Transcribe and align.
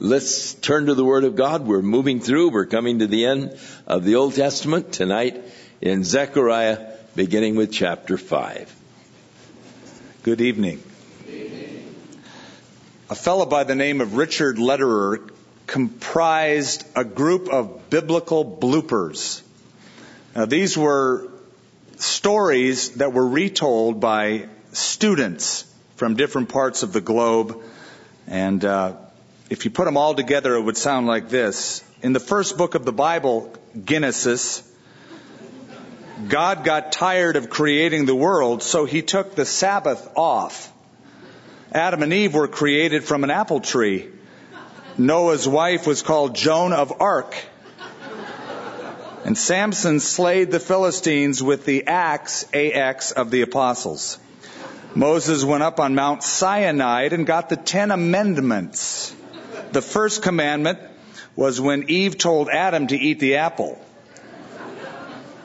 Let's 0.00 0.54
turn 0.54 0.86
to 0.86 0.94
the 0.94 1.04
Word 1.04 1.22
of 1.22 1.36
God. 1.36 1.64
We're 1.64 1.80
moving 1.80 2.18
through. 2.18 2.50
We're 2.50 2.66
coming 2.66 2.98
to 2.98 3.06
the 3.06 3.26
end 3.26 3.56
of 3.86 4.02
the 4.02 4.16
Old 4.16 4.34
Testament 4.34 4.92
tonight 4.92 5.40
in 5.80 6.02
Zechariah, 6.02 6.94
beginning 7.14 7.54
with 7.54 7.70
chapter 7.70 8.18
5. 8.18 8.74
Good 10.24 10.40
evening. 10.40 10.82
A 13.08 13.14
fellow 13.14 13.46
by 13.46 13.62
the 13.62 13.76
name 13.76 14.00
of 14.00 14.16
Richard 14.16 14.58
Lederer 14.58 15.30
comprised 15.68 16.84
a 16.96 17.04
group 17.04 17.48
of 17.48 17.88
biblical 17.88 18.44
bloopers. 18.44 19.42
Now, 20.34 20.46
these 20.46 20.76
were 20.76 21.30
stories 21.98 22.96
that 22.96 23.12
were 23.12 23.28
retold 23.28 24.00
by 24.00 24.48
students 24.72 25.72
from 25.94 26.16
different 26.16 26.48
parts 26.48 26.82
of 26.82 26.92
the 26.92 27.00
globe. 27.00 27.62
And 28.26 28.64
uh, 28.64 28.94
if 29.50 29.64
you 29.64 29.70
put 29.70 29.84
them 29.84 29.96
all 29.96 30.14
together, 30.14 30.54
it 30.54 30.62
would 30.62 30.76
sound 30.76 31.06
like 31.06 31.28
this. 31.28 31.84
In 32.02 32.12
the 32.12 32.20
first 32.20 32.56
book 32.56 32.74
of 32.74 32.84
the 32.84 32.92
Bible, 32.92 33.52
Genesis, 33.84 34.62
God 36.28 36.64
got 36.64 36.92
tired 36.92 37.36
of 37.36 37.50
creating 37.50 38.06
the 38.06 38.14
world, 38.14 38.62
so 38.62 38.84
he 38.84 39.02
took 39.02 39.34
the 39.34 39.44
Sabbath 39.44 40.08
off. 40.16 40.72
Adam 41.72 42.02
and 42.02 42.12
Eve 42.12 42.34
were 42.34 42.48
created 42.48 43.04
from 43.04 43.24
an 43.24 43.30
apple 43.30 43.60
tree. 43.60 44.08
Noah's 44.96 45.46
wife 45.46 45.86
was 45.86 46.02
called 46.02 46.36
Joan 46.36 46.72
of 46.72 47.00
Arc. 47.00 47.34
And 49.24 49.36
Samson 49.36 50.00
slayed 50.00 50.50
the 50.50 50.60
Philistines 50.60 51.42
with 51.42 51.64
the 51.64 51.86
axe, 51.86 52.46
AX, 52.54 53.10
of 53.10 53.30
the 53.30 53.42
apostles. 53.42 54.18
Moses 54.94 55.42
went 55.44 55.62
up 55.62 55.80
on 55.80 55.94
Mount 55.94 56.22
Sinai 56.22 57.08
and 57.10 57.26
got 57.26 57.48
the 57.48 57.56
Ten 57.56 57.90
Amendments. 57.90 59.14
The 59.74 59.82
first 59.82 60.22
commandment 60.22 60.78
was 61.34 61.60
when 61.60 61.90
Eve 61.90 62.16
told 62.16 62.48
Adam 62.48 62.86
to 62.86 62.96
eat 62.96 63.18
the 63.18 63.38
apple. 63.38 63.76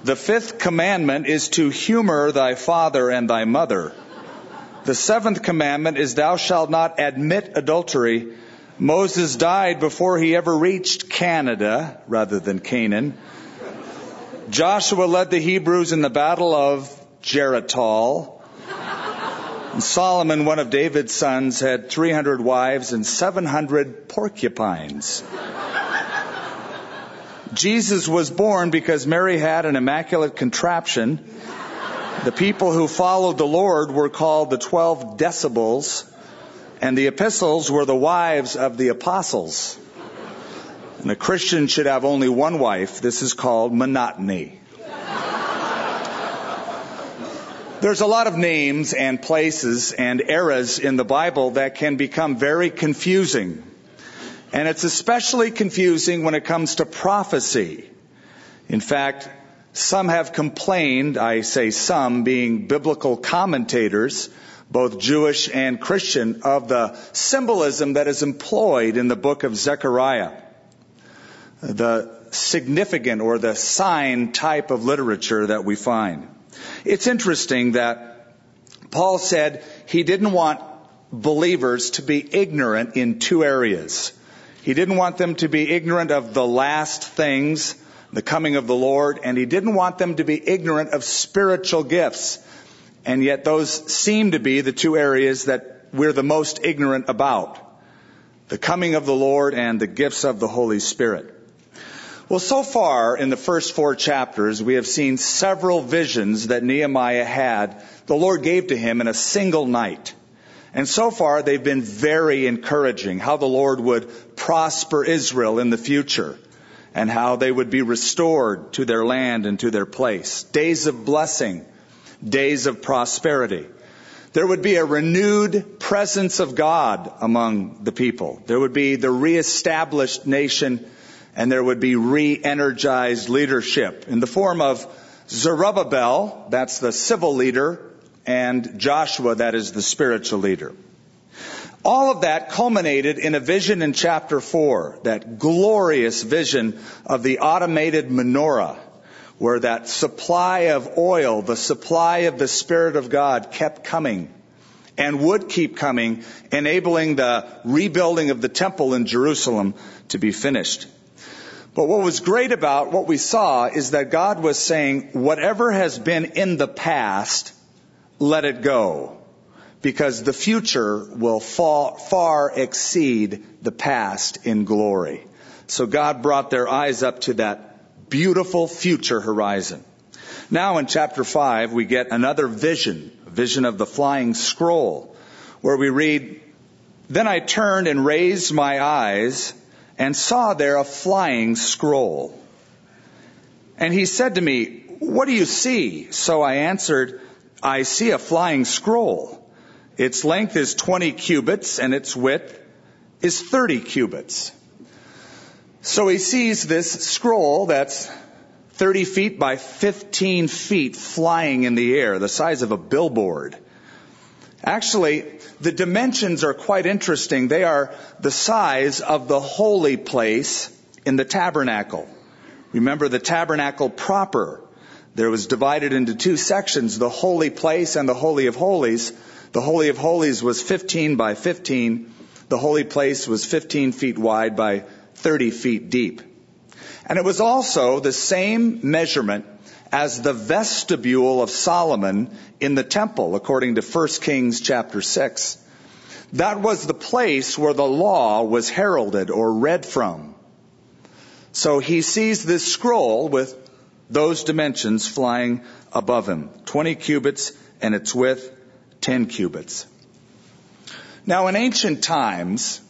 The 0.03 0.15
fifth 0.15 0.59
commandment 0.59 1.25
is 1.25 1.49
to 1.49 1.69
humor 1.69 2.31
thy 2.31 2.53
father 2.53 3.09
and 3.09 3.27
thy 3.27 3.45
mother. 3.45 3.91
The 4.85 4.93
seventh 4.93 5.41
commandment 5.41 5.97
is 5.97 6.13
thou 6.13 6.35
shalt 6.37 6.69
not 6.69 6.99
admit 6.99 7.53
adultery. 7.55 8.27
Moses 8.77 9.35
died 9.35 9.79
before 9.79 10.19
he 10.19 10.35
ever 10.35 10.55
reached 10.55 11.09
Canada 11.09 11.99
rather 12.07 12.39
than 12.39 12.59
Canaan. 12.59 13.17
Joshua 14.51 15.05
led 15.05 15.31
the 15.31 15.39
Hebrews 15.39 15.91
in 15.91 16.01
the 16.01 16.11
battle 16.11 16.53
of 16.53 16.87
Jericho. 17.23 18.38
Solomon, 19.77 20.45
one 20.45 20.59
of 20.59 20.69
David's 20.71 21.13
sons, 21.13 21.59
had 21.59 21.89
300 21.89 22.41
wives 22.41 22.91
and 22.91 23.05
700 23.05 24.09
porcupines. 24.09 25.23
Jesus 27.53 28.07
was 28.07 28.29
born 28.29 28.71
because 28.71 29.07
Mary 29.07 29.37
had 29.37 29.65
an 29.65 29.75
immaculate 29.75 30.35
contraption. 30.35 31.23
The 32.25 32.31
people 32.31 32.73
who 32.73 32.87
followed 32.87 33.37
the 33.37 33.47
Lord 33.47 33.91
were 33.91 34.09
called 34.09 34.49
the 34.49 34.57
12 34.57 35.17
decibels, 35.17 36.05
and 36.81 36.97
the 36.97 37.07
epistles 37.07 37.71
were 37.71 37.85
the 37.85 37.95
wives 37.95 38.55
of 38.55 38.77
the 38.77 38.89
apostles. 38.89 39.77
And 41.01 41.09
a 41.09 41.15
Christian 41.15 41.67
should 41.67 41.85
have 41.85 42.03
only 42.03 42.27
one 42.27 42.59
wife. 42.59 43.01
This 43.01 43.21
is 43.21 43.33
called 43.33 43.73
monotony. 43.73 44.58
There's 47.81 48.01
a 48.01 48.07
lot 48.07 48.27
of 48.27 48.35
names 48.35 48.93
and 48.93 49.21
places 49.21 49.93
and 49.93 50.21
eras 50.21 50.79
in 50.79 50.97
the 50.97 51.05
Bible 51.05 51.51
that 51.51 51.75
can 51.75 51.95
become 51.95 52.35
very 52.35 52.69
confusing. 52.69 53.63
And 54.51 54.67
it's 54.67 54.83
especially 54.83 55.51
confusing 55.51 56.23
when 56.23 56.35
it 56.35 56.43
comes 56.43 56.75
to 56.75 56.85
prophecy. 56.85 57.89
In 58.67 58.81
fact, 58.81 59.29
some 59.71 60.09
have 60.09 60.33
complained, 60.33 61.17
I 61.17 61.39
say 61.39 61.69
some 61.69 62.25
being 62.25 62.67
biblical 62.67 63.15
commentators, 63.15 64.29
both 64.69 64.99
Jewish 64.99 65.49
and 65.53 65.79
Christian, 65.79 66.41
of 66.43 66.67
the 66.67 66.97
symbolism 67.13 67.93
that 67.93 68.09
is 68.09 68.23
employed 68.23 68.97
in 68.97 69.07
the 69.07 69.15
book 69.15 69.43
of 69.45 69.55
Zechariah. 69.55 70.33
The 71.61 72.25
significant 72.31 73.21
or 73.21 73.37
the 73.37 73.55
sign 73.55 74.33
type 74.33 74.69
of 74.69 74.83
literature 74.83 75.47
that 75.47 75.63
we 75.63 75.77
find. 75.77 76.27
It's 76.85 77.07
interesting 77.07 77.73
that 77.73 78.35
Paul 78.91 79.17
said 79.17 79.63
he 79.87 80.03
didn't 80.03 80.31
want 80.31 80.61
believers 81.11 81.91
to 81.91 82.01
be 82.01 82.27
ignorant 82.33 82.95
in 82.95 83.19
two 83.19 83.43
areas. 83.43 84.13
He 84.61 84.73
didn't 84.73 84.97
want 84.97 85.17
them 85.17 85.35
to 85.35 85.47
be 85.47 85.71
ignorant 85.71 86.11
of 86.11 86.33
the 86.33 86.45
last 86.45 87.03
things, 87.03 87.75
the 88.11 88.21
coming 88.21 88.55
of 88.55 88.67
the 88.67 88.75
Lord, 88.75 89.19
and 89.23 89.37
he 89.37 89.45
didn't 89.45 89.75
want 89.75 89.97
them 89.97 90.15
to 90.15 90.23
be 90.23 90.41
ignorant 90.47 90.91
of 90.91 91.03
spiritual 91.03 91.83
gifts. 91.83 92.39
And 93.05 93.23
yet 93.23 93.43
those 93.43 93.71
seem 93.91 94.31
to 94.31 94.39
be 94.39 94.61
the 94.61 94.73
two 94.73 94.97
areas 94.97 95.45
that 95.45 95.87
we're 95.93 96.13
the 96.13 96.23
most 96.23 96.59
ignorant 96.63 97.05
about. 97.07 97.57
The 98.49 98.57
coming 98.57 98.95
of 98.95 99.05
the 99.05 99.15
Lord 99.15 99.53
and 99.53 99.79
the 99.79 99.87
gifts 99.87 100.23
of 100.23 100.39
the 100.39 100.47
Holy 100.47 100.79
Spirit. 100.79 101.38
Well, 102.29 102.39
so 102.39 102.61
far 102.61 103.17
in 103.17 103.31
the 103.31 103.37
first 103.37 103.73
four 103.73 103.95
chapters, 103.95 104.61
we 104.61 104.75
have 104.75 104.85
seen 104.85 105.17
several 105.17 105.81
visions 105.81 106.49
that 106.49 106.63
Nehemiah 106.63 107.25
had, 107.25 107.83
the 108.05 108.15
Lord 108.15 108.43
gave 108.43 108.67
to 108.67 108.77
him 108.77 109.01
in 109.01 109.07
a 109.07 109.15
single 109.15 109.65
night. 109.65 110.13
And 110.71 110.87
so 110.87 111.09
far, 111.09 111.41
they've 111.41 111.63
been 111.63 111.81
very 111.81 112.45
encouraging, 112.45 113.17
how 113.17 113.37
the 113.37 113.47
Lord 113.47 113.79
would 113.79 114.35
prosper 114.35 115.03
Israel 115.03 115.57
in 115.57 115.71
the 115.71 115.77
future, 115.77 116.37
and 116.93 117.09
how 117.09 117.35
they 117.35 117.51
would 117.51 117.71
be 117.71 117.81
restored 117.81 118.73
to 118.73 118.85
their 118.85 119.03
land 119.03 119.47
and 119.47 119.59
to 119.61 119.71
their 119.71 119.87
place. 119.87 120.43
Days 120.43 120.85
of 120.85 121.05
blessing, 121.05 121.65
days 122.23 122.67
of 122.67 122.83
prosperity. 122.83 123.65
There 124.33 124.45
would 124.45 124.61
be 124.61 124.75
a 124.75 124.85
renewed 124.85 125.79
presence 125.79 126.39
of 126.39 126.53
God 126.53 127.11
among 127.21 127.83
the 127.85 127.91
people. 127.91 128.39
There 128.45 128.59
would 128.59 128.73
be 128.73 128.97
the 128.97 129.09
reestablished 129.09 130.27
nation 130.27 130.85
and 131.39 131.49
there 131.49 131.63
would 131.63 131.79
be 131.79 131.95
re-energized 131.95 133.29
leadership 133.29 134.09
in 134.09 134.19
the 134.19 134.27
form 134.27 134.59
of 134.59 134.85
Zerubbabel, 135.29 136.47
that's 136.49 136.79
the 136.79 136.91
civil 136.91 137.33
leader, 137.33 137.79
and 138.25 138.77
Joshua, 138.77 139.35
that 139.35 139.55
is 139.55 139.71
the 139.71 139.81
spiritual 139.81 140.39
leader. 140.39 140.73
All 141.85 142.11
of 142.11 142.21
that 142.21 142.49
culminated 142.49 143.19
in 143.19 143.35
a 143.35 143.39
vision 143.39 143.81
in 143.81 143.93
chapter 143.93 144.41
4, 144.41 144.99
that 145.03 145.39
glorious 145.39 146.23
vision 146.23 146.77
of 147.05 147.23
the 147.23 147.39
automated 147.39 148.09
menorah, 148.09 148.77
where 149.37 149.61
that 149.61 149.87
supply 149.87 150.71
of 150.73 150.97
oil, 150.97 151.41
the 151.41 151.55
supply 151.55 152.17
of 152.27 152.37
the 152.37 152.49
Spirit 152.49 152.97
of 152.97 153.09
God 153.09 153.49
kept 153.49 153.85
coming 153.85 154.29
and 154.97 155.21
would 155.21 155.47
keep 155.47 155.77
coming, 155.77 156.25
enabling 156.51 157.15
the 157.15 157.47
rebuilding 157.63 158.29
of 158.29 158.41
the 158.41 158.49
temple 158.49 158.93
in 158.93 159.05
Jerusalem 159.05 159.73
to 160.09 160.17
be 160.17 160.33
finished. 160.33 160.87
But 161.79 161.87
what 161.87 162.01
was 162.01 162.19
great 162.19 162.51
about 162.51 162.91
what 162.91 163.07
we 163.07 163.15
saw 163.15 163.67
is 163.67 163.91
that 163.91 164.11
God 164.11 164.43
was 164.43 164.59
saying, 164.59 165.11
whatever 165.13 165.71
has 165.71 165.97
been 165.97 166.25
in 166.25 166.57
the 166.57 166.67
past, 166.67 167.53
let 168.19 168.43
it 168.43 168.61
go. 168.61 169.21
Because 169.81 170.21
the 170.21 170.33
future 170.33 171.05
will 171.09 171.39
far, 171.39 171.97
far 171.97 172.51
exceed 172.53 173.45
the 173.61 173.71
past 173.71 174.45
in 174.45 174.65
glory. 174.65 175.25
So 175.67 175.85
God 175.85 176.21
brought 176.21 176.49
their 176.49 176.67
eyes 176.67 177.01
up 177.01 177.21
to 177.21 177.35
that 177.35 178.09
beautiful 178.09 178.67
future 178.67 179.21
horizon. 179.21 179.81
Now 180.51 180.79
in 180.79 180.85
chapter 180.85 181.23
5, 181.23 181.71
we 181.71 181.85
get 181.85 182.11
another 182.11 182.47
vision, 182.47 183.17
vision 183.25 183.63
of 183.63 183.77
the 183.77 183.85
flying 183.85 184.33
scroll, 184.33 185.15
where 185.61 185.77
we 185.77 185.89
read, 185.89 186.41
Then 187.07 187.25
I 187.25 187.39
turned 187.39 187.87
and 187.87 188.05
raised 188.05 188.51
my 188.51 188.83
eyes 188.83 189.53
and 189.99 190.15
saw 190.15 190.53
there 190.53 190.77
a 190.77 190.85
flying 190.85 191.57
scroll. 191.57 192.33
And 193.77 193.93
he 193.93 194.05
said 194.05 194.35
to 194.35 194.41
me, 194.41 194.85
What 194.99 195.25
do 195.25 195.33
you 195.33 195.45
see? 195.45 196.11
So 196.11 196.41
I 196.41 196.55
answered, 196.55 197.21
I 197.61 197.83
see 197.83 198.11
a 198.11 198.17
flying 198.17 198.63
scroll. 198.63 199.35
Its 199.97 200.23
length 200.23 200.55
is 200.55 200.75
20 200.75 201.11
cubits 201.11 201.77
and 201.77 201.93
its 201.93 202.15
width 202.15 202.57
is 203.21 203.41
30 203.41 203.81
cubits. 203.81 204.53
So 205.81 206.07
he 206.07 206.17
sees 206.17 206.63
this 206.63 206.91
scroll 207.05 207.65
that's 207.65 208.09
30 208.73 209.03
feet 209.03 209.39
by 209.39 209.57
15 209.57 210.47
feet 210.47 210.95
flying 210.95 211.63
in 211.63 211.75
the 211.75 211.99
air, 211.99 212.19
the 212.19 212.29
size 212.29 212.61
of 212.61 212.71
a 212.71 212.77
billboard. 212.77 213.57
Actually, 214.63 215.25
the 215.61 215.71
dimensions 215.71 216.43
are 216.43 216.53
quite 216.53 216.85
interesting. 216.85 217.47
They 217.47 217.63
are 217.63 217.93
the 218.19 218.31
size 218.31 218.99
of 218.99 219.27
the 219.27 219.39
holy 219.39 219.97
place 219.97 220.69
in 221.05 221.15
the 221.15 221.25
tabernacle. 221.25 222.07
Remember 222.71 223.07
the 223.07 223.19
tabernacle 223.19 223.89
proper. 223.89 224.61
There 225.15 225.29
was 225.29 225.47
divided 225.47 225.93
into 225.93 226.13
two 226.13 226.37
sections, 226.37 226.99
the 226.99 227.09
holy 227.09 227.49
place 227.49 227.95
and 227.95 228.07
the 228.07 228.13
holy 228.13 228.47
of 228.47 228.55
holies. 228.55 229.11
The 229.53 229.61
holy 229.61 229.89
of 229.89 229.97
holies 229.97 230.43
was 230.43 230.61
15 230.61 231.15
by 231.15 231.35
15. 231.35 232.13
The 232.49 232.57
holy 232.57 232.83
place 232.83 233.27
was 233.27 233.45
15 233.45 233.91
feet 233.93 234.17
wide 234.17 234.55
by 234.55 234.83
30 235.15 235.51
feet 235.51 235.89
deep. 235.89 236.21
And 237.05 237.17
it 237.17 237.25
was 237.25 237.39
also 237.39 237.99
the 237.99 238.11
same 238.11 238.81
measurement 238.83 239.45
as 239.91 240.21
the 240.21 240.33
vestibule 240.33 241.41
of 241.41 241.49
Solomon 241.49 242.29
in 242.59 242.75
the 242.75 242.83
temple, 242.83 243.35
according 243.35 243.75
to 243.75 243.81
1 243.81 244.07
Kings 244.21 244.61
chapter 244.61 245.01
6. 245.01 245.57
That 246.33 246.59
was 246.61 246.85
the 246.85 246.93
place 246.93 247.57
where 247.57 247.73
the 247.73 247.87
law 247.87 248.43
was 248.43 248.69
heralded 248.69 249.31
or 249.31 249.51
read 249.53 249.85
from. 249.85 250.35
So 251.51 251.79
he 251.79 252.01
sees 252.03 252.43
this 252.43 252.71
scroll 252.71 253.29
with 253.29 253.55
those 254.09 254.43
dimensions 254.43 255.07
flying 255.07 255.61
above 255.91 256.29
him 256.29 256.49
20 256.65 256.95
cubits 256.95 257.51
and 257.81 257.95
its 257.95 258.13
width 258.13 258.51
10 259.01 259.25
cubits. 259.27 259.87
Now, 261.25 261.47
in 261.47 261.55
ancient 261.55 262.03
times, 262.03 262.81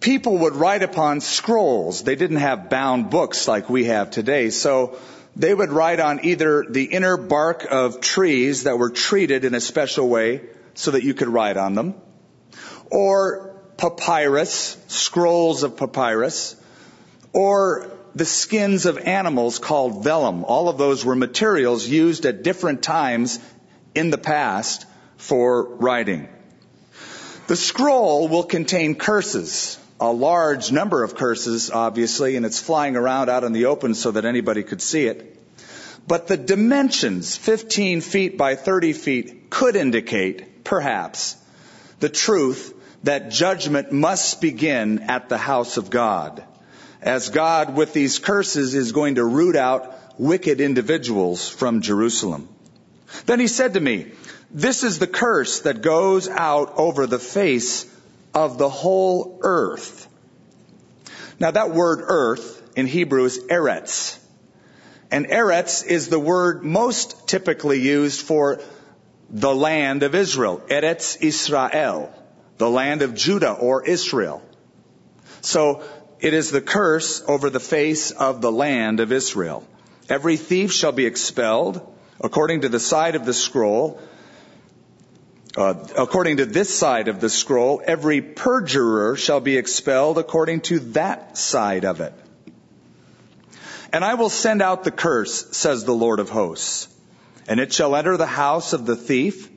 people 0.00 0.38
would 0.38 0.54
write 0.54 0.82
upon 0.82 1.20
scrolls. 1.20 2.02
They 2.02 2.16
didn't 2.16 2.38
have 2.38 2.70
bound 2.70 3.10
books 3.10 3.48
like 3.48 3.68
we 3.68 3.84
have 3.84 4.10
today. 4.10 4.50
So 4.50 4.98
they 5.38 5.54
would 5.54 5.70
write 5.70 6.00
on 6.00 6.24
either 6.24 6.66
the 6.68 6.84
inner 6.84 7.16
bark 7.16 7.66
of 7.70 8.00
trees 8.00 8.64
that 8.64 8.78
were 8.78 8.90
treated 8.90 9.44
in 9.44 9.54
a 9.54 9.60
special 9.60 10.08
way 10.08 10.42
so 10.74 10.90
that 10.90 11.04
you 11.04 11.14
could 11.14 11.28
write 11.28 11.56
on 11.56 11.74
them, 11.74 11.94
or 12.90 13.54
papyrus, 13.76 14.76
scrolls 14.88 15.62
of 15.62 15.76
papyrus, 15.76 16.56
or 17.32 17.90
the 18.16 18.24
skins 18.24 18.84
of 18.84 18.98
animals 18.98 19.60
called 19.60 20.02
vellum. 20.02 20.44
All 20.44 20.68
of 20.68 20.76
those 20.76 21.04
were 21.04 21.14
materials 21.14 21.86
used 21.86 22.26
at 22.26 22.42
different 22.42 22.82
times 22.82 23.38
in 23.94 24.10
the 24.10 24.18
past 24.18 24.86
for 25.16 25.76
writing. 25.76 26.28
The 27.46 27.56
scroll 27.56 28.28
will 28.28 28.42
contain 28.44 28.96
curses, 28.96 29.78
a 30.00 30.12
large 30.12 30.70
number 30.70 31.02
of 31.02 31.16
curses, 31.16 31.70
obviously, 31.70 32.36
and 32.36 32.46
it's 32.46 32.60
flying 32.60 32.96
around 32.96 33.28
out 33.28 33.44
in 33.44 33.52
the 33.52 33.66
open 33.66 33.94
so 33.94 34.12
that 34.12 34.24
anybody 34.24 34.62
could 34.62 34.80
see 34.80 35.06
it. 35.06 35.36
But 36.06 36.26
the 36.26 36.36
dimensions, 36.36 37.36
15 37.36 38.00
feet 38.00 38.38
by 38.38 38.54
30 38.54 38.92
feet, 38.92 39.50
could 39.50 39.76
indicate, 39.76 40.64
perhaps, 40.64 41.36
the 42.00 42.08
truth 42.08 42.74
that 43.04 43.30
judgment 43.30 43.92
must 43.92 44.40
begin 44.40 45.00
at 45.00 45.28
the 45.28 45.38
house 45.38 45.76
of 45.76 45.90
God. 45.90 46.44
As 47.02 47.28
God, 47.28 47.76
with 47.76 47.92
these 47.92 48.18
curses, 48.18 48.74
is 48.74 48.92
going 48.92 49.16
to 49.16 49.24
root 49.24 49.56
out 49.56 49.94
wicked 50.18 50.60
individuals 50.60 51.48
from 51.48 51.80
Jerusalem. 51.80 52.48
Then 53.26 53.40
he 53.40 53.46
said 53.46 53.74
to 53.74 53.80
me, 53.80 54.12
This 54.50 54.82
is 54.84 54.98
the 54.98 55.06
curse 55.06 55.60
that 55.60 55.82
goes 55.82 56.28
out 56.28 56.74
over 56.76 57.06
the 57.06 57.18
face 57.18 57.84
of 58.34 58.58
the 58.58 58.68
whole 58.68 59.40
earth. 59.42 60.06
Now 61.40 61.50
that 61.50 61.70
word 61.70 62.00
earth 62.02 62.62
in 62.76 62.86
Hebrew 62.86 63.24
is 63.24 63.38
eretz. 63.50 64.18
And 65.10 65.26
eretz 65.26 65.84
is 65.86 66.08
the 66.08 66.18
word 66.18 66.62
most 66.62 67.28
typically 67.28 67.80
used 67.80 68.20
for 68.20 68.60
the 69.30 69.54
land 69.54 70.02
of 70.02 70.14
Israel. 70.14 70.62
Eretz 70.68 71.16
Israel 71.20 72.14
the 72.58 72.68
land 72.68 73.02
of 73.02 73.14
Judah 73.14 73.52
or 73.52 73.84
Israel. 73.84 74.42
So 75.40 75.82
it 76.20 76.34
is 76.34 76.50
the 76.50 76.60
curse 76.60 77.22
over 77.26 77.48
the 77.48 77.60
face 77.60 78.10
of 78.10 78.40
the 78.40 78.52
land 78.52 79.00
of 79.00 79.12
Israel. 79.12 79.66
Every 80.08 80.36
thief 80.36 80.72
shall 80.72 80.92
be 80.92 81.06
expelled 81.06 81.80
according 82.20 82.62
to 82.62 82.68
the 82.68 82.80
side 82.80 83.14
of 83.14 83.24
the 83.24 83.32
scroll. 83.32 84.00
Uh, 85.58 85.74
according 85.96 86.36
to 86.36 86.46
this 86.46 86.72
side 86.72 87.08
of 87.08 87.18
the 87.18 87.28
scroll, 87.28 87.82
every 87.84 88.20
perjurer 88.22 89.16
shall 89.16 89.40
be 89.40 89.56
expelled 89.56 90.16
according 90.16 90.60
to 90.60 90.78
that 90.78 91.36
side 91.36 91.84
of 91.84 92.00
it. 92.00 92.14
And 93.92 94.04
I 94.04 94.14
will 94.14 94.28
send 94.28 94.62
out 94.62 94.84
the 94.84 94.92
curse, 94.92 95.56
says 95.56 95.82
the 95.82 95.92
Lord 95.92 96.20
of 96.20 96.30
hosts, 96.30 96.86
and 97.48 97.58
it 97.58 97.72
shall 97.72 97.96
enter 97.96 98.16
the 98.16 98.24
house 98.24 98.72
of 98.72 98.86
the 98.86 98.94
thief 98.94 99.50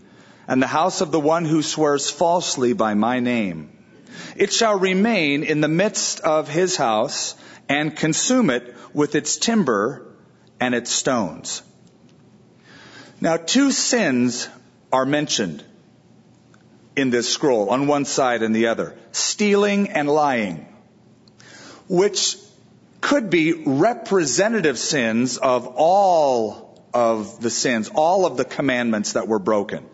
and 0.48 0.60
the 0.60 0.66
house 0.66 1.02
of 1.02 1.12
the 1.12 1.20
one 1.20 1.46
who 1.46 1.62
swears 1.62 2.10
falsely 2.10 2.74
by 2.74 2.96
my 2.96 3.20
name. 3.20 3.70
It 4.36 4.52
shall 4.52 4.80
remain 4.80 5.44
in 5.44 5.62
the 5.62 5.68
midst 5.68 6.22
of 6.22 6.50
his 6.50 6.76
house 6.76 7.36
and 7.70 7.96
consume 7.96 8.50
it 8.50 8.76
with 8.92 9.14
its 9.14 9.38
timber 9.38 10.16
and 10.60 10.74
its 10.74 10.90
stones. 10.90 11.62
Now, 13.20 13.38
two 13.38 13.72
sins 13.72 14.50
are 14.92 15.06
mentioned 15.06 15.64
in 16.96 17.10
this 17.10 17.30
scroll 17.30 17.70
on 17.70 17.88
one 17.88 18.06
side 18.06 18.44
and 18.44 18.56
the 18.56 18.68
other 18.68 18.96
stealing 19.12 19.90
and 19.90 20.10
lying, 20.10 20.66
which 21.88 22.38
could 23.00 23.30
be 23.30 23.64
representative 23.66 24.78
sins 24.78 25.38
of 25.38 25.68
all 25.76 26.84
of 26.94 27.42
the 27.42 27.50
sins, 27.50 27.90
all 27.94 28.26
of 28.26 28.38
the 28.38 28.46
commandments 28.46 29.14
that 29.14 29.28
were 29.28 29.40
broken. 29.40 29.86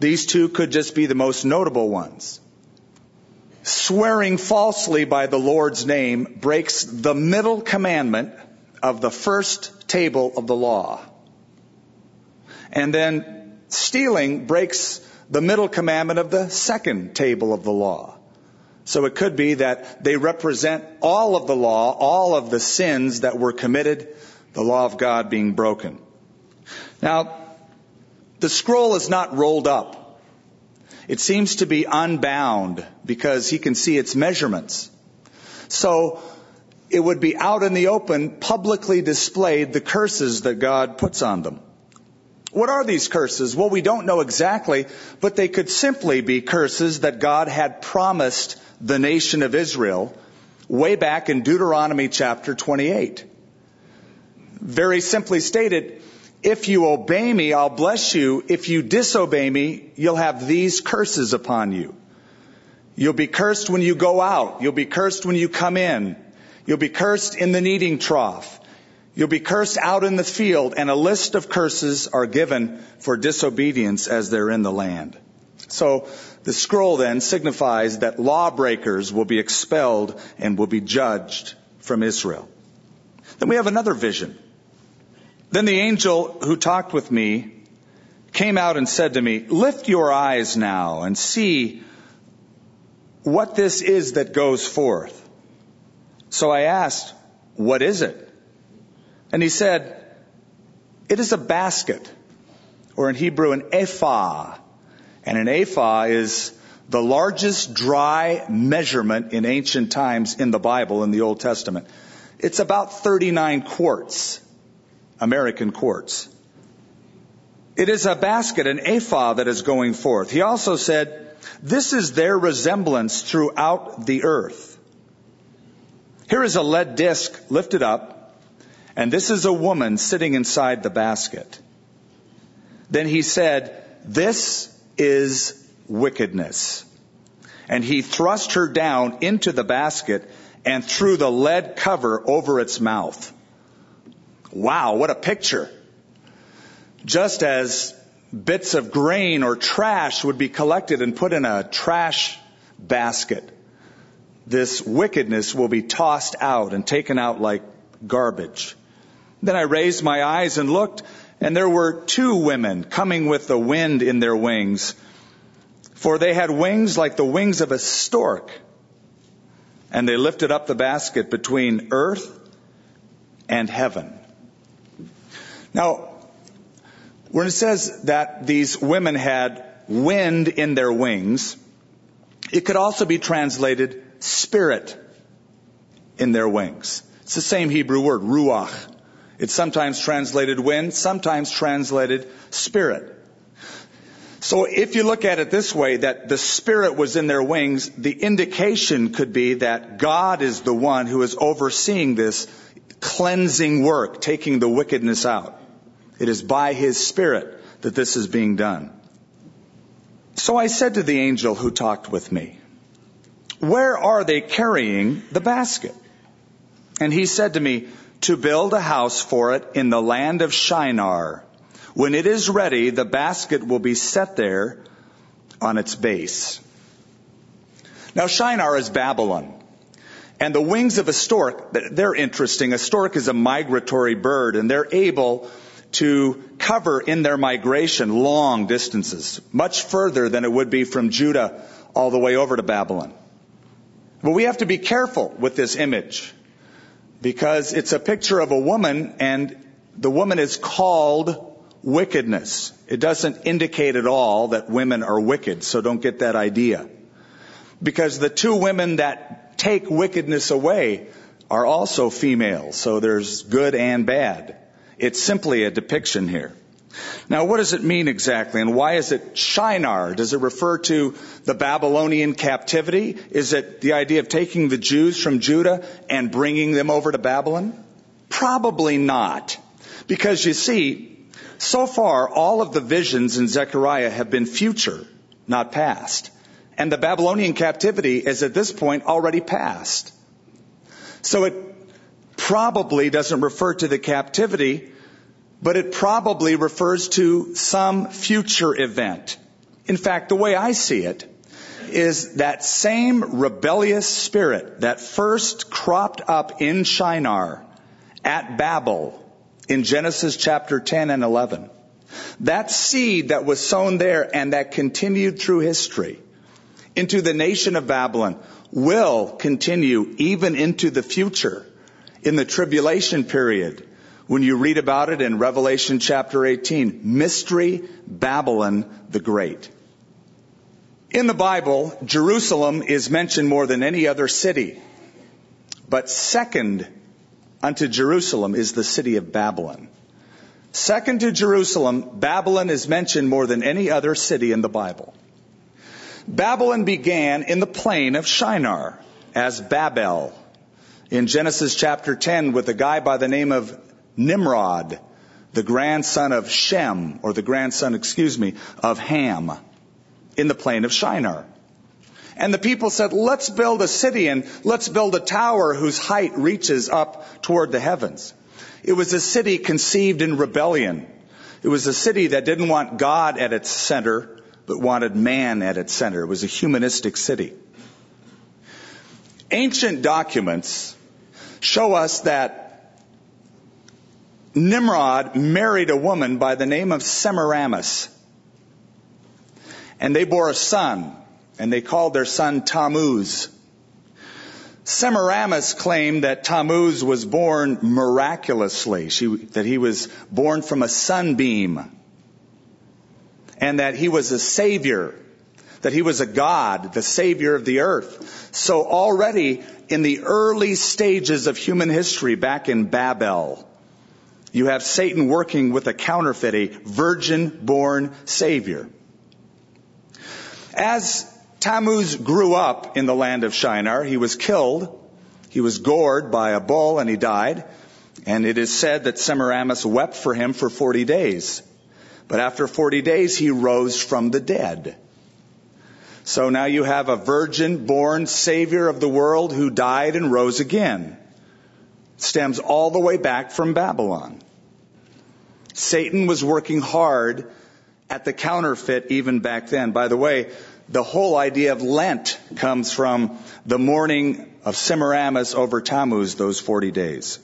These 0.00 0.26
two 0.26 0.48
could 0.48 0.70
just 0.70 0.94
be 0.94 1.06
the 1.06 1.14
most 1.14 1.44
notable 1.44 1.88
ones. 1.88 2.40
Swearing 3.62 4.36
falsely 4.36 5.04
by 5.04 5.26
the 5.26 5.38
Lord's 5.38 5.86
name 5.86 6.38
breaks 6.40 6.84
the 6.84 7.14
middle 7.14 7.60
commandment 7.60 8.34
of 8.82 9.00
the 9.00 9.10
first 9.10 9.88
table 9.88 10.32
of 10.36 10.46
the 10.46 10.54
law. 10.54 11.00
And 12.72 12.92
then 12.92 13.58
stealing 13.68 14.46
breaks 14.46 15.00
the 15.34 15.40
middle 15.40 15.68
commandment 15.68 16.20
of 16.20 16.30
the 16.30 16.48
second 16.48 17.16
table 17.16 17.52
of 17.52 17.64
the 17.64 17.72
law. 17.72 18.16
So 18.84 19.04
it 19.04 19.16
could 19.16 19.34
be 19.34 19.54
that 19.54 20.04
they 20.04 20.16
represent 20.16 20.84
all 21.00 21.34
of 21.34 21.48
the 21.48 21.56
law, 21.56 21.90
all 21.90 22.36
of 22.36 22.50
the 22.50 22.60
sins 22.60 23.22
that 23.22 23.36
were 23.36 23.52
committed, 23.52 24.14
the 24.52 24.62
law 24.62 24.84
of 24.84 24.96
God 24.96 25.30
being 25.30 25.54
broken. 25.54 25.98
Now, 27.02 27.36
the 28.38 28.48
scroll 28.48 28.94
is 28.94 29.08
not 29.08 29.36
rolled 29.36 29.66
up. 29.66 30.20
It 31.08 31.18
seems 31.18 31.56
to 31.56 31.66
be 31.66 31.84
unbound 31.84 32.86
because 33.04 33.50
he 33.50 33.58
can 33.58 33.74
see 33.74 33.98
its 33.98 34.14
measurements. 34.14 34.88
So 35.66 36.22
it 36.90 37.00
would 37.00 37.18
be 37.18 37.36
out 37.36 37.64
in 37.64 37.74
the 37.74 37.88
open, 37.88 38.38
publicly 38.38 39.02
displayed 39.02 39.72
the 39.72 39.80
curses 39.80 40.42
that 40.42 40.60
God 40.60 40.96
puts 40.96 41.22
on 41.22 41.42
them. 41.42 41.58
What 42.54 42.70
are 42.70 42.84
these 42.84 43.08
curses? 43.08 43.56
Well, 43.56 43.68
we 43.68 43.82
don't 43.82 44.06
know 44.06 44.20
exactly, 44.20 44.86
but 45.20 45.34
they 45.34 45.48
could 45.48 45.68
simply 45.68 46.20
be 46.20 46.40
curses 46.40 47.00
that 47.00 47.18
God 47.18 47.48
had 47.48 47.82
promised 47.82 48.60
the 48.80 49.00
nation 49.00 49.42
of 49.42 49.56
Israel 49.56 50.16
way 50.68 50.94
back 50.94 51.28
in 51.28 51.42
Deuteronomy 51.42 52.08
chapter 52.08 52.54
28. 52.54 53.24
Very 54.60 55.00
simply 55.00 55.40
stated, 55.40 56.00
if 56.44 56.68
you 56.68 56.86
obey 56.86 57.32
me, 57.32 57.52
I'll 57.52 57.70
bless 57.70 58.14
you. 58.14 58.44
If 58.46 58.68
you 58.68 58.82
disobey 58.82 59.50
me, 59.50 59.90
you'll 59.96 60.14
have 60.14 60.46
these 60.46 60.80
curses 60.80 61.34
upon 61.34 61.72
you. 61.72 61.92
You'll 62.94 63.14
be 63.14 63.26
cursed 63.26 63.68
when 63.68 63.82
you 63.82 63.96
go 63.96 64.20
out. 64.20 64.62
You'll 64.62 64.70
be 64.70 64.86
cursed 64.86 65.26
when 65.26 65.34
you 65.34 65.48
come 65.48 65.76
in. 65.76 66.14
You'll 66.66 66.78
be 66.78 66.88
cursed 66.88 67.34
in 67.34 67.50
the 67.50 67.60
kneading 67.60 67.98
trough. 67.98 68.60
You'll 69.14 69.28
be 69.28 69.40
cursed 69.40 69.78
out 69.78 70.02
in 70.02 70.16
the 70.16 70.24
field, 70.24 70.74
and 70.76 70.90
a 70.90 70.94
list 70.94 71.36
of 71.36 71.48
curses 71.48 72.08
are 72.08 72.26
given 72.26 72.78
for 72.98 73.16
disobedience 73.16 74.08
as 74.08 74.28
they're 74.28 74.50
in 74.50 74.62
the 74.62 74.72
land. 74.72 75.16
So 75.68 76.08
the 76.42 76.52
scroll 76.52 76.96
then 76.96 77.20
signifies 77.20 78.00
that 78.00 78.18
lawbreakers 78.18 79.12
will 79.12 79.24
be 79.24 79.38
expelled 79.38 80.20
and 80.38 80.58
will 80.58 80.66
be 80.66 80.80
judged 80.80 81.54
from 81.78 82.02
Israel. 82.02 82.48
Then 83.38 83.48
we 83.48 83.56
have 83.56 83.68
another 83.68 83.94
vision. 83.94 84.36
Then 85.50 85.64
the 85.64 85.78
angel 85.78 86.38
who 86.42 86.56
talked 86.56 86.92
with 86.92 87.10
me 87.10 87.52
came 88.32 88.58
out 88.58 88.76
and 88.76 88.88
said 88.88 89.14
to 89.14 89.22
me, 89.22 89.46
Lift 89.48 89.88
your 89.88 90.12
eyes 90.12 90.56
now 90.56 91.02
and 91.02 91.16
see 91.16 91.82
what 93.22 93.54
this 93.54 93.80
is 93.80 94.14
that 94.14 94.32
goes 94.32 94.66
forth. 94.66 95.20
So 96.30 96.50
I 96.50 96.62
asked, 96.62 97.14
What 97.54 97.80
is 97.80 98.02
it? 98.02 98.33
And 99.34 99.42
he 99.42 99.48
said, 99.48 100.00
It 101.08 101.18
is 101.18 101.32
a 101.32 101.36
basket, 101.36 102.08
or 102.94 103.10
in 103.10 103.16
Hebrew, 103.16 103.50
an 103.50 103.64
ephah. 103.72 104.56
And 105.24 105.36
an 105.36 105.48
ephah 105.48 106.04
is 106.04 106.56
the 106.88 107.02
largest 107.02 107.74
dry 107.74 108.46
measurement 108.48 109.32
in 109.32 109.44
ancient 109.44 109.90
times 109.90 110.36
in 110.38 110.52
the 110.52 110.60
Bible, 110.60 111.02
in 111.02 111.10
the 111.10 111.22
Old 111.22 111.40
Testament. 111.40 111.88
It's 112.38 112.60
about 112.60 112.92
39 112.92 113.62
quarts. 113.62 114.40
American 115.18 115.72
quarts. 115.72 116.28
It 117.74 117.88
is 117.88 118.06
a 118.06 118.14
basket, 118.14 118.68
an 118.68 118.78
ephah 118.78 119.32
that 119.32 119.48
is 119.48 119.62
going 119.62 119.94
forth. 119.94 120.30
He 120.30 120.42
also 120.42 120.76
said, 120.76 121.36
this 121.60 121.92
is 121.92 122.12
their 122.12 122.38
resemblance 122.38 123.22
throughout 123.22 124.06
the 124.06 124.22
earth. 124.22 124.78
Here 126.30 126.44
is 126.44 126.54
a 126.54 126.62
lead 126.62 126.94
disc 126.94 127.50
lifted 127.50 127.82
up, 127.82 128.13
and 128.96 129.12
this 129.12 129.30
is 129.30 129.44
a 129.44 129.52
woman 129.52 129.96
sitting 129.98 130.34
inside 130.34 130.82
the 130.82 130.90
basket. 130.90 131.58
Then 132.90 133.06
he 133.06 133.22
said, 133.22 133.84
this 134.04 134.70
is 134.96 135.54
wickedness. 135.88 136.84
and 137.68 137.84
he 137.84 138.02
thrust 138.02 138.54
her 138.54 138.68
down 138.68 139.18
into 139.20 139.52
the 139.52 139.64
basket 139.64 140.30
and 140.64 140.84
threw 140.84 141.16
the 141.16 141.30
lead 141.30 141.76
cover 141.76 142.22
over 142.28 142.60
its 142.60 142.80
mouth. 142.80 143.32
Wow, 144.52 144.96
what 144.96 145.10
a 145.10 145.14
picture. 145.14 145.70
Just 147.04 147.42
as 147.42 147.94
bits 148.32 148.74
of 148.74 148.90
grain 148.90 149.42
or 149.42 149.56
trash 149.56 150.24
would 150.24 150.38
be 150.38 150.48
collected 150.48 151.02
and 151.02 151.14
put 151.16 151.32
in 151.32 151.44
a 151.44 151.64
trash 151.64 152.38
basket, 152.78 153.50
this 154.46 154.82
wickedness 154.82 155.54
will 155.54 155.68
be 155.68 155.82
tossed 155.82 156.36
out 156.40 156.72
and 156.72 156.86
taken 156.86 157.18
out 157.18 157.40
like 157.40 157.62
garbage. 158.06 158.76
Then 159.44 159.56
I 159.56 159.62
raised 159.62 160.02
my 160.02 160.24
eyes 160.24 160.56
and 160.56 160.72
looked, 160.72 161.02
and 161.38 161.54
there 161.54 161.68
were 161.68 162.00
two 162.06 162.36
women 162.36 162.82
coming 162.82 163.26
with 163.26 163.46
the 163.46 163.58
wind 163.58 164.00
in 164.00 164.18
their 164.18 164.34
wings, 164.34 164.94
for 165.92 166.16
they 166.16 166.32
had 166.32 166.50
wings 166.50 166.96
like 166.96 167.16
the 167.16 167.26
wings 167.26 167.60
of 167.60 167.70
a 167.70 167.78
stork. 167.78 168.50
And 169.90 170.08
they 170.08 170.16
lifted 170.16 170.50
up 170.50 170.66
the 170.66 170.74
basket 170.74 171.30
between 171.30 171.88
earth 171.90 172.40
and 173.46 173.68
heaven. 173.68 174.18
Now, 175.74 176.14
when 177.30 177.46
it 177.46 177.50
says 177.50 178.04
that 178.04 178.46
these 178.46 178.80
women 178.80 179.14
had 179.14 179.62
wind 179.88 180.48
in 180.48 180.74
their 180.74 180.90
wings, 180.90 181.58
it 182.50 182.62
could 182.62 182.76
also 182.76 183.04
be 183.04 183.18
translated 183.18 184.02
spirit 184.20 184.96
in 186.16 186.32
their 186.32 186.48
wings. 186.48 187.02
It's 187.24 187.34
the 187.34 187.42
same 187.42 187.68
Hebrew 187.68 188.00
word, 188.00 188.22
ruach. 188.22 188.93
It's 189.38 189.52
sometimes 189.52 190.00
translated 190.00 190.60
wind, 190.60 190.94
sometimes 190.94 191.50
translated 191.50 192.28
spirit. 192.50 193.10
So 194.40 194.66
if 194.66 194.94
you 194.94 195.04
look 195.04 195.24
at 195.24 195.38
it 195.38 195.50
this 195.50 195.74
way, 195.74 195.96
that 195.96 196.28
the 196.28 196.36
spirit 196.36 196.96
was 196.96 197.16
in 197.16 197.26
their 197.26 197.42
wings, 197.42 197.88
the 197.88 198.12
indication 198.12 199.12
could 199.12 199.32
be 199.32 199.54
that 199.54 199.98
God 199.98 200.42
is 200.42 200.60
the 200.60 200.74
one 200.74 201.06
who 201.06 201.22
is 201.22 201.34
overseeing 201.38 202.14
this 202.14 202.46
cleansing 203.00 203.82
work, 203.82 204.20
taking 204.20 204.58
the 204.58 204.68
wickedness 204.68 205.24
out. 205.24 205.58
It 206.18 206.28
is 206.28 206.42
by 206.42 206.74
his 206.74 207.04
spirit 207.04 207.58
that 207.80 207.94
this 207.94 208.16
is 208.16 208.26
being 208.26 208.56
done. 208.56 208.92
So 210.36 210.56
I 210.56 210.66
said 210.66 210.94
to 210.94 211.02
the 211.02 211.20
angel 211.20 211.54
who 211.54 211.70
talked 211.70 212.10
with 212.12 212.30
me, 212.30 212.58
where 213.60 213.96
are 213.96 214.24
they 214.24 214.40
carrying 214.40 215.22
the 215.32 215.40
basket? 215.40 215.94
And 217.00 217.12
he 217.12 217.26
said 217.26 217.54
to 217.54 217.60
me, 217.60 217.88
to 218.24 218.38
build 218.38 218.72
a 218.72 218.80
house 218.80 219.20
for 219.20 219.54
it 219.54 219.64
in 219.74 219.90
the 219.90 220.00
land 220.00 220.40
of 220.40 220.52
Shinar. 220.52 221.44
When 221.92 222.14
it 222.14 222.26
is 222.26 222.48
ready, 222.48 222.88
the 222.88 223.04
basket 223.04 223.66
will 223.66 223.78
be 223.78 223.94
set 223.94 224.34
there 224.34 224.78
on 225.60 225.76
its 225.76 225.94
base. 225.94 226.58
Now 228.14 228.26
Shinar 228.26 228.78
is 228.78 228.88
Babylon. 228.88 229.52
And 230.40 230.54
the 230.54 230.62
wings 230.62 230.96
of 230.96 231.08
a 231.08 231.12
stork, 231.12 231.72
they're 231.72 232.14
interesting. 232.14 232.72
A 232.72 232.78
stork 232.78 233.14
is 233.16 233.28
a 233.28 233.34
migratory 233.34 234.14
bird 234.14 234.56
and 234.56 234.70
they're 234.70 234.88
able 234.90 235.50
to 235.92 236.42
cover 236.58 237.00
in 237.00 237.22
their 237.22 237.36
migration 237.36 238.22
long 238.22 238.66
distances, 238.66 239.40
much 239.52 239.82
further 239.82 240.30
than 240.30 240.44
it 240.44 240.50
would 240.50 240.70
be 240.70 240.84
from 240.84 241.10
Judah 241.10 241.62
all 241.94 242.10
the 242.10 242.18
way 242.18 242.36
over 242.36 242.56
to 242.56 242.62
Babylon. 242.62 243.12
But 244.22 244.30
we 244.30 244.44
have 244.44 244.58
to 244.58 244.66
be 244.66 244.78
careful 244.78 245.34
with 245.38 245.56
this 245.56 245.76
image 245.76 246.32
because 247.24 247.72
it's 247.72 247.94
a 247.94 247.98
picture 247.98 248.38
of 248.38 248.50
a 248.50 248.58
woman 248.58 249.14
and 249.18 249.56
the 249.96 250.10
woman 250.10 250.38
is 250.38 250.58
called 250.58 251.58
wickedness. 251.82 252.70
It 252.86 253.00
doesn't 253.00 253.46
indicate 253.46 253.96
at 253.96 254.06
all 254.06 254.48
that 254.48 254.68
women 254.68 255.02
are 255.02 255.18
wicked, 255.18 255.64
so 255.64 255.80
don't 255.80 256.02
get 256.02 256.18
that 256.18 256.36
idea. 256.36 256.86
Because 257.82 258.18
the 258.18 258.28
two 258.28 258.56
women 258.56 258.96
that 258.96 259.56
take 259.56 259.88
wickedness 259.88 260.50
away 260.50 261.06
are 261.50 261.64
also 261.64 262.10
female, 262.10 262.72
so 262.72 263.00
there's 263.00 263.42
good 263.42 263.74
and 263.74 264.04
bad. 264.04 264.58
It's 264.98 265.22
simply 265.22 265.64
a 265.64 265.70
depiction 265.70 266.28
here. 266.28 266.54
Now, 267.28 267.44
what 267.44 267.56
does 267.56 267.72
it 267.72 267.82
mean 267.82 268.08
exactly, 268.08 268.60
and 268.60 268.74
why 268.74 268.94
is 268.94 269.12
it 269.12 269.36
Shinar? 269.36 270.14
Does 270.14 270.32
it 270.32 270.40
refer 270.40 270.78
to 270.78 271.14
the 271.44 271.54
Babylonian 271.54 272.34
captivity? 272.34 273.16
Is 273.30 273.52
it 273.52 273.80
the 273.80 273.94
idea 273.94 274.20
of 274.20 274.28
taking 274.28 274.68
the 274.68 274.78
Jews 274.78 275.22
from 275.22 275.40
Judah 275.40 275.84
and 276.08 276.30
bringing 276.30 276.72
them 276.72 276.90
over 276.90 277.10
to 277.10 277.18
Babylon? 277.18 277.84
Probably 278.28 278.98
not. 278.98 279.56
Because 280.06 280.44
you 280.44 280.52
see, 280.52 281.26
so 281.58 281.86
far, 281.86 282.28
all 282.28 282.60
of 282.60 282.72
the 282.72 282.80
visions 282.80 283.38
in 283.38 283.48
Zechariah 283.48 284.10
have 284.10 284.30
been 284.30 284.46
future, 284.46 285.06
not 285.46 285.72
past. 285.72 286.30
And 286.76 286.90
the 286.90 286.98
Babylonian 286.98 287.54
captivity 287.54 288.18
is 288.18 288.42
at 288.42 288.54
this 288.54 288.72
point 288.72 289.04
already 289.04 289.40
past. 289.40 290.12
So 291.22 291.44
it 291.44 291.54
probably 292.36 293.10
doesn't 293.10 293.40
refer 293.40 293.74
to 293.74 293.88
the 293.88 293.98
captivity, 293.98 294.92
but 295.64 295.78
it 295.78 295.92
probably 295.92 296.56
refers 296.56 297.08
to 297.08 297.54
some 297.54 298.10
future 298.10 298.78
event. 298.78 299.38
In 299.86 299.96
fact, 299.96 300.28
the 300.28 300.36
way 300.36 300.54
I 300.54 300.72
see 300.72 301.06
it 301.06 301.24
is 301.88 302.34
that 302.34 302.62
same 302.62 303.38
rebellious 303.40 304.06
spirit 304.06 304.82
that 304.82 305.00
first 305.00 305.70
cropped 305.70 306.20
up 306.28 306.60
in 306.60 306.84
Shinar 306.84 307.64
at 308.22 308.58
Babel 308.58 309.18
in 309.66 309.84
Genesis 309.84 310.36
chapter 310.36 310.80
10 310.80 311.08
and 311.08 311.24
11. 311.24 311.70
That 312.40 312.70
seed 312.70 313.30
that 313.30 313.46
was 313.46 313.58
sown 313.58 313.96
there 313.96 314.36
and 314.36 314.52
that 314.52 314.72
continued 314.72 315.38
through 315.38 315.60
history 315.60 316.18
into 316.94 317.22
the 317.22 317.32
nation 317.32 317.74
of 317.76 317.86
Babylon 317.86 318.38
will 318.70 319.30
continue 319.30 320.14
even 320.18 320.56
into 320.56 320.90
the 320.90 321.02
future 321.02 321.64
in 322.22 322.36
the 322.36 322.44
tribulation 322.44 323.24
period 323.24 323.88
when 324.26 324.42
you 324.42 324.56
read 324.56 324.78
about 324.78 325.10
it 325.10 325.20
in 325.20 325.38
Revelation 325.38 325.98
chapter 325.98 326.44
18. 326.46 327.00
Mystery 327.04 327.82
Babylon 328.06 329.06
the 329.10 329.20
Great. 329.20 329.70
In 331.10 331.26
the 331.26 331.34
Bible, 331.34 331.96
Jerusalem 332.04 332.82
is 332.82 333.10
mentioned 333.10 333.48
more 333.48 333.66
than 333.66 333.82
any 333.82 334.06
other 334.08 334.26
city. 334.26 334.80
But 335.88 336.10
second 336.10 336.88
unto 337.62 337.86
Jerusalem 337.86 338.54
is 338.54 338.72
the 338.72 338.82
city 338.82 339.16
of 339.16 339.30
Babylon. 339.30 339.88
Second 340.72 341.20
to 341.20 341.30
Jerusalem, 341.30 342.18
Babylon 342.18 342.68
is 342.68 342.88
mentioned 342.88 343.28
more 343.28 343.46
than 343.46 343.62
any 343.62 343.90
other 343.90 344.14
city 344.14 344.50
in 344.50 344.60
the 344.60 344.68
Bible. 344.68 345.14
Babylon 346.26 346.84
began 346.84 347.42
in 347.44 347.60
the 347.60 347.66
plain 347.66 348.16
of 348.16 348.26
Shinar 348.26 348.98
as 349.34 349.60
Babel 349.60 350.32
in 351.10 351.26
Genesis 351.26 351.74
chapter 351.76 352.16
10 352.16 352.52
with 352.52 352.68
a 352.68 352.74
guy 352.74 352.98
by 352.98 353.18
the 353.18 353.28
name 353.28 353.52
of 353.52 353.78
Nimrod, 354.16 355.00
the 355.52 355.62
grandson 355.62 356.32
of 356.32 356.50
Shem, 356.50 357.20
or 357.22 357.32
the 357.32 357.42
grandson, 357.42 357.94
excuse 357.94 358.38
me, 358.38 358.54
of 358.82 358.98
Ham, 358.98 359.52
in 360.36 360.48
the 360.48 360.54
plain 360.54 360.84
of 360.84 360.92
Shinar. 360.92 361.46
And 362.36 362.52
the 362.52 362.58
people 362.58 362.90
said, 362.90 363.12
let's 363.12 363.48
build 363.48 363.80
a 363.82 363.88
city 363.88 364.28
and 364.28 364.48
let's 364.64 364.88
build 364.88 365.14
a 365.14 365.20
tower 365.20 365.74
whose 365.74 365.98
height 365.98 366.36
reaches 366.36 366.88
up 366.88 367.42
toward 367.42 367.70
the 367.70 367.78
heavens. 367.78 368.34
It 368.82 368.92
was 368.94 369.12
a 369.12 369.20
city 369.20 369.58
conceived 369.58 370.20
in 370.20 370.36
rebellion. 370.36 371.06
It 371.62 371.68
was 371.68 371.86
a 371.86 371.94
city 371.94 372.28
that 372.28 372.44
didn't 372.44 372.68
want 372.68 372.98
God 372.98 373.38
at 373.38 373.52
its 373.52 373.70
center, 373.70 374.42
but 374.66 374.80
wanted 374.80 375.14
man 375.14 375.62
at 375.62 375.78
its 375.78 375.92
center. 375.92 376.22
It 376.22 376.26
was 376.26 376.42
a 376.42 376.48
humanistic 376.48 377.16
city. 377.16 377.52
Ancient 379.50 380.02
documents 380.02 380.96
show 381.60 381.94
us 381.94 382.20
that 382.20 382.63
Nimrod 384.54 385.34
married 385.34 385.90
a 385.90 385.96
woman 385.96 386.38
by 386.38 386.54
the 386.54 386.66
name 386.66 386.92
of 386.92 387.02
Semiramis. 387.02 388.08
And 389.98 390.14
they 390.14 390.24
bore 390.24 390.48
a 390.48 390.54
son, 390.54 391.16
and 391.58 391.72
they 391.72 391.80
called 391.80 392.14
their 392.14 392.24
son 392.24 392.64
Tammuz. 392.64 393.48
Semiramis 394.84 395.72
claimed 395.72 396.24
that 396.24 396.44
Tammuz 396.44 397.02
was 397.02 397.24
born 397.24 397.78
miraculously, 397.82 399.08
she, 399.08 399.26
that 399.26 399.64
he 399.64 399.78
was 399.78 400.08
born 400.30 400.62
from 400.62 400.82
a 400.82 400.88
sunbeam, 400.88 401.90
and 403.58 403.80
that 403.80 403.94
he 403.94 404.08
was 404.08 404.30
a 404.30 404.38
savior, 404.38 405.14
that 405.80 405.94
he 405.94 406.02
was 406.02 406.20
a 406.20 406.26
god, 406.26 406.92
the 406.92 407.02
savior 407.02 407.54
of 407.54 407.64
the 407.64 407.80
earth. 407.80 408.50
So 408.54 408.86
already 408.86 409.62
in 409.88 410.02
the 410.02 410.20
early 410.20 410.74
stages 410.74 411.46
of 411.46 411.56
human 411.56 411.88
history 411.88 412.34
back 412.34 412.68
in 412.68 412.84
Babel, 412.84 413.66
you 414.54 414.66
have 414.66 414.82
Satan 414.82 415.28
working 415.28 415.72
with 415.72 415.86
a 415.86 415.92
counterfeit, 415.92 416.54
a 416.54 416.66
virgin 416.68 417.50
born 417.50 418.14
savior. 418.24 418.88
As 420.72 421.30
Tammuz 421.64 422.16
grew 422.16 422.54
up 422.54 422.98
in 422.98 423.06
the 423.06 423.14
land 423.14 423.42
of 423.42 423.54
Shinar. 423.54 424.04
He 424.04 424.18
was 424.18 424.36
killed. 424.36 425.00
He 425.48 425.62
was 425.62 425.78
gored 425.78 426.30
by 426.30 426.50
a 426.50 426.60
bull 426.60 426.98
and 426.98 427.08
he 427.08 427.16
died. 427.16 427.64
And 428.26 428.44
it 428.44 428.58
is 428.58 428.70
said 428.70 429.04
that 429.04 429.18
Semiramis 429.18 429.86
wept 429.86 430.14
for 430.14 430.34
him 430.34 430.52
for 430.52 430.68
40 430.68 431.06
days. 431.06 431.62
But 432.28 432.38
after 432.38 432.68
40 432.68 433.00
days, 433.00 433.38
he 433.38 433.48
rose 433.48 434.02
from 434.02 434.30
the 434.30 434.40
dead. 434.40 434.96
So 436.24 436.50
now 436.50 436.66
you 436.66 436.84
have 436.84 437.08
a 437.08 437.16
virgin 437.16 437.86
born 437.86 438.26
savior 438.26 438.86
of 438.86 439.00
the 439.00 439.08
world 439.08 439.50
who 439.50 439.70
died 439.70 440.16
and 440.16 440.30
rose 440.30 440.60
again. 440.60 441.16
stems 442.18 442.58
all 442.58 442.90
the 442.90 443.00
way 443.00 443.16
back 443.16 443.52
from 443.52 443.72
Babylon. 443.72 444.43
Satan 445.74 446.26
was 446.26 446.42
working 446.42 446.80
hard 446.80 447.50
at 448.08 448.24
the 448.24 448.32
counterfeit 448.32 449.06
even 449.10 449.40
back 449.40 449.68
then. 449.68 449.90
By 449.90 450.08
the 450.08 450.16
way, 450.16 450.52
the 450.88 451.02
whole 451.02 451.36
idea 451.36 451.72
of 451.72 451.82
Lent 451.82 452.38
comes 452.56 452.92
from 452.92 453.38
the 453.66 453.78
mourning 453.78 454.54
of 454.64 454.76
Semiramis 454.76 455.54
over 455.54 455.80
Tammuz, 455.80 456.36
those 456.36 456.60
40 456.60 456.92
days. 456.92 457.38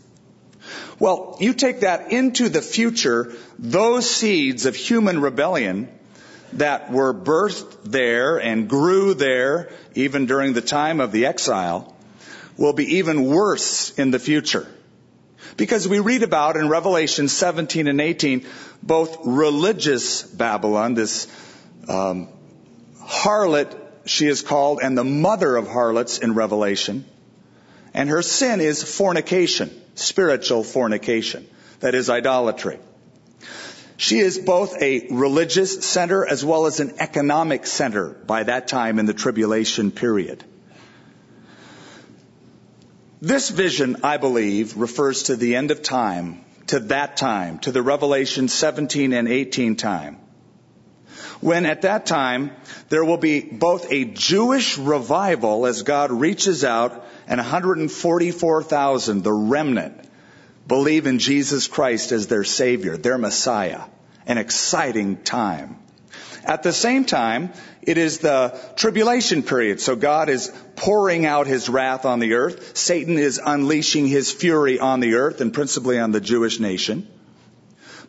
Well, 0.99 1.37
you 1.41 1.55
take 1.55 1.81
that 1.81 2.13
into 2.13 2.49
the 2.49 2.63
future, 2.63 3.33
those 3.59 4.09
seeds 4.09 4.67
of 4.67 4.77
human 4.77 5.21
rebellion 5.21 5.89
that 6.53 6.93
were 6.93 7.15
birthed 7.15 7.85
there 7.85 8.39
and 8.39 8.69
grew 8.69 9.15
there 9.15 9.71
even 9.95 10.27
during 10.27 10.53
the 10.53 10.61
time 10.61 11.01
of 11.01 11.13
the 11.13 11.27
exile 11.27 11.97
will 12.57 12.75
be 12.75 12.97
even 12.97 13.25
worse 13.25 13.91
in 13.99 14.11
the 14.11 14.19
future. 14.19 14.67
Because 15.57 15.87
we 15.89 15.99
read 15.99 16.23
about 16.23 16.57
in 16.57 16.69
Revelation 16.69 17.29
17 17.29 17.87
and 17.87 18.01
18 18.01 18.47
both 18.83 19.19
religious 19.25 20.23
Babylon, 20.23 20.95
this 20.95 21.27
um, 21.89 22.29
harlot 22.99 23.77
she 24.07 24.27
is 24.27 24.43
called, 24.43 24.81
and 24.83 24.97
the 24.97 25.05
mother 25.05 25.57
of 25.57 25.69
harlots 25.69 26.19
in 26.19 26.35
Revelation, 26.35 27.05
and 27.95 28.09
her 28.09 28.23
sin 28.23 28.61
is 28.61 28.83
fornication, 28.83 29.71
spiritual 29.95 30.65
fornication, 30.65 31.47
that 31.81 31.95
is 31.95 32.09
idolatry. 32.09 32.79
She 33.97 34.19
is 34.19 34.39
both 34.39 34.81
a 34.81 35.09
religious 35.11 35.85
center 35.85 36.27
as 36.27 36.43
well 36.43 36.67
as 36.67 36.81
an 36.81 36.95
economic 36.99 37.67
center 37.67 38.09
by 38.09 38.45
that 38.45 38.69
time 38.69 38.99
in 38.99 39.05
the 39.05 39.13
tribulation 39.13 39.91
period. 39.91 40.43
This 43.23 43.51
vision, 43.51 43.99
I 44.03 44.17
believe, 44.17 44.77
refers 44.77 45.25
to 45.25 45.37
the 45.37 45.57
end 45.57 45.71
of 45.71 45.83
time, 45.83 46.43
to 46.69 46.81
that 46.81 47.19
time, 47.19 47.59
to 47.61 47.73
the 47.73 47.83
Revelation 47.83 48.49
17 48.49 49.13
and 49.13 49.29
18 49.29 49.77
time. 49.77 50.19
When 51.41 51.67
at 51.67 51.83
that 51.83 52.07
time, 52.07 52.53
there 52.89 53.05
will 53.05 53.19
be 53.19 53.41
both 53.41 53.93
a 53.93 54.07
Jewish 54.07 54.79
revival 54.79 55.67
as 55.67 55.83
God 55.83 56.11
reaches 56.11 56.65
out 56.65 57.07
and 57.27 57.39
144,000, 57.39 59.23
the 59.23 59.33
remnant, 59.33 60.01
believe 60.67 61.07
in 61.07 61.19
Jesus 61.19 61.69
Christ 61.69 62.13
as 62.13 62.27
their 62.27 62.45
Savior, 62.45 62.97
their 62.97 63.19
Messiah. 63.19 63.83
An 64.27 64.39
exciting 64.39 65.23
time. 65.23 65.77
At 66.45 66.63
the 66.63 66.73
same 66.73 67.05
time, 67.05 67.53
it 67.83 67.99
is 67.99 68.19
the 68.19 68.59
tribulation 68.77 69.43
period. 69.43 69.81
So 69.81 69.97
God 69.97 70.29
is 70.29 70.53
pouring 70.77 71.27
out 71.27 71.47
his 71.47 71.69
wrath 71.69 72.05
on 72.05 72.21
the 72.21 72.35
earth. 72.35 72.77
Satan 72.77 73.19
is 73.19 73.41
unleashing 73.45 74.07
his 74.07 74.33
fury 74.33 74.79
on 74.79 75.01
the 75.01 75.15
earth 75.15 75.41
and 75.41 75.53
principally 75.53 75.99
on 75.99 76.13
the 76.13 76.21
Jewish 76.21 76.61
nation. 76.61 77.09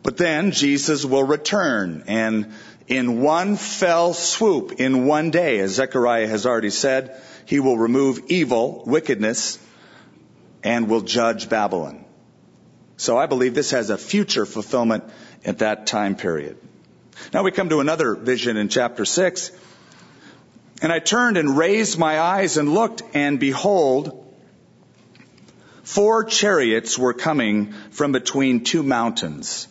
But 0.02 0.16
then 0.16 0.50
Jesus 0.50 1.04
will 1.04 1.24
return 1.24 2.04
and 2.06 2.52
in 2.88 3.22
one 3.22 3.56
fell 3.56 4.12
swoop, 4.12 4.72
in 4.72 5.06
one 5.06 5.30
day, 5.30 5.60
as 5.60 5.72
Zechariah 5.72 6.26
has 6.26 6.46
already 6.46 6.70
said, 6.70 7.20
he 7.46 7.60
will 7.60 7.78
remove 7.78 8.24
evil, 8.28 8.82
wickedness, 8.84 9.58
and 10.62 10.88
will 10.88 11.00
judge 11.00 11.48
Babylon. 11.48 12.04
So 12.96 13.16
I 13.16 13.26
believe 13.26 13.54
this 13.54 13.70
has 13.70 13.90
a 13.90 13.98
future 13.98 14.46
fulfillment 14.46 15.04
at 15.44 15.58
that 15.58 15.86
time 15.86 16.16
period. 16.16 16.58
Now 17.32 17.42
we 17.42 17.50
come 17.50 17.68
to 17.68 17.80
another 17.80 18.14
vision 18.14 18.56
in 18.56 18.68
chapter 18.68 19.04
6. 19.04 19.50
And 20.82 20.92
I 20.92 20.98
turned 20.98 21.36
and 21.36 21.56
raised 21.56 21.98
my 21.98 22.20
eyes 22.20 22.56
and 22.56 22.74
looked, 22.74 23.02
and 23.14 23.38
behold, 23.38 24.34
four 25.84 26.24
chariots 26.24 26.98
were 26.98 27.14
coming 27.14 27.72
from 27.90 28.12
between 28.12 28.64
two 28.64 28.82
mountains. 28.82 29.68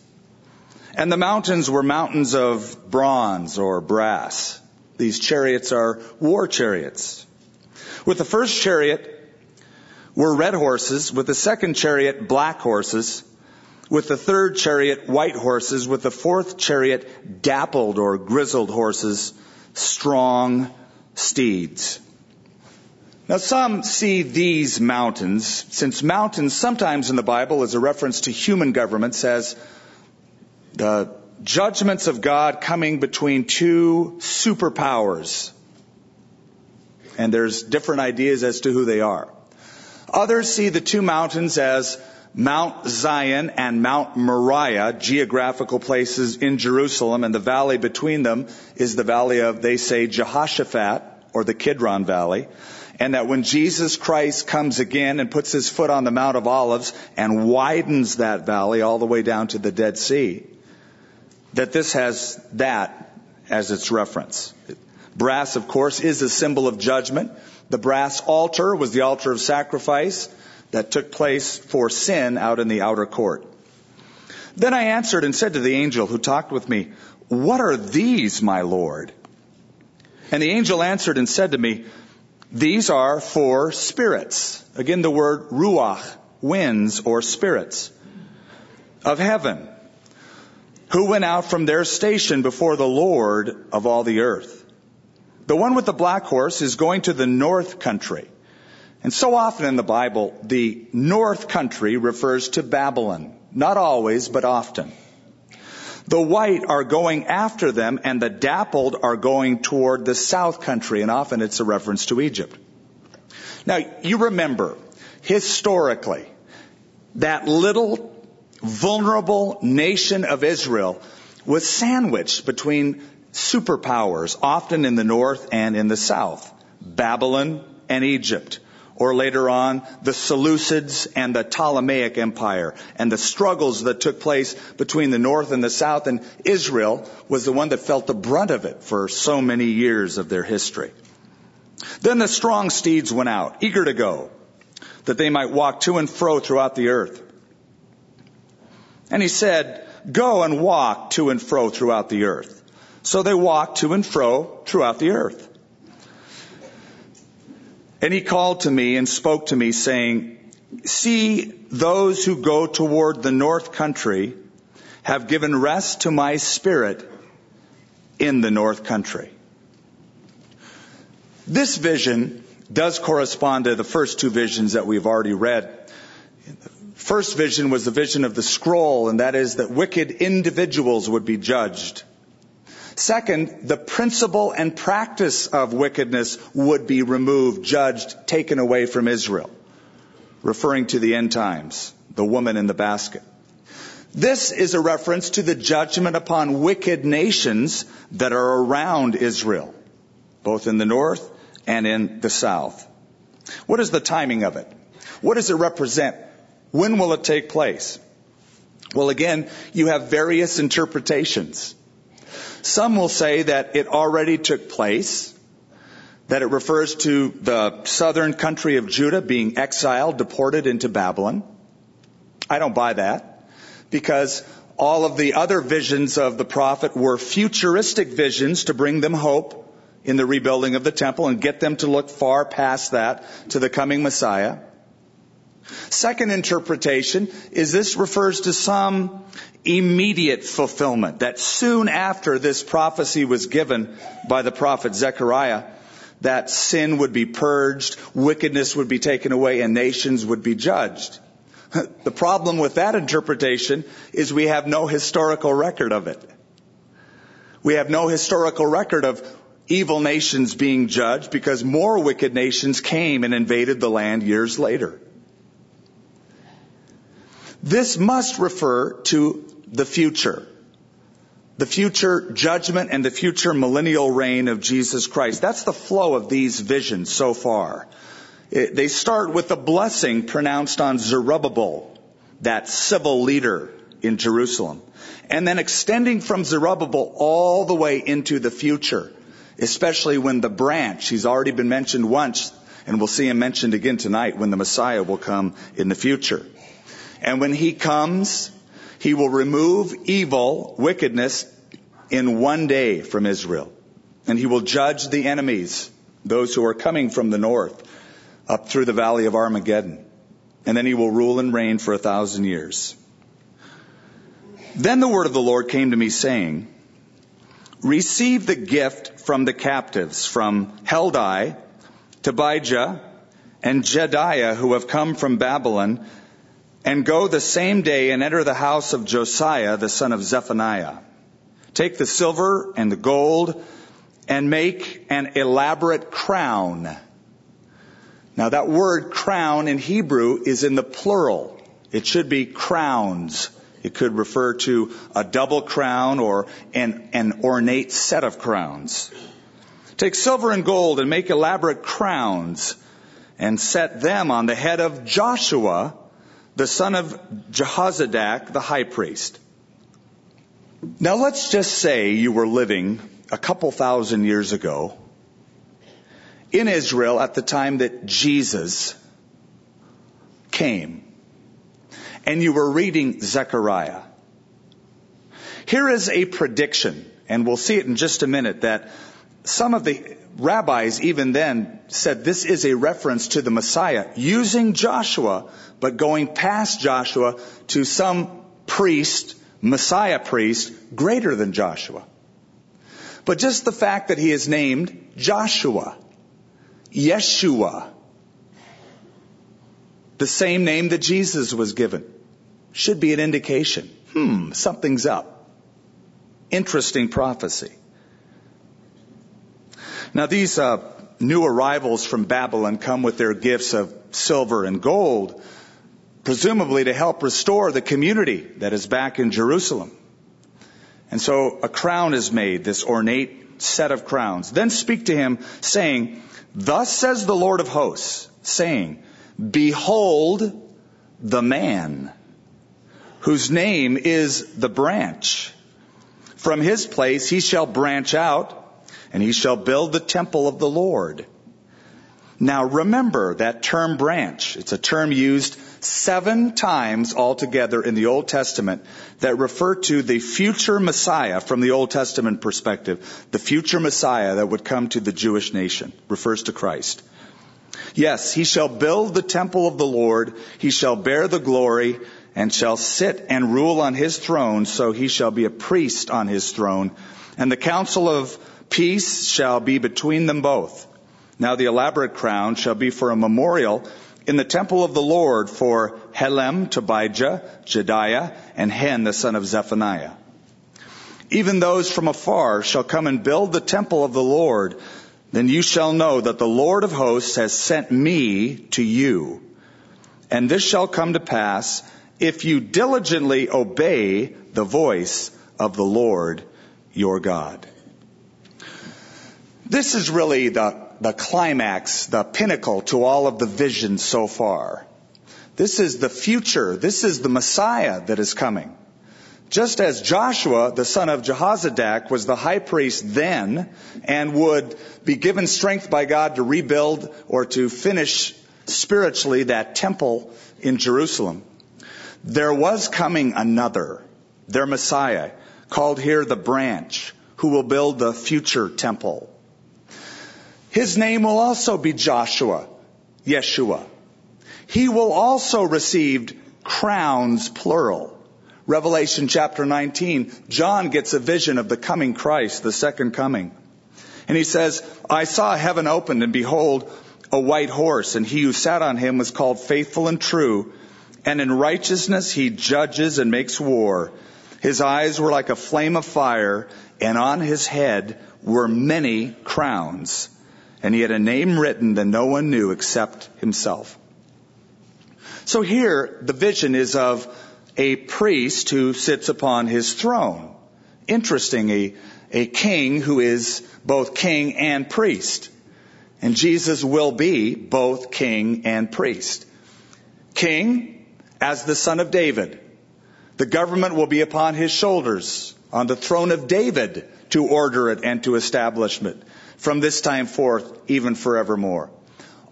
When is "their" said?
91.66-91.84, 140.28-140.44, 413.16-413.34, 524.48-524.66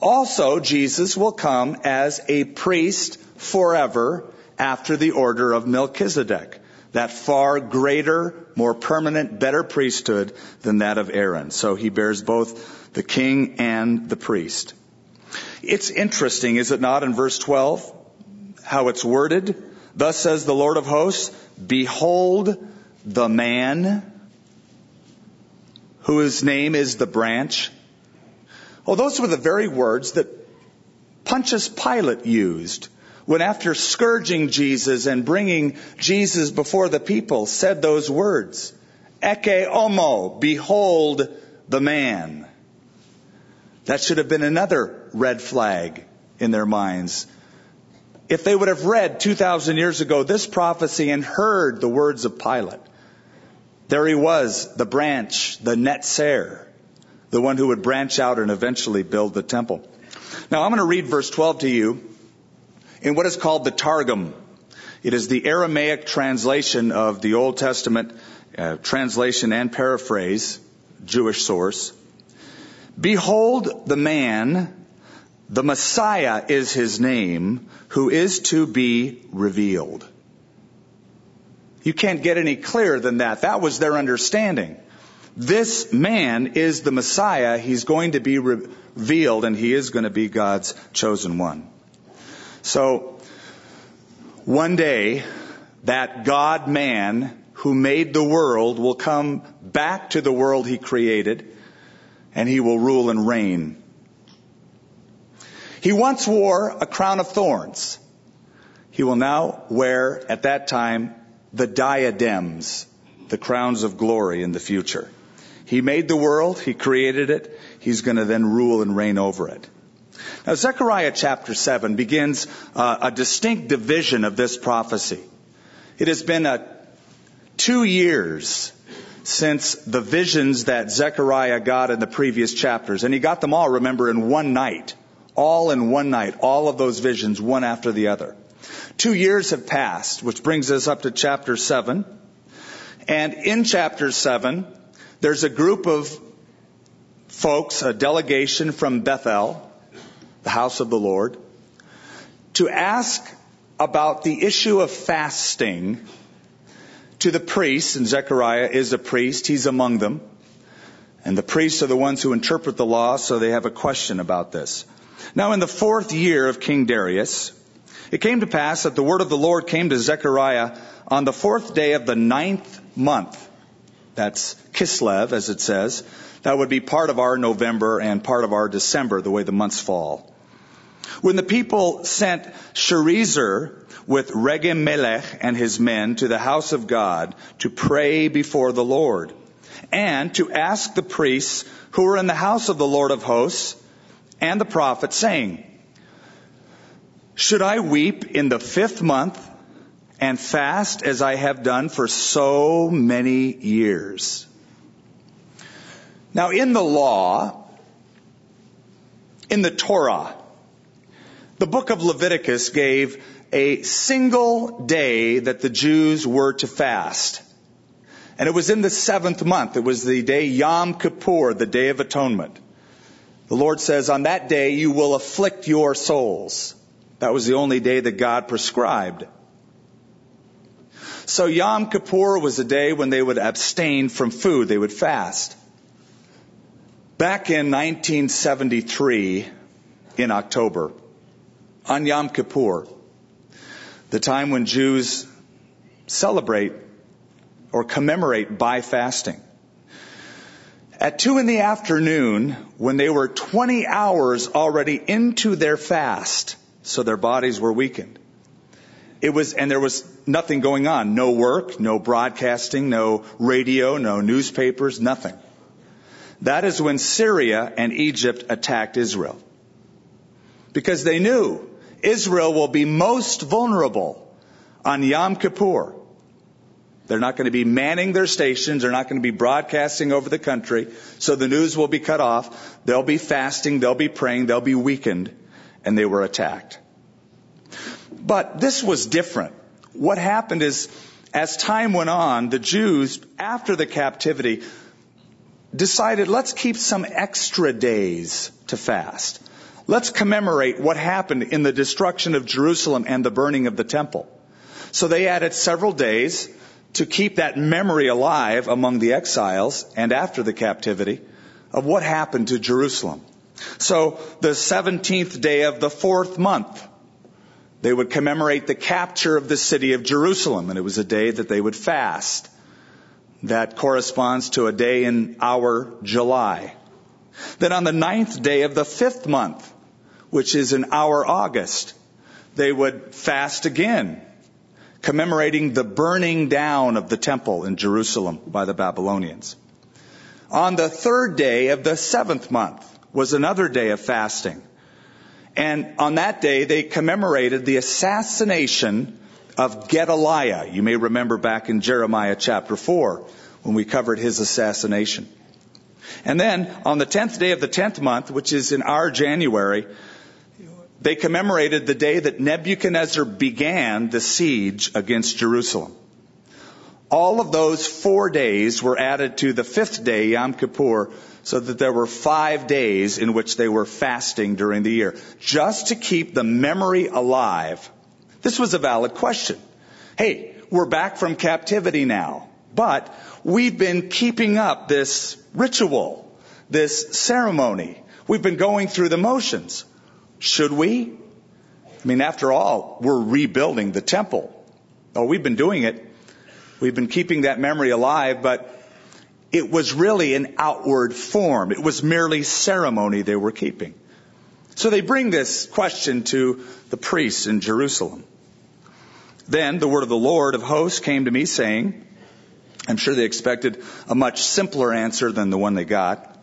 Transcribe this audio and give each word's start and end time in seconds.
Also, 0.00 0.60
Jesus 0.60 1.16
will 1.16 1.32
come 1.32 1.76
as 1.82 2.20
a 2.28 2.44
priest 2.44 3.20
forever 3.36 4.32
after 4.56 4.96
the 4.96 5.10
order 5.10 5.52
of 5.52 5.66
Melchizedek, 5.66 6.60
that 6.92 7.10
far 7.10 7.58
greater, 7.58 8.46
more 8.54 8.74
permanent, 8.74 9.40
better 9.40 9.64
priesthood 9.64 10.32
than 10.62 10.78
that 10.78 10.98
of 10.98 11.10
Aaron. 11.10 11.50
So 11.50 11.74
he 11.74 11.88
bears 11.88 12.22
both 12.22 12.92
the 12.92 13.02
king 13.02 13.56
and 13.58 14.08
the 14.08 14.16
priest. 14.16 14.74
It's 15.64 15.90
interesting, 15.90 16.56
is 16.56 16.70
it 16.70 16.80
not, 16.80 17.02
in 17.02 17.14
verse 17.14 17.40
12, 17.40 17.92
how 18.62 18.86
it's 18.86 19.04
worded? 19.04 19.60
Thus 19.96 20.16
says 20.16 20.44
the 20.44 20.54
Lord 20.54 20.76
of 20.76 20.86
hosts, 20.86 21.36
behold 21.58 22.68
the 23.04 23.28
man 23.28 24.09
whose 26.16 26.42
name 26.42 26.74
is 26.74 26.96
the 26.96 27.06
branch. 27.06 27.70
Oh, 28.86 28.94
those 28.94 29.20
were 29.20 29.26
the 29.26 29.36
very 29.36 29.68
words 29.68 30.12
that 30.12 30.26
Pontius 31.24 31.68
Pilate 31.68 32.26
used 32.26 32.88
when 33.26 33.42
after 33.42 33.74
scourging 33.74 34.48
Jesus 34.48 35.06
and 35.06 35.24
bringing 35.24 35.76
Jesus 35.98 36.50
before 36.50 36.88
the 36.88 36.98
people 36.98 37.46
said 37.46 37.80
those 37.80 38.10
words. 38.10 38.72
Ecce 39.22 39.70
homo, 39.70 40.30
behold 40.30 41.28
the 41.68 41.80
man. 41.80 42.48
That 43.84 44.00
should 44.00 44.18
have 44.18 44.28
been 44.28 44.42
another 44.42 45.08
red 45.12 45.40
flag 45.40 46.04
in 46.40 46.50
their 46.50 46.66
minds. 46.66 47.28
If 48.28 48.42
they 48.42 48.56
would 48.56 48.68
have 48.68 48.84
read 48.84 49.20
2,000 49.20 49.76
years 49.76 50.00
ago 50.00 50.24
this 50.24 50.46
prophecy 50.46 51.10
and 51.10 51.24
heard 51.24 51.80
the 51.80 51.88
words 51.88 52.24
of 52.24 52.38
Pilate, 52.38 52.80
there 53.90 54.06
he 54.06 54.14
was, 54.14 54.74
the 54.76 54.86
branch, 54.86 55.58
the 55.58 55.74
netzer, 55.74 56.64
the 57.30 57.40
one 57.40 57.56
who 57.56 57.68
would 57.68 57.82
branch 57.82 58.18
out 58.18 58.38
and 58.38 58.50
eventually 58.50 59.02
build 59.02 59.34
the 59.34 59.42
temple. 59.42 59.86
Now 60.50 60.62
I'm 60.62 60.70
going 60.70 60.78
to 60.78 60.86
read 60.86 61.06
verse 61.06 61.28
12 61.28 61.60
to 61.60 61.68
you 61.68 62.00
in 63.02 63.14
what 63.14 63.26
is 63.26 63.36
called 63.36 63.64
the 63.64 63.70
Targum. 63.70 64.34
It 65.02 65.14
is 65.14 65.28
the 65.28 65.46
Aramaic 65.46 66.06
translation 66.06 66.92
of 66.92 67.20
the 67.20 67.34
Old 67.34 67.56
Testament, 67.56 68.12
uh, 68.56 68.76
translation 68.76 69.52
and 69.52 69.72
paraphrase, 69.72 70.60
Jewish 71.04 71.42
source. 71.42 71.92
Behold 73.00 73.86
the 73.86 73.96
man, 73.96 74.86
the 75.48 75.64
Messiah 75.64 76.44
is 76.48 76.72
his 76.72 77.00
name, 77.00 77.68
who 77.88 78.10
is 78.10 78.40
to 78.40 78.66
be 78.66 79.22
revealed. 79.32 80.06
You 81.82 81.94
can't 81.94 82.22
get 82.22 82.36
any 82.36 82.56
clearer 82.56 83.00
than 83.00 83.18
that. 83.18 83.42
That 83.42 83.60
was 83.60 83.78
their 83.78 83.96
understanding. 83.96 84.76
This 85.36 85.92
man 85.92 86.48
is 86.54 86.82
the 86.82 86.92
Messiah. 86.92 87.58
He's 87.58 87.84
going 87.84 88.12
to 88.12 88.20
be 88.20 88.38
revealed 88.38 89.44
and 89.44 89.56
he 89.56 89.72
is 89.72 89.90
going 89.90 90.04
to 90.04 90.10
be 90.10 90.28
God's 90.28 90.74
chosen 90.92 91.38
one. 91.38 91.68
So, 92.62 93.18
one 94.44 94.76
day, 94.76 95.22
that 95.84 96.24
God 96.24 96.68
man 96.68 97.42
who 97.54 97.74
made 97.74 98.12
the 98.12 98.24
world 98.24 98.78
will 98.78 98.94
come 98.94 99.42
back 99.62 100.10
to 100.10 100.20
the 100.20 100.32
world 100.32 100.66
he 100.66 100.78
created 100.78 101.56
and 102.34 102.48
he 102.48 102.60
will 102.60 102.78
rule 102.78 103.10
and 103.10 103.26
reign. 103.26 103.82
He 105.80 105.92
once 105.92 106.26
wore 106.28 106.70
a 106.70 106.86
crown 106.86 107.20
of 107.20 107.28
thorns. 107.28 107.98
He 108.90 109.02
will 109.02 109.16
now 109.16 109.64
wear 109.70 110.22
at 110.30 110.42
that 110.42 110.68
time 110.68 111.14
the 111.52 111.66
diadems, 111.66 112.86
the 113.28 113.38
crowns 113.38 113.82
of 113.82 113.96
glory 113.96 114.42
in 114.42 114.52
the 114.52 114.60
future. 114.60 115.10
He 115.64 115.80
made 115.80 116.08
the 116.08 116.16
world, 116.16 116.58
He 116.58 116.74
created 116.74 117.30
it, 117.30 117.58
He's 117.78 118.02
going 118.02 118.16
to 118.16 118.24
then 118.24 118.44
rule 118.44 118.82
and 118.82 118.96
reign 118.96 119.18
over 119.18 119.48
it. 119.48 119.68
Now, 120.46 120.54
Zechariah 120.54 121.12
chapter 121.14 121.54
7 121.54 121.96
begins 121.96 122.46
uh, 122.74 122.98
a 123.02 123.10
distinct 123.10 123.68
division 123.68 124.24
of 124.24 124.36
this 124.36 124.56
prophecy. 124.56 125.20
It 125.98 126.08
has 126.08 126.22
been 126.22 126.46
a, 126.46 126.66
two 127.56 127.84
years 127.84 128.72
since 129.22 129.74
the 129.74 130.00
visions 130.00 130.64
that 130.64 130.90
Zechariah 130.90 131.60
got 131.60 131.90
in 131.90 132.00
the 132.00 132.06
previous 132.06 132.54
chapters, 132.54 133.04
and 133.04 133.12
he 133.12 133.20
got 133.20 133.40
them 133.40 133.54
all, 133.54 133.68
remember, 133.68 134.10
in 134.10 134.28
one 134.28 134.52
night. 134.52 134.94
All 135.34 135.70
in 135.70 135.90
one 135.90 136.10
night, 136.10 136.34
all 136.40 136.68
of 136.68 136.78
those 136.78 136.98
visions, 136.98 137.40
one 137.40 137.64
after 137.64 137.92
the 137.92 138.08
other. 138.08 138.36
Two 138.96 139.14
years 139.14 139.50
have 139.50 139.66
passed, 139.66 140.22
which 140.22 140.42
brings 140.42 140.70
us 140.70 140.86
up 140.86 141.02
to 141.02 141.10
chapter 141.10 141.56
7. 141.56 142.04
And 143.08 143.34
in 143.34 143.64
chapter 143.64 144.10
7, 144.12 144.66
there's 145.20 145.44
a 145.44 145.48
group 145.48 145.86
of 145.86 146.18
folks, 147.28 147.82
a 147.82 147.92
delegation 147.92 148.72
from 148.72 149.00
Bethel, 149.00 149.70
the 150.42 150.50
house 150.50 150.80
of 150.80 150.90
the 150.90 150.98
Lord, 150.98 151.36
to 152.54 152.68
ask 152.68 153.22
about 153.78 154.24
the 154.24 154.44
issue 154.44 154.80
of 154.80 154.90
fasting 154.90 156.06
to 157.20 157.30
the 157.30 157.40
priests, 157.40 157.96
and 157.96 158.06
Zechariah 158.06 158.68
is 158.70 158.92
a 158.92 158.98
priest, 158.98 159.46
he's 159.46 159.66
among 159.66 159.98
them. 159.98 160.20
And 161.24 161.36
the 161.36 161.42
priests 161.42 161.82
are 161.82 161.86
the 161.86 161.96
ones 161.96 162.22
who 162.22 162.32
interpret 162.32 162.76
the 162.76 162.86
law, 162.86 163.16
so 163.16 163.38
they 163.38 163.50
have 163.50 163.66
a 163.66 163.70
question 163.70 164.20
about 164.20 164.52
this. 164.52 164.86
Now, 165.34 165.52
in 165.52 165.60
the 165.60 165.68
fourth 165.68 166.12
year 166.12 166.48
of 166.48 166.60
King 166.60 166.86
Darius, 166.86 167.52
it 168.10 168.20
came 168.20 168.40
to 168.40 168.46
pass 168.46 168.82
that 168.82 168.96
the 168.96 169.02
word 169.02 169.20
of 169.20 169.28
the 169.28 169.36
Lord 169.36 169.66
came 169.66 169.90
to 169.90 169.98
Zechariah 169.98 170.76
on 171.08 171.24
the 171.24 171.32
fourth 171.32 171.74
day 171.74 171.92
of 171.92 172.06
the 172.06 172.16
ninth 172.16 172.80
month. 172.96 173.48
That's 174.14 174.54
Kislev, 174.72 175.32
as 175.32 175.48
it 175.48 175.60
says. 175.60 176.02
That 176.42 176.58
would 176.58 176.68
be 176.68 176.80
part 176.80 177.10
of 177.10 177.18
our 177.18 177.36
November 177.36 178.00
and 178.00 178.24
part 178.24 178.44
of 178.44 178.52
our 178.52 178.68
December, 178.68 179.20
the 179.20 179.30
way 179.30 179.42
the 179.42 179.52
months 179.52 179.80
fall. 179.80 180.32
When 181.20 181.36
the 181.36 181.42
people 181.42 182.04
sent 182.04 182.44
Sherezer 182.74 183.76
with 184.06 184.30
Regem 184.30 184.82
Melech 184.82 185.24
and 185.40 185.56
his 185.56 185.78
men 185.78 186.16
to 186.16 186.28
the 186.28 186.38
house 186.38 186.72
of 186.72 186.86
God 186.86 187.34
to 187.58 187.70
pray 187.70 188.28
before 188.28 188.72
the 188.72 188.84
Lord 188.84 189.32
and 189.92 190.34
to 190.34 190.50
ask 190.50 190.94
the 190.94 191.02
priests 191.02 191.64
who 191.92 192.04
were 192.04 192.16
in 192.16 192.26
the 192.26 192.34
house 192.34 192.68
of 192.68 192.78
the 192.78 192.86
Lord 192.86 193.10
of 193.10 193.22
hosts 193.22 193.76
and 194.40 194.60
the 194.60 194.64
prophet 194.64 195.12
saying, 195.12 195.64
should 197.40 197.62
I 197.62 197.80
weep 197.80 198.26
in 198.32 198.50
the 198.50 198.58
fifth 198.58 199.00
month 199.00 199.38
and 200.20 200.38
fast 200.38 201.02
as 201.02 201.22
I 201.22 201.36
have 201.36 201.62
done 201.62 201.88
for 201.88 202.06
so 202.06 202.90
many 202.90 203.56
years? 203.56 204.46
Now 206.34 206.50
in 206.50 206.74
the 206.74 206.82
law, 206.82 207.64
in 209.48 209.62
the 209.62 209.70
Torah, 209.70 210.34
the 211.56 211.66
book 211.66 211.88
of 211.88 212.02
Leviticus 212.02 212.68
gave 212.68 213.24
a 213.54 213.82
single 213.84 214.84
day 214.84 215.38
that 215.38 215.62
the 215.62 215.70
Jews 215.70 216.26
were 216.26 216.52
to 216.52 216.66
fast. 216.66 217.40
And 218.38 218.48
it 218.48 218.52
was 218.52 218.68
in 218.68 218.82
the 218.82 218.90
seventh 218.90 219.42
month. 219.46 219.78
It 219.78 219.84
was 219.84 220.04
the 220.04 220.22
day 220.22 220.44
Yom 220.44 220.92
Kippur, 220.92 221.54
the 221.54 221.64
Day 221.64 221.88
of 221.88 222.00
Atonement. 222.00 222.58
The 223.48 223.56
Lord 223.56 223.80
says, 223.80 224.10
on 224.10 224.24
that 224.24 224.50
day 224.50 224.74
you 224.74 224.90
will 224.90 225.14
afflict 225.14 225.66
your 225.66 225.94
souls. 225.94 226.74
That 227.20 227.34
was 227.34 227.46
the 227.46 227.54
only 227.54 227.80
day 227.80 228.00
that 228.00 228.12
God 228.12 228.48
prescribed. 228.48 229.26
So 231.26 231.46
Yom 231.46 231.90
Kippur 231.90 232.38
was 232.38 232.58
a 232.58 232.64
day 232.64 232.92
when 232.94 233.10
they 233.10 233.22
would 233.22 233.38
abstain 233.38 234.08
from 234.08 234.30
food. 234.30 234.68
They 234.68 234.78
would 234.78 234.92
fast. 234.92 235.56
Back 237.18 237.50
in 237.50 237.70
1973, 237.70 239.46
in 240.16 240.30
October, 240.30 240.92
on 241.86 242.06
Yom 242.06 242.30
Kippur, 242.30 242.86
the 244.08 244.18
time 244.18 244.48
when 244.48 244.64
Jews 244.64 245.26
celebrate 246.06 246.72
or 247.70 247.84
commemorate 247.84 248.58
by 248.58 248.80
fasting. 248.80 249.40
At 250.98 251.18
two 251.18 251.36
in 251.36 251.44
the 251.44 251.60
afternoon, 251.60 252.52
when 252.78 252.96
they 252.96 253.10
were 253.10 253.28
20 253.28 253.86
hours 253.86 254.48
already 254.48 254.96
into 254.96 255.54
their 255.54 255.76
fast, 255.76 256.56
so 256.82 257.02
their 257.02 257.16
bodies 257.16 257.60
were 257.60 257.72
weakened. 257.72 258.18
It 259.20 259.30
was, 259.30 259.52
and 259.52 259.70
there 259.70 259.80
was 259.80 260.04
nothing 260.26 260.60
going 260.60 260.86
on. 260.86 261.14
No 261.14 261.32
work, 261.32 261.78
no 261.78 261.98
broadcasting, 261.98 262.88
no 262.88 263.24
radio, 263.38 263.98
no 263.98 264.20
newspapers, 264.20 265.00
nothing. 265.00 265.34
That 266.42 266.64
is 266.64 266.80
when 266.80 266.98
Syria 266.98 267.70
and 267.76 267.92
Egypt 267.92 268.44
attacked 268.48 268.96
Israel. 268.96 269.38
Because 270.72 271.04
they 271.04 271.18
knew 271.18 271.68
Israel 272.02 272.54
will 272.54 272.68
be 272.68 272.86
most 272.86 273.42
vulnerable 273.42 274.34
on 274.84 275.02
Yom 275.02 275.36
Kippur. 275.36 275.94
They're 277.06 277.18
not 277.18 277.36
going 277.36 277.46
to 277.46 277.50
be 277.50 277.64
manning 277.64 278.12
their 278.12 278.28
stations. 278.28 278.82
They're 278.82 278.92
not 278.92 279.08
going 279.08 279.20
to 279.20 279.22
be 279.22 279.36
broadcasting 279.36 280.12
over 280.12 280.28
the 280.28 280.38
country. 280.38 280.86
So 281.18 281.34
the 281.34 281.48
news 281.48 281.76
will 281.76 281.88
be 281.88 281.98
cut 281.98 282.20
off. 282.20 282.78
They'll 282.84 283.02
be 283.02 283.18
fasting. 283.18 283.80
They'll 283.80 283.96
be 283.96 284.08
praying. 284.08 284.46
They'll 284.46 284.60
be 284.60 284.76
weakened. 284.76 285.34
And 285.84 285.96
they 285.96 286.04
were 286.04 286.22
attacked. 286.22 286.78
But 288.12 288.60
this 288.60 288.82
was 288.82 289.06
different. 289.06 289.54
What 289.92 290.18
happened 290.18 290.62
is, 290.62 290.88
as 291.32 291.56
time 291.56 291.92
went 291.92 292.10
on, 292.10 292.48
the 292.50 292.58
Jews, 292.58 293.20
after 293.38 293.76
the 293.76 293.86
captivity, 293.86 294.62
decided 295.74 296.28
let's 296.28 296.52
keep 296.52 296.76
some 296.76 297.06
extra 297.08 297.72
days 297.72 298.50
to 298.68 298.76
fast. 298.76 299.40
Let's 299.86 300.10
commemorate 300.10 300.80
what 300.80 300.96
happened 300.96 301.44
in 301.44 301.62
the 301.62 301.72
destruction 301.72 302.34
of 302.34 302.46
Jerusalem 302.46 303.04
and 303.08 303.24
the 303.24 303.30
burning 303.30 303.66
of 303.66 303.76
the 303.76 303.84
temple. 303.84 304.28
So 304.92 305.08
they 305.08 305.28
added 305.28 305.54
several 305.54 305.92
days 305.92 306.48
to 306.94 307.06
keep 307.06 307.36
that 307.36 307.56
memory 307.56 308.08
alive 308.08 308.68
among 308.68 308.98
the 308.98 309.12
exiles 309.12 309.84
and 309.96 310.12
after 310.12 310.42
the 310.42 310.52
captivity 310.52 311.20
of 311.72 311.86
what 311.86 312.02
happened 312.02 312.48
to 312.48 312.58
Jerusalem. 312.58 313.24
So 313.78 314.18
the 314.40 314.50
17th 314.50 315.40
day 315.40 315.62
of 315.62 315.80
the 315.80 315.90
fourth 315.90 316.38
month, 316.38 316.86
they 317.82 317.92
would 317.92 318.10
commemorate 318.10 318.66
the 318.66 318.74
capture 318.74 319.36
of 319.36 319.48
the 319.48 319.56
city 319.56 319.94
of 319.94 320.02
Jerusalem, 320.02 320.70
and 320.70 320.78
it 320.78 320.82
was 320.82 320.98
a 320.98 321.04
day 321.04 321.30
that 321.30 321.48
they 321.48 321.60
would 321.60 321.76
fast. 321.76 322.48
That 323.44 323.76
corresponds 323.76 324.50
to 324.50 324.66
a 324.66 324.72
day 324.72 325.04
in 325.04 325.36
our 325.40 325.94
July. 326.02 326.74
Then 327.58 327.72
on 327.72 327.84
the 327.84 327.92
ninth 327.92 328.42
day 328.42 328.62
of 328.62 328.74
the 328.74 328.84
fifth 328.84 329.26
month, 329.26 329.72
which 330.30 330.54
is 330.54 330.72
in 330.72 330.86
our 330.92 331.26
August. 331.26 331.94
They 332.56 332.72
would 332.72 333.14
fast 333.14 333.66
again, 333.66 334.22
commemorating 335.02 335.72
the 335.72 335.84
burning 335.84 336.48
down 336.48 336.96
of 336.96 337.08
the 337.08 337.16
temple 337.16 337.64
in 337.64 337.76
Jerusalem 337.76 338.40
by 338.46 338.64
the 338.64 338.74
Babylonians. 338.74 339.56
On 340.50 340.76
the 340.76 340.88
third 340.88 341.36
day 341.36 341.68
of 341.68 341.84
the 341.84 341.96
seventh 341.96 342.50
month 342.50 342.86
was 343.12 343.32
another 343.32 343.68
day 343.68 343.90
of 343.90 344.00
fasting. 344.00 344.62
And 345.56 345.94
on 345.98 346.14
that 346.14 346.40
day, 346.40 346.64
they 346.64 346.82
commemorated 346.84 347.66
the 347.66 347.76
assassination 347.76 349.18
of 349.58 349.88
Gedaliah. 349.88 350.70
You 350.70 350.82
may 350.82 350.96
remember 350.96 351.36
back 351.36 351.68
in 351.68 351.80
Jeremiah 351.80 352.36
chapter 352.36 352.76
4 352.76 353.26
when 353.62 353.74
we 353.74 353.84
covered 353.84 354.18
his 354.18 354.38
assassination. 354.38 355.28
And 356.24 356.38
then 356.38 356.74
on 356.84 356.98
the 356.98 357.06
10th 357.06 357.38
day 357.38 357.52
of 357.52 357.60
the 357.60 357.68
10th 357.68 358.00
month, 358.00 358.30
which 358.30 358.52
is 358.52 358.72
in 358.72 358.82
our 358.82 359.10
January, 359.10 359.86
they 361.00 361.14
commemorated 361.14 361.86
the 361.86 361.94
day 361.94 362.18
that 362.18 362.40
Nebuchadnezzar 362.40 363.24
began 363.24 364.10
the 364.10 364.20
siege 364.20 364.92
against 364.94 365.38
Jerusalem. 365.38 365.94
All 367.10 367.40
of 367.40 367.52
those 367.52 367.86
four 367.86 368.30
days 368.30 368.82
were 368.82 368.98
added 368.98 369.38
to 369.38 369.52
the 369.52 369.64
fifth 369.64 370.04
day, 370.04 370.28
Yom 370.28 370.54
Kippur, 370.54 371.10
so 371.42 371.60
that 371.60 371.78
there 371.78 371.92
were 371.92 372.06
five 372.06 372.66
days 372.66 373.18
in 373.18 373.32
which 373.32 373.56
they 373.56 373.68
were 373.68 373.86
fasting 373.86 374.56
during 374.56 374.82
the 374.82 374.92
year, 374.92 375.18
just 375.38 375.88
to 375.88 375.96
keep 375.96 376.34
the 376.34 376.44
memory 376.44 377.06
alive. 377.06 377.90
This 378.42 378.58
was 378.58 378.74
a 378.74 378.78
valid 378.78 379.14
question. 379.14 379.58
Hey, 380.16 380.56
we're 380.70 380.86
back 380.86 381.16
from 381.16 381.36
captivity 381.36 382.04
now, 382.04 382.48
but 382.74 383.14
we've 383.44 383.76
been 383.76 384.08
keeping 384.08 384.58
up 384.58 384.88
this 384.88 385.36
ritual, 385.54 386.30
this 386.68 387.18
ceremony. 387.18 388.02
We've 388.28 388.42
been 388.42 388.56
going 388.56 388.88
through 388.88 389.08
the 389.08 389.16
motions. 389.16 389.84
Should 390.38 390.72
we? 390.72 391.12
I 392.02 392.06
mean, 392.06 392.20
after 392.20 392.52
all, 392.52 392.98
we're 393.00 393.20
rebuilding 393.20 393.92
the 393.92 394.00
temple. 394.00 394.56
Oh, 395.14 395.24
we've 395.24 395.42
been 395.42 395.56
doing 395.56 395.82
it. 395.82 396.06
We've 396.80 396.94
been 396.94 397.08
keeping 397.08 397.42
that 397.42 397.60
memory 397.60 397.90
alive, 397.90 398.40
but 398.42 398.79
it 399.52 399.70
was 399.70 399.92
really 399.92 400.34
an 400.34 400.54
outward 400.58 401.14
form. 401.14 401.72
It 401.72 401.82
was 401.82 402.02
merely 402.02 402.42
ceremony 402.42 403.22
they 403.22 403.36
were 403.36 403.52
keeping. 403.52 403.94
So 404.76 404.90
they 404.90 405.00
bring 405.00 405.30
this 405.30 405.66
question 405.66 406.22
to 406.24 406.64
the 406.90 406.96
priests 406.96 407.46
in 407.46 407.60
Jerusalem. 407.60 408.24
Then 409.48 409.78
the 409.78 409.88
word 409.88 410.04
of 410.04 410.08
the 410.08 410.16
Lord 410.16 410.54
of 410.54 410.62
hosts 410.62 411.00
came 411.00 411.24
to 411.24 411.30
me 411.30 411.44
saying, 411.44 412.06
I'm 412.88 412.96
sure 412.96 413.14
they 413.14 413.24
expected 413.24 413.82
a 414.08 414.14
much 414.14 414.42
simpler 414.42 414.92
answer 414.92 415.32
than 415.32 415.50
the 415.50 415.58
one 415.58 415.74
they 415.74 415.84
got. 415.84 416.38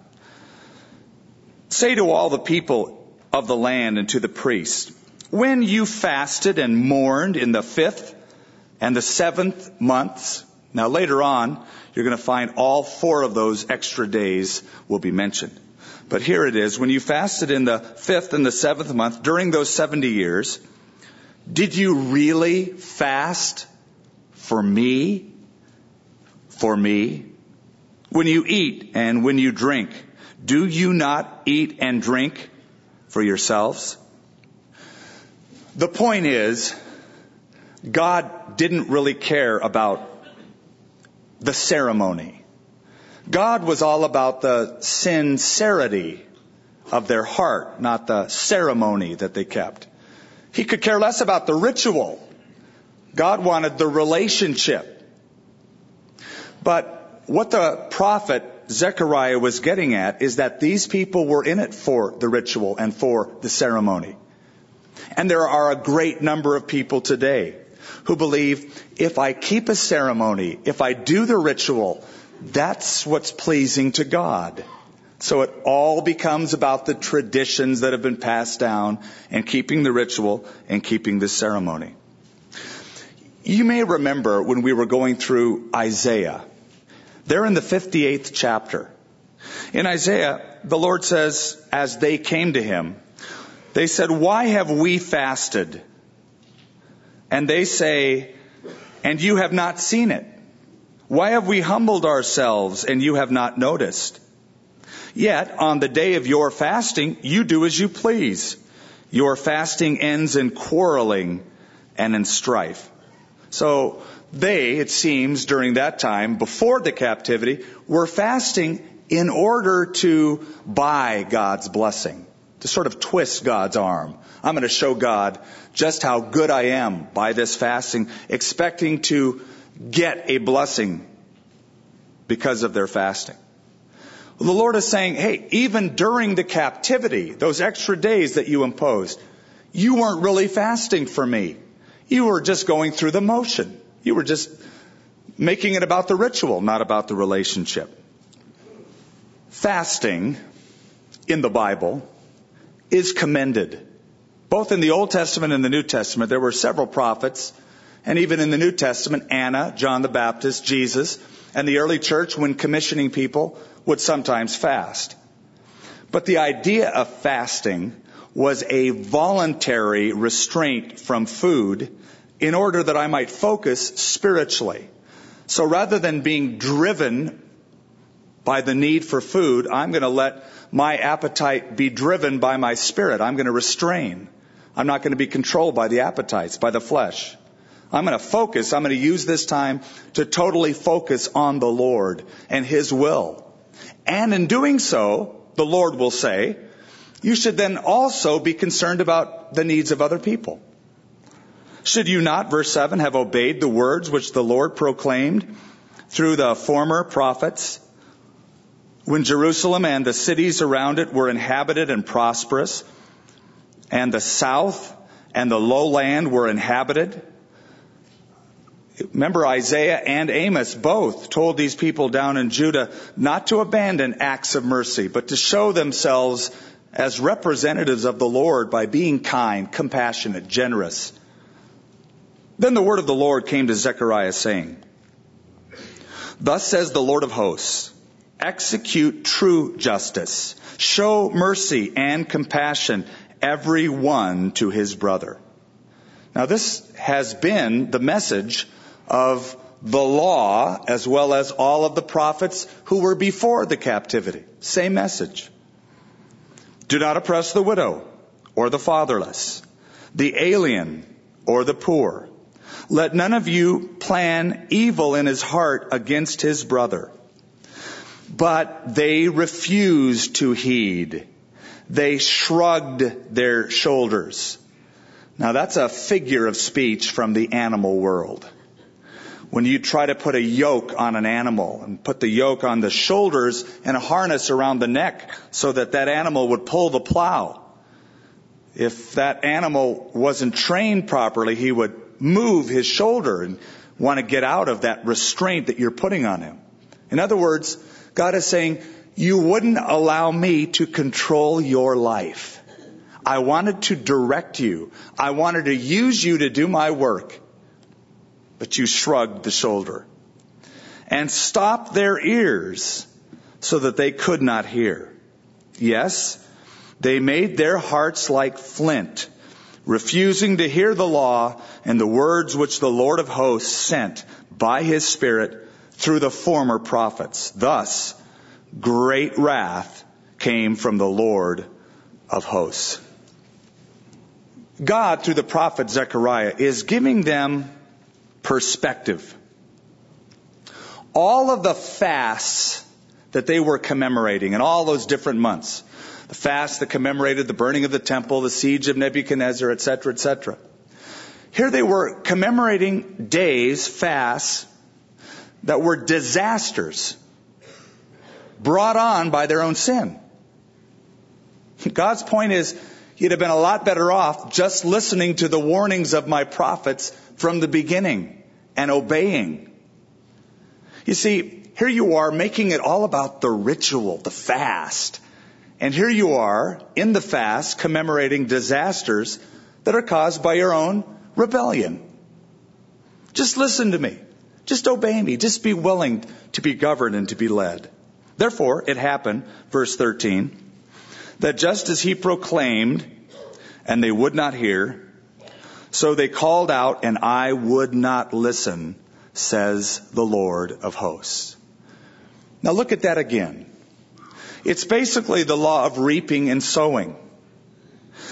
Say 1.69 1.95
to 1.95 2.11
all 2.11 2.29
the 2.29 2.39
people 2.39 3.15
of 3.33 3.47
the 3.47 3.55
land 3.55 3.97
and 3.97 4.09
to 4.09 4.19
the 4.19 4.29
priests, 4.29 4.91
When 5.29 5.63
you 5.63 5.85
fasted 5.85 6.59
and 6.59 6.77
mourned 6.77 7.37
in 7.37 7.53
the 7.53 7.63
fifth 7.63 8.13
and 8.79 8.95
the 8.95 9.01
seventh 9.01 9.79
months, 9.79 10.45
now 10.73 10.89
later 10.89 11.23
on, 11.23 11.65
you're 11.97 12.03
going 12.05 12.15
to 12.15 12.23
find 12.23 12.53
all 12.57 12.83
four 12.83 13.23
of 13.23 13.33
those 13.33 13.71
extra 13.71 14.07
days 14.07 14.61
will 14.87 14.99
be 14.99 15.09
mentioned. 15.09 15.59
But 16.09 16.21
here 16.21 16.45
it 16.45 16.55
is. 16.55 16.77
When 16.77 16.91
you 16.91 16.99
fasted 16.99 17.49
in 17.49 17.65
the 17.65 17.79
fifth 17.79 18.33
and 18.33 18.45
the 18.45 18.51
seventh 18.51 18.93
month 18.93 19.23
during 19.23 19.49
those 19.49 19.71
70 19.71 20.07
years, 20.07 20.59
did 21.51 21.75
you 21.75 21.95
really 21.95 22.65
fast 22.65 23.65
for 24.33 24.61
me? 24.61 25.33
For 26.49 26.77
me? 26.77 27.25
When 28.09 28.27
you 28.27 28.45
eat 28.45 28.91
and 28.93 29.23
when 29.23 29.39
you 29.39 29.51
drink, 29.51 29.89
do 30.45 30.67
you 30.67 30.93
not 30.93 31.41
eat 31.47 31.79
and 31.79 31.99
drink 31.99 32.51
for 33.07 33.21
yourselves. 33.23 33.97
The 35.75 35.87
point 35.87 36.25
is, 36.25 36.75
God 37.89 38.57
didn't 38.57 38.89
really 38.89 39.13
care 39.13 39.57
about 39.57 40.16
the 41.39 41.53
ceremony. 41.53 42.43
God 43.29 43.63
was 43.63 43.81
all 43.81 44.03
about 44.03 44.41
the 44.41 44.79
sincerity 44.79 46.25
of 46.91 47.07
their 47.07 47.23
heart, 47.23 47.81
not 47.81 48.07
the 48.07 48.27
ceremony 48.29 49.15
that 49.15 49.33
they 49.33 49.45
kept. 49.45 49.87
He 50.53 50.63
could 50.63 50.81
care 50.81 50.99
less 50.99 51.21
about 51.21 51.45
the 51.45 51.53
ritual. 51.53 52.25
God 53.13 53.43
wanted 53.43 53.77
the 53.77 53.87
relationship. 53.87 54.93
But 56.63 57.23
what 57.25 57.51
the 57.51 57.87
prophet 57.89 58.43
Zechariah 58.69 59.39
was 59.39 59.59
getting 59.59 59.93
at 59.93 60.21
is 60.21 60.37
that 60.37 60.59
these 60.59 60.87
people 60.87 61.25
were 61.25 61.43
in 61.43 61.59
it 61.59 61.73
for 61.73 62.15
the 62.17 62.27
ritual 62.27 62.77
and 62.77 62.93
for 62.93 63.31
the 63.41 63.49
ceremony. 63.49 64.15
And 65.15 65.29
there 65.29 65.47
are 65.47 65.71
a 65.71 65.75
great 65.75 66.21
number 66.21 66.55
of 66.55 66.67
people 66.67 67.01
today 67.01 67.55
who 68.07 68.15
believe 68.15 68.83
if 68.95 69.19
I 69.19 69.33
keep 69.33 69.67
a 69.67 69.75
ceremony, 69.75 70.57
if 70.63 70.81
I 70.81 70.93
do 70.93 71.25
the 71.25 71.37
ritual, 71.37 72.03
that's 72.41 73.05
what's 73.05 73.31
pleasing 73.31 73.91
to 73.93 74.05
God. 74.05 74.63
So 75.19 75.41
it 75.41 75.53
all 75.65 76.01
becomes 76.01 76.53
about 76.53 76.85
the 76.85 76.93
traditions 76.93 77.81
that 77.81 77.91
have 77.91 78.01
been 78.01 78.15
passed 78.15 78.61
down 78.61 78.99
and 79.29 79.45
keeping 79.45 79.83
the 79.83 79.91
ritual 79.91 80.45
and 80.69 80.81
keeping 80.81 81.19
the 81.19 81.27
ceremony. 81.27 81.95
You 83.43 83.65
may 83.65 83.83
remember 83.83 84.41
when 84.41 84.61
we 84.61 84.71
were 84.71 84.85
going 84.85 85.15
through 85.15 85.69
Isaiah. 85.75 86.45
They're 87.25 87.45
in 87.45 87.55
the 87.55 87.61
58th 87.61 88.31
chapter. 88.33 88.89
In 89.73 89.85
Isaiah, 89.85 90.59
the 90.63 90.77
Lord 90.77 91.03
says, 91.03 91.61
as 91.73 91.97
they 91.97 92.17
came 92.17 92.53
to 92.53 92.63
him, 92.63 92.95
they 93.73 93.87
said, 93.87 94.09
why 94.11 94.45
have 94.45 94.71
we 94.71 94.97
fasted? 94.97 95.81
And 97.31 97.49
they 97.49 97.65
say, 97.65 98.33
and 99.03 99.21
you 99.21 99.37
have 99.37 99.53
not 99.53 99.79
seen 99.79 100.11
it. 100.11 100.25
Why 101.07 101.31
have 101.31 101.47
we 101.47 101.61
humbled 101.61 102.05
ourselves 102.05 102.83
and 102.83 103.01
you 103.01 103.15
have 103.15 103.31
not 103.31 103.57
noticed? 103.57 104.19
Yet, 105.13 105.57
on 105.57 105.79
the 105.79 105.87
day 105.87 106.15
of 106.15 106.27
your 106.27 106.51
fasting, 106.51 107.17
you 107.21 107.43
do 107.43 107.65
as 107.65 107.79
you 107.79 107.89
please. 107.89 108.57
Your 109.09 109.35
fasting 109.35 109.99
ends 110.01 110.35
in 110.35 110.51
quarreling 110.51 111.43
and 111.97 112.15
in 112.15 112.25
strife. 112.25 112.89
So, 113.49 114.03
they, 114.33 114.77
it 114.77 114.91
seems, 114.91 115.45
during 115.45 115.75
that 115.75 115.99
time, 115.99 116.37
before 116.37 116.81
the 116.81 116.91
captivity, 116.91 117.65
were 117.87 118.05
fasting 118.05 118.85
in 119.09 119.29
order 119.29 119.85
to 119.85 120.45
buy 120.65 121.25
God's 121.27 121.69
blessing, 121.69 122.26
sort 122.67 122.87
of 122.87 122.99
twist 122.99 123.43
God's 123.43 123.75
arm. 123.75 124.17
I'm 124.43 124.53
going 124.53 124.63
to 124.63 124.69
show 124.69 124.95
God 124.95 125.39
just 125.73 126.03
how 126.03 126.19
good 126.19 126.49
I 126.49 126.63
am 126.63 127.07
by 127.13 127.33
this 127.33 127.55
fasting, 127.55 128.09
expecting 128.29 129.01
to 129.03 129.41
get 129.91 130.29
a 130.29 130.37
blessing 130.37 131.07
because 132.27 132.63
of 132.63 132.73
their 132.73 132.87
fasting. 132.87 133.35
The 134.39 134.51
Lord 134.51 134.75
is 134.75 134.87
saying, 134.87 135.15
hey, 135.15 135.47
even 135.51 135.95
during 135.95 136.35
the 136.35 136.43
captivity, 136.43 137.31
those 137.31 137.59
extra 137.59 137.97
days 137.97 138.35
that 138.35 138.47
you 138.47 138.63
imposed, 138.63 139.19
you 139.71 139.95
weren't 139.95 140.21
really 140.21 140.47
fasting 140.47 141.07
for 141.07 141.25
me. 141.25 141.57
You 142.07 142.25
were 142.25 142.41
just 142.41 142.67
going 142.67 142.91
through 142.91 143.11
the 143.11 143.21
motion. 143.21 143.81
You 144.03 144.13
were 144.13 144.23
just 144.23 144.49
making 145.37 145.73
it 145.73 145.83
about 145.83 146.07
the 146.07 146.15
ritual, 146.15 146.61
not 146.61 146.81
about 146.81 147.07
the 147.07 147.15
relationship. 147.15 147.89
Fasting 149.49 150.37
in 151.27 151.41
the 151.41 151.49
Bible 151.49 152.07
is 152.89 153.11
commended. 153.11 153.85
Both 154.49 154.71
in 154.71 154.79
the 154.79 154.91
Old 154.91 155.11
Testament 155.11 155.53
and 155.53 155.63
the 155.63 155.69
New 155.69 155.83
Testament, 155.83 156.29
there 156.29 156.39
were 156.39 156.51
several 156.51 156.87
prophets, 156.87 157.53
and 158.05 158.19
even 158.19 158.39
in 158.39 158.49
the 158.49 158.57
New 158.57 158.71
Testament, 158.71 159.27
Anna, 159.29 159.73
John 159.75 160.01
the 160.01 160.07
Baptist, 160.07 160.65
Jesus, 160.65 161.19
and 161.53 161.67
the 161.67 161.79
early 161.79 161.99
church, 161.99 162.37
when 162.37 162.53
commissioning 162.53 163.11
people, 163.11 163.59
would 163.85 163.99
sometimes 163.99 164.55
fast. 164.55 165.15
But 166.11 166.25
the 166.25 166.37
idea 166.37 166.89
of 166.89 167.09
fasting 167.09 167.95
was 168.33 168.63
a 168.69 168.91
voluntary 168.91 170.13
restraint 170.13 170.99
from 170.99 171.25
food 171.25 171.97
in 172.39 172.53
order 172.53 172.83
that 172.83 172.95
I 172.95 173.07
might 173.07 173.29
focus 173.29 173.87
spiritually. 173.87 174.89
So 175.47 175.65
rather 175.65 175.99
than 175.99 176.21
being 176.21 176.57
driven 176.57 177.41
by 178.47 178.61
the 178.61 178.73
need 178.73 179.03
for 179.03 179.19
food, 179.19 179.67
I'm 179.67 179.91
going 179.91 180.03
to 180.03 180.17
let 180.17 180.45
my 180.71 180.95
appetite 180.95 181.75
be 181.75 181.89
driven 181.89 182.39
by 182.39 182.55
my 182.55 182.75
spirit. 182.75 183.19
I'm 183.19 183.35
going 183.35 183.47
to 183.47 183.51
restrain. 183.51 184.29
I'm 184.73 184.87
not 184.87 185.01
going 185.01 185.11
to 185.11 185.17
be 185.17 185.27
controlled 185.27 185.75
by 185.75 185.89
the 185.89 185.99
appetites, 185.99 186.57
by 186.57 186.71
the 186.71 186.79
flesh. 186.79 187.35
I'm 187.91 188.05
going 188.05 188.17
to 188.17 188.23
focus. 188.23 188.71
I'm 188.71 188.83
going 188.83 188.95
to 188.95 189.01
use 189.07 189.25
this 189.25 189.45
time 189.45 189.81
to 190.13 190.23
totally 190.23 190.71
focus 190.71 191.27
on 191.35 191.59
the 191.59 191.67
Lord 191.67 192.23
and 192.49 192.65
His 192.65 192.93
will. 192.93 193.53
And 194.05 194.33
in 194.33 194.47
doing 194.47 194.79
so, 194.79 195.41
the 195.55 195.65
Lord 195.65 195.95
will 195.95 196.11
say, 196.11 196.55
you 197.21 197.35
should 197.35 197.57
then 197.57 197.77
also 197.77 198.39
be 198.39 198.53
concerned 198.53 199.01
about 199.01 199.55
the 199.55 199.65
needs 199.65 199.91
of 199.91 200.01
other 200.01 200.19
people. 200.19 200.61
Should 201.83 202.07
you 202.07 202.21
not, 202.21 202.49
verse 202.49 202.71
7, 202.71 202.99
have 202.99 203.17
obeyed 203.17 203.59
the 203.59 203.67
words 203.67 204.09
which 204.09 204.31
the 204.31 204.43
Lord 204.43 204.77
proclaimed 204.77 205.57
through 206.07 206.37
the 206.37 206.55
former 206.55 207.03
prophets 207.03 207.81
when 209.07 209.23
Jerusalem 209.23 209.85
and 209.85 210.05
the 210.05 210.11
cities 210.11 210.61
around 210.61 210.99
it 210.99 211.13
were 211.13 211.29
inhabited 211.29 211.89
and 211.89 212.05
prosperous, 212.05 212.83
and 213.89 214.13
the 214.13 214.19
south 214.19 214.93
and 215.33 215.49
the 215.49 215.59
lowland 215.59 216.29
were 216.29 216.49
inhabited? 216.49 217.21
Remember 219.13 219.47
Isaiah 219.47 219.95
and 219.95 220.29
Amos 220.29 220.75
both 220.75 221.29
told 221.29 221.55
these 221.55 221.73
people 221.73 222.09
down 222.09 222.35
in 222.35 222.49
Judah 222.49 222.91
not 223.15 223.47
to 223.47 223.59
abandon 223.59 224.17
acts 224.19 224.55
of 224.55 224.65
mercy, 224.65 225.07
but 225.07 225.29
to 225.29 225.37
show 225.37 225.71
themselves 225.71 226.51
as 226.91 227.21
representatives 227.21 228.03
of 228.03 228.19
the 228.19 228.27
Lord 228.27 228.69
by 228.69 228.87
being 228.87 229.21
kind, 229.21 229.71
compassionate, 229.71 230.49
generous. 230.49 231.13
Then 232.59 232.73
the 232.73 232.81
word 232.81 232.99
of 232.99 233.07
the 233.07 233.13
Lord 233.13 233.45
came 233.45 233.67
to 233.67 233.75
Zechariah 233.75 234.33
saying, 234.33 234.83
Thus 236.41 236.67
says 236.67 236.91
the 236.91 237.01
Lord 237.01 237.23
of 237.23 237.31
hosts, 237.31 237.93
execute 238.39 239.23
true 239.25 239.77
justice, 239.77 240.55
show 240.77 241.29
mercy 241.29 241.93
and 241.95 242.27
compassion, 242.27 243.05
every 243.41 243.89
one 243.89 244.51
to 244.51 244.69
his 244.69 244.95
brother. 244.95 245.39
Now 246.35 246.45
this 246.45 246.89
has 246.95 247.33
been 247.33 247.91
the 247.91 247.99
message 247.99 248.67
of 249.07 249.55
the 249.81 250.03
law 250.03 250.83
as 250.87 251.07
well 251.07 251.33
as 251.33 251.51
all 251.51 251.85
of 251.85 251.95
the 251.95 252.01
prophets 252.01 252.67
who 252.85 253.01
were 253.01 253.15
before 253.15 253.65
the 253.65 253.77
captivity. 253.77 254.43
Same 254.59 254.93
message. 254.93 255.49
Do 256.87 256.99
not 256.99 257.17
oppress 257.17 257.53
the 257.53 257.63
widow 257.63 258.07
or 258.55 258.69
the 258.69 258.79
fatherless, 258.79 259.61
the 260.15 260.35
alien 260.37 261.05
or 261.45 261.63
the 261.63 261.73
poor. 261.73 262.29
Let 262.89 263.13
none 263.13 263.33
of 263.33 263.47
you 263.47 263.95
plan 263.99 264.67
evil 264.69 265.15
in 265.15 265.25
his 265.25 265.41
heart 265.41 265.89
against 265.91 266.41
his 266.41 266.63
brother. 266.63 267.11
But 268.37 268.95
they 268.95 269.27
refused 269.27 270.35
to 270.37 270.51
heed. 270.51 271.27
They 271.89 272.19
shrugged 272.19 273.33
their 273.33 273.69
shoulders. 273.69 274.57
Now 275.37 275.51
that's 275.51 275.77
a 275.77 275.89
figure 275.89 276.45
of 276.47 276.55
speech 276.55 277.11
from 277.11 277.33
the 277.33 277.53
animal 277.53 277.97
world 277.97 278.49
when 279.49 279.65
you 279.65 279.79
try 279.79 280.05
to 280.05 280.15
put 280.15 280.35
a 280.35 280.41
yoke 280.41 280.93
on 280.97 281.15
an 281.15 281.25
animal 281.25 281.81
and 281.83 282.03
put 282.03 282.19
the 282.19 282.27
yoke 282.27 282.63
on 282.63 282.81
the 282.81 282.89
shoulders 282.89 283.63
and 283.85 283.95
a 283.95 283.99
harness 283.99 284.49
around 284.49 284.79
the 284.79 284.87
neck 284.87 285.31
so 285.51 285.71
that 285.71 285.93
that 285.93 286.09
animal 286.09 286.49
would 286.49 286.65
pull 286.65 286.89
the 286.89 286.99
plow. 286.99 287.63
If 288.75 289.13
that 289.13 289.43
animal 289.45 290.11
wasn't 290.13 290.55
trained 290.55 291.07
properly, 291.07 291.55
he 291.55 291.71
would 291.71 292.21
move 292.21 292.67
his 292.67 292.85
shoulder 292.85 293.41
and 293.41 293.59
want 293.97 294.19
to 294.19 294.23
get 294.23 294.43
out 294.43 294.69
of 294.69 294.81
that 294.81 295.05
restraint 295.05 295.67
that 295.67 295.79
you're 295.79 295.91
putting 295.91 296.25
on 296.25 296.41
him. 296.41 296.59
In 297.09 297.19
other 297.19 297.37
words, 297.37 297.77
God 298.17 298.35
is 298.35 298.45
saying, 298.45 298.79
you 299.15 299.39
wouldn't 299.39 299.77
allow 299.77 300.31
me 300.31 300.67
to 300.77 300.85
control 300.85 301.61
your 301.61 301.95
life. 301.95 302.61
I 303.25 303.39
wanted 303.39 303.81
to 303.89 303.95
direct 303.95 304.59
you. 304.59 304.91
I 305.17 305.31
wanted 305.41 305.65
to 305.65 305.75
use 305.75 306.23
you 306.23 306.39
to 306.39 306.49
do 306.49 306.67
my 306.67 306.91
work 306.91 307.39
but 308.59 308.77
you 308.77 308.85
shrugged 308.85 309.43
the 309.43 309.51
shoulder 309.51 310.05
and 311.07 311.29
stopped 311.31 311.93
their 311.93 312.19
ears 312.19 313.07
so 313.59 313.79
that 313.79 313.97
they 313.97 314.11
could 314.11 314.41
not 314.41 314.65
hear. 314.65 315.13
Yes, 315.79 316.43
they 316.99 317.19
made 317.19 317.57
their 317.57 317.77
hearts 317.77 318.29
like 318.29 318.57
flint, 318.57 319.29
refusing 319.85 320.57
to 320.57 320.67
hear 320.67 320.93
the 320.93 321.07
law 321.07 321.61
and 321.85 321.99
the 321.99 322.07
words 322.07 322.57
which 322.57 322.79
the 322.79 322.89
Lord 322.89 323.19
of 323.19 323.29
hosts 323.29 323.71
sent 323.71 324.25
by 324.51 324.83
his 324.83 325.07
Spirit 325.07 325.66
through 325.97 326.19
the 326.19 326.31
former 326.31 326.79
prophets. 326.79 327.51
Thus, 327.51 328.13
great 328.79 329.37
wrath 329.37 330.05
came 330.39 330.75
from 330.75 330.97
the 330.97 331.07
Lord 331.07 331.65
of 332.29 332.45
hosts. 332.45 333.01
God, 334.83 335.23
through 335.23 335.33
the 335.33 335.43
prophet 335.43 335.89
Zechariah, 335.89 336.53
is 336.57 336.83
giving 336.83 337.23
them 337.23 337.71
perspective. 338.43 339.35
All 341.13 341.49
of 341.49 341.63
the 341.63 341.73
fasts 341.73 342.85
that 343.31 343.47
they 343.47 343.59
were 343.59 343.79
commemorating 343.79 344.53
in 344.53 344.61
all 344.61 344.85
those 344.85 345.07
different 345.07 345.39
months, 345.39 345.83
the 346.27 346.35
fast 346.35 346.79
that 346.81 346.91
commemorated 346.91 347.47
the 347.47 347.55
burning 347.55 347.85
of 347.85 347.91
the 347.91 347.99
temple, 347.99 348.41
the 348.41 348.51
siege 348.51 348.87
of 348.87 348.97
Nebuchadnezzar, 348.97 349.71
etc., 349.71 350.13
etc. 350.13 350.57
Here 351.49 351.71
they 351.71 351.81
were 351.81 352.19
commemorating 352.21 353.27
days, 353.29 353.87
fasts, 353.87 354.66
that 355.63 355.81
were 355.81 355.95
disasters 355.95 357.17
brought 358.59 358.95
on 358.95 359.29
by 359.29 359.47
their 359.47 359.61
own 359.61 359.75
sin. 359.75 360.19
God's 361.93 362.23
point 362.23 362.51
is, 362.51 362.79
you'd 363.17 363.31
have 363.31 363.39
been 363.39 363.49
a 363.49 363.55
lot 363.55 363.85
better 363.85 364.11
off 364.11 364.51
just 364.51 364.83
listening 364.83 365.35
to 365.35 365.47
the 365.47 365.59
warnings 365.59 366.13
of 366.13 366.27
my 366.27 366.43
prophets 366.43 367.11
from 367.37 367.59
the 367.59 367.67
beginning 367.67 368.43
and 368.75 368.91
obeying. 368.91 369.71
You 371.05 371.13
see, 371.13 371.63
here 371.77 371.87
you 371.87 372.15
are 372.15 372.31
making 372.31 372.71
it 372.71 372.79
all 372.79 373.03
about 373.03 373.41
the 373.41 373.49
ritual, 373.49 374.17
the 374.17 374.31
fast. 374.31 375.21
And 375.79 375.93
here 375.93 376.09
you 376.09 376.33
are 376.33 376.81
in 376.95 377.13
the 377.13 377.21
fast 377.21 377.77
commemorating 377.77 378.47
disasters 378.47 379.39
that 379.83 379.95
are 379.95 380.01
caused 380.01 380.41
by 380.41 380.55
your 380.55 380.73
own 380.73 381.03
rebellion. 381.35 382.03
Just 383.33 383.57
listen 383.57 383.91
to 383.91 383.99
me. 383.99 384.19
Just 384.67 384.87
obey 384.87 385.19
me. 385.21 385.37
Just 385.37 385.63
be 385.63 385.73
willing 385.73 386.23
to 386.51 386.61
be 386.61 386.75
governed 386.75 387.15
and 387.15 387.27
to 387.29 387.35
be 387.35 387.47
led. 387.47 387.89
Therefore, 388.35 388.83
it 388.85 388.97
happened, 388.97 389.45
verse 389.71 389.95
13, 389.95 390.55
that 391.39 391.57
just 391.57 391.89
as 391.89 392.01
he 392.01 392.13
proclaimed, 392.13 393.03
and 393.85 394.03
they 394.03 394.11
would 394.11 394.35
not 394.35 394.53
hear, 394.53 395.11
so 395.89 396.13
they 396.13 396.27
called 396.27 396.69
out, 396.69 397.05
and 397.05 397.17
I 397.19 397.53
would 397.53 397.95
not 397.95 398.33
listen, 398.33 398.95
says 399.33 399.99
the 400.11 400.25
Lord 400.25 400.71
of 400.71 400.95
hosts. 400.95 401.55
Now 402.61 402.71
look 402.71 402.91
at 402.91 403.03
that 403.03 403.17
again. 403.17 403.71
It's 404.65 404.83
basically 404.83 405.43
the 405.43 405.55
law 405.55 405.85
of 405.85 405.97
reaping 405.97 406.49
and 406.49 406.61
sowing. 406.61 407.15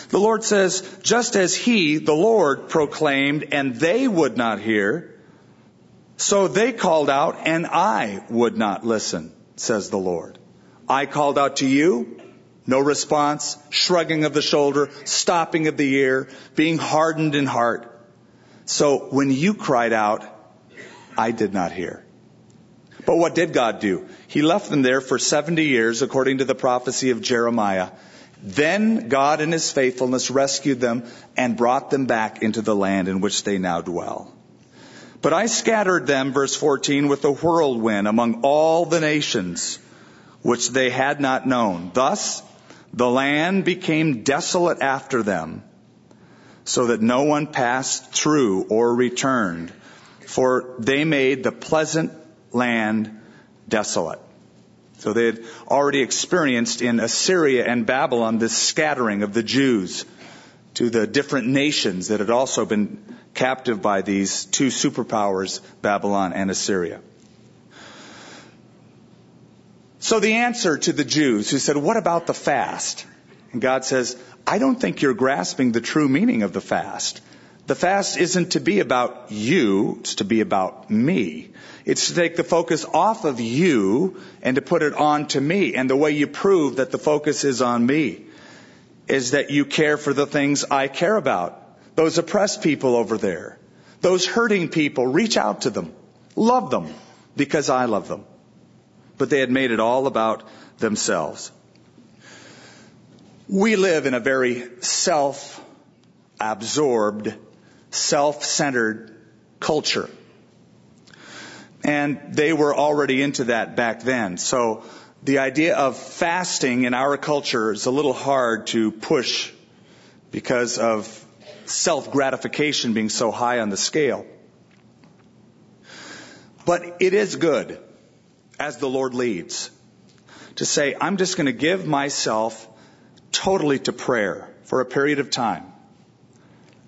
The 0.09 0.19
Lord 0.19 0.43
says, 0.43 0.81
just 1.01 1.37
as 1.37 1.55
He, 1.55 1.97
the 1.97 2.13
Lord, 2.13 2.67
proclaimed 2.67 3.45
and 3.53 3.75
they 3.75 4.07
would 4.07 4.35
not 4.35 4.59
hear, 4.59 5.14
so 6.17 6.47
they 6.47 6.71
called 6.71 7.09
out 7.09 7.39
and 7.45 7.65
I 7.67 8.23
would 8.29 8.57
not 8.57 8.85
listen, 8.85 9.33
says 9.55 9.89
the 9.89 9.97
Lord. 9.97 10.39
I 10.87 11.05
called 11.05 11.37
out 11.37 11.57
to 11.57 11.67
you, 11.67 12.19
no 12.67 12.79
response, 12.79 13.57
shrugging 13.69 14.23
of 14.23 14.33
the 14.33 14.41
shoulder, 14.41 14.89
stopping 15.03 15.67
of 15.67 15.77
the 15.77 15.93
ear, 15.95 16.29
being 16.55 16.77
hardened 16.77 17.35
in 17.35 17.45
heart. 17.45 17.91
So 18.65 19.07
when 19.11 19.31
you 19.31 19.53
cried 19.53 19.93
out, 19.93 20.25
I 21.17 21.31
did 21.31 21.53
not 21.53 21.71
hear. 21.71 22.05
But 23.05 23.17
what 23.17 23.35
did 23.35 23.53
God 23.53 23.79
do? 23.79 24.07
He 24.27 24.41
left 24.41 24.69
them 24.69 24.81
there 24.81 25.01
for 25.01 25.19
70 25.19 25.63
years 25.63 26.01
according 26.01 26.39
to 26.39 26.45
the 26.45 26.55
prophecy 26.55 27.11
of 27.11 27.21
Jeremiah. 27.21 27.91
Then 28.41 29.09
God 29.09 29.41
in 29.41 29.51
his 29.51 29.71
faithfulness 29.71 30.31
rescued 30.31 30.79
them 30.79 31.05
and 31.37 31.57
brought 31.57 31.89
them 31.89 32.05
back 32.05 32.41
into 32.41 32.61
the 32.61 32.75
land 32.75 33.07
in 33.07 33.21
which 33.21 33.43
they 33.43 33.57
now 33.57 33.81
dwell. 33.81 34.34
But 35.21 35.33
I 35.33 35.47
scattered 35.47 36.07
them, 36.07 36.33
verse 36.33 36.55
14, 36.55 37.07
with 37.07 37.23
a 37.25 37.31
whirlwind 37.31 38.07
among 38.07 38.41
all 38.43 38.85
the 38.85 38.99
nations 38.99 39.79
which 40.41 40.69
they 40.69 40.89
had 40.89 41.19
not 41.19 41.47
known. 41.47 41.91
Thus, 41.93 42.43
the 42.93 43.09
land 43.09 43.65
became 43.65 44.23
desolate 44.23 44.81
after 44.81 45.23
them, 45.23 45.63
so 46.63 46.87
that 46.87 47.01
no 47.01 47.23
one 47.23 47.47
passed 47.47 48.13
through 48.13 48.63
or 48.69 48.93
returned, 48.95 49.71
for 50.25 50.75
they 50.79 51.03
made 51.03 51.43
the 51.43 51.51
pleasant 51.51 52.11
land 52.51 53.19
desolate. 53.67 54.19
So 54.99 55.13
they 55.13 55.25
had 55.25 55.43
already 55.67 56.01
experienced 56.01 56.81
in 56.81 56.99
Assyria 56.99 57.65
and 57.65 57.85
Babylon 57.85 58.37
this 58.37 58.55
scattering 58.55 59.23
of 59.23 59.33
the 59.33 59.43
Jews 59.43 60.05
to 60.75 60.89
the 60.89 61.05
different 61.07 61.47
nations 61.47 62.07
that 62.07 62.19
had 62.19 62.29
also 62.29 62.65
been 62.65 63.03
captive 63.35 63.81
by 63.81 64.01
these 64.01 64.45
two 64.45 64.67
superpowers, 64.67 65.61
Babylon 65.81 66.33
and 66.33 66.49
Assyria. 66.49 67.01
So 69.99 70.19
the 70.19 70.33
answer 70.33 70.77
to 70.77 70.93
the 70.93 71.03
Jews 71.03 71.49
who 71.49 71.57
said, 71.57 71.77
what 71.77 71.97
about 71.97 72.27
the 72.27 72.33
fast? 72.33 73.05
And 73.51 73.61
God 73.61 73.85
says, 73.85 74.17
I 74.45 74.57
don't 74.59 74.79
think 74.79 75.01
you're 75.01 75.13
grasping 75.13 75.71
the 75.71 75.81
true 75.81 76.07
meaning 76.07 76.43
of 76.43 76.53
the 76.53 76.61
fast. 76.61 77.21
The 77.67 77.75
fast 77.75 78.17
isn't 78.17 78.51
to 78.51 78.59
be 78.59 78.79
about 78.79 79.31
you, 79.31 79.97
it's 80.01 80.15
to 80.15 80.25
be 80.25 80.41
about 80.41 80.91
me. 80.91 81.49
It's 81.83 82.09
to 82.09 82.15
take 82.15 82.35
the 82.35 82.43
focus 82.43 82.85
off 82.85 83.25
of 83.25 83.39
you 83.39 84.21
and 84.43 84.55
to 84.55 84.61
put 84.61 84.83
it 84.83 84.93
on 84.93 85.27
to 85.29 85.41
me. 85.41 85.73
And 85.73 85.89
the 85.89 85.95
way 85.95 86.11
you 86.11 86.27
prove 86.27 86.75
that 86.75 86.91
the 86.91 86.99
focus 86.99 87.43
is 87.43 87.63
on 87.63 87.85
me 87.85 88.25
is 89.07 89.31
that 89.31 89.49
you 89.49 89.65
care 89.65 89.97
for 89.97 90.13
the 90.13 90.27
things 90.27 90.63
I 90.65 90.87
care 90.87 91.15
about. 91.15 91.64
Those 91.95 92.17
oppressed 92.17 92.61
people 92.61 92.95
over 92.95 93.17
there. 93.17 93.57
Those 94.01 94.25
hurting 94.25 94.69
people, 94.69 95.07
reach 95.07 95.37
out 95.37 95.61
to 95.61 95.69
them. 95.69 95.93
Love 96.35 96.69
them 96.69 96.93
because 97.35 97.69
I 97.69 97.85
love 97.85 98.07
them. 98.07 98.25
But 99.17 99.29
they 99.29 99.39
had 99.39 99.49
made 99.49 99.71
it 99.71 99.79
all 99.79 100.07
about 100.07 100.43
themselves. 100.77 101.51
We 103.47 103.77
live 103.77 104.05
in 104.05 104.13
a 104.13 104.19
very 104.19 104.67
self-absorbed 104.81 107.33
self-centered 107.91 109.15
culture. 109.59 110.09
And 111.83 112.19
they 112.31 112.51
were 112.51 112.75
already 112.75 113.21
into 113.21 113.45
that 113.45 113.75
back 113.75 114.03
then. 114.03 114.37
So 114.37 114.83
the 115.23 115.39
idea 115.39 115.75
of 115.75 115.97
fasting 115.97 116.83
in 116.83 116.93
our 116.93 117.17
culture 117.17 117.71
is 117.71 117.85
a 117.85 117.91
little 117.91 118.13
hard 118.13 118.67
to 118.67 118.91
push 118.91 119.51
because 120.31 120.77
of 120.77 121.24
self-gratification 121.65 122.93
being 122.93 123.09
so 123.09 123.31
high 123.31 123.59
on 123.59 123.69
the 123.69 123.77
scale. 123.77 124.25
But 126.65 126.97
it 126.99 127.13
is 127.13 127.35
good, 127.35 127.79
as 128.59 128.77
the 128.77 128.89
Lord 128.89 129.13
leads, 129.13 129.69
to 130.55 130.65
say, 130.65 130.95
I'm 130.99 131.17
just 131.17 131.37
going 131.37 131.45
to 131.45 131.53
give 131.53 131.85
myself 131.85 132.67
totally 133.31 133.79
to 133.79 133.93
prayer 133.93 134.49
for 134.63 134.81
a 134.81 134.85
period 134.85 135.19
of 135.19 135.29
time. 135.29 135.65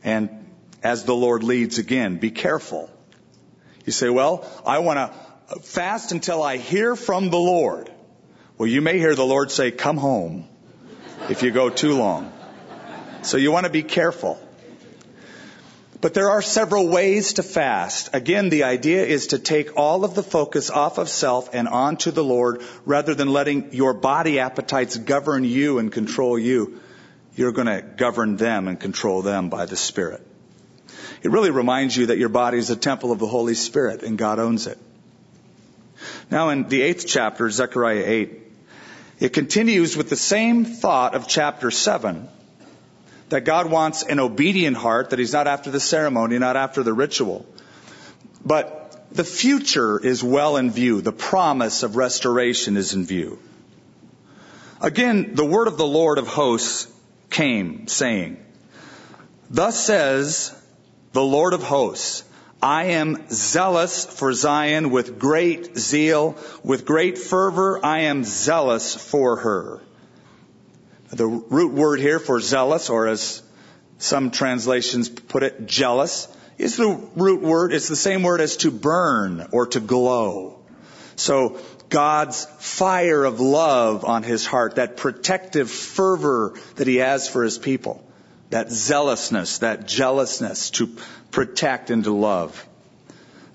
And 0.03 0.47
as 0.83 1.03
the 1.03 1.15
Lord 1.15 1.43
leads 1.43 1.79
again. 1.79 2.17
Be 2.17 2.31
careful. 2.31 2.89
You 3.85 3.91
say, 3.91 4.09
well, 4.09 4.49
I 4.65 4.79
want 4.79 4.97
to 4.99 5.59
fast 5.59 6.11
until 6.11 6.43
I 6.43 6.57
hear 6.57 6.95
from 6.95 7.29
the 7.29 7.37
Lord. 7.37 7.91
Well, 8.57 8.67
you 8.67 8.81
may 8.81 8.97
hear 8.97 9.15
the 9.15 9.25
Lord 9.25 9.51
say, 9.51 9.71
come 9.71 9.97
home 9.97 10.47
if 11.29 11.43
you 11.43 11.51
go 11.51 11.69
too 11.69 11.97
long. 11.97 12.31
So 13.21 13.37
you 13.37 13.51
want 13.51 13.65
to 13.65 13.71
be 13.71 13.83
careful. 13.83 14.41
But 15.99 16.13
there 16.13 16.29
are 16.29 16.43
several 16.43 16.87
ways 16.87 17.33
to 17.33 17.43
fast. 17.43 18.11
Again, 18.13 18.49
the 18.49 18.65
idea 18.65 19.03
is 19.03 19.27
to 19.27 19.39
take 19.39 19.75
all 19.75 20.05
of 20.05 20.13
the 20.13 20.23
focus 20.23 20.69
off 20.69 20.99
of 20.99 21.09
self 21.09 21.49
and 21.53 21.67
onto 21.67 22.11
the 22.11 22.23
Lord 22.23 22.61
rather 22.85 23.15
than 23.15 23.33
letting 23.33 23.73
your 23.73 23.93
body 23.93 24.39
appetites 24.39 24.95
govern 24.95 25.43
you 25.43 25.79
and 25.79 25.91
control 25.91 26.37
you. 26.37 26.79
You're 27.35 27.51
going 27.51 27.67
to 27.67 27.81
govern 27.81 28.37
them 28.37 28.67
and 28.67 28.79
control 28.79 29.23
them 29.23 29.49
by 29.49 29.65
the 29.65 29.75
Spirit. 29.75 30.25
It 31.23 31.31
really 31.31 31.49
reminds 31.51 31.97
you 31.97 32.07
that 32.07 32.19
your 32.19 32.29
body 32.29 32.59
is 32.59 32.69
a 32.69 32.75
temple 32.75 33.11
of 33.11 33.17
the 33.17 33.27
Holy 33.27 33.55
Spirit 33.55 34.03
and 34.03 34.19
God 34.19 34.37
owns 34.37 34.67
it. 34.67 34.77
Now 36.29 36.49
in 36.49 36.67
the 36.67 36.83
eighth 36.83 37.07
chapter, 37.07 37.49
Zechariah 37.49 38.03
8, 38.05 38.41
it 39.19 39.29
continues 39.33 39.97
with 39.97 40.11
the 40.11 40.15
same 40.15 40.63
thought 40.63 41.15
of 41.15 41.27
chapter 41.27 41.71
7 41.71 42.29
that 43.29 43.41
God 43.41 43.69
wants 43.69 44.03
an 44.03 44.19
obedient 44.19 44.77
heart, 44.77 45.09
that 45.09 45.19
He's 45.19 45.33
not 45.33 45.47
after 45.47 45.69
the 45.69 45.79
ceremony, 45.79 46.39
not 46.39 46.55
after 46.55 46.83
the 46.83 46.93
ritual. 46.93 47.45
But 48.45 48.87
the 49.11 49.23
future 49.23 49.99
is 49.99 50.23
well 50.23 50.57
in 50.57 50.71
view. 50.71 51.01
The 51.01 51.11
promise 51.11 51.83
of 51.83 51.95
restoration 51.95 52.77
is 52.77 52.93
in 52.93 53.05
view. 53.05 53.39
Again, 54.79 55.33
the 55.33 55.45
word 55.45 55.67
of 55.67 55.77
the 55.77 55.87
Lord 55.87 56.17
of 56.17 56.27
hosts 56.27 56.87
came 57.29 57.87
saying, 57.87 58.37
Thus 59.49 59.83
says 59.83 60.53
the 61.13 61.23
Lord 61.23 61.53
of 61.53 61.63
hosts. 61.63 62.23
I 62.61 62.85
am 62.85 63.27
zealous 63.29 64.05
for 64.05 64.33
Zion 64.33 64.89
with 64.89 65.19
great 65.19 65.77
zeal, 65.77 66.37
with 66.63 66.85
great 66.85 67.17
fervor. 67.17 67.83
I 67.83 68.01
am 68.01 68.23
zealous 68.23 68.95
for 68.95 69.37
her. 69.37 69.81
The 71.09 71.27
root 71.27 71.73
word 71.73 71.99
here 71.99 72.19
for 72.19 72.39
zealous, 72.39 72.89
or 72.89 73.07
as 73.07 73.41
some 73.97 74.31
translations 74.31 75.09
put 75.09 75.43
it, 75.43 75.65
jealous, 75.65 76.27
is 76.57 76.77
the 76.77 76.89
root 77.15 77.41
word. 77.41 77.73
It's 77.73 77.87
the 77.87 77.95
same 77.95 78.23
word 78.23 78.41
as 78.41 78.57
to 78.57 78.71
burn 78.71 79.47
or 79.51 79.67
to 79.67 79.79
glow. 79.79 80.59
So 81.15 81.59
God's 81.89 82.45
fire 82.59 83.23
of 83.23 83.39
love 83.39 84.05
on 84.05 84.23
his 84.23 84.45
heart, 84.45 84.75
that 84.75 84.97
protective 84.97 85.71
fervor 85.71 86.53
that 86.75 86.87
he 86.87 86.97
has 86.97 87.29
for 87.29 87.43
his 87.43 87.57
people 87.57 88.03
that 88.49 88.71
zealousness, 88.71 89.59
that 89.59 89.87
jealousness 89.87 90.71
to 90.71 90.87
protect 91.31 91.89
and 91.89 92.03
to 92.05 92.13
love. 92.13 92.67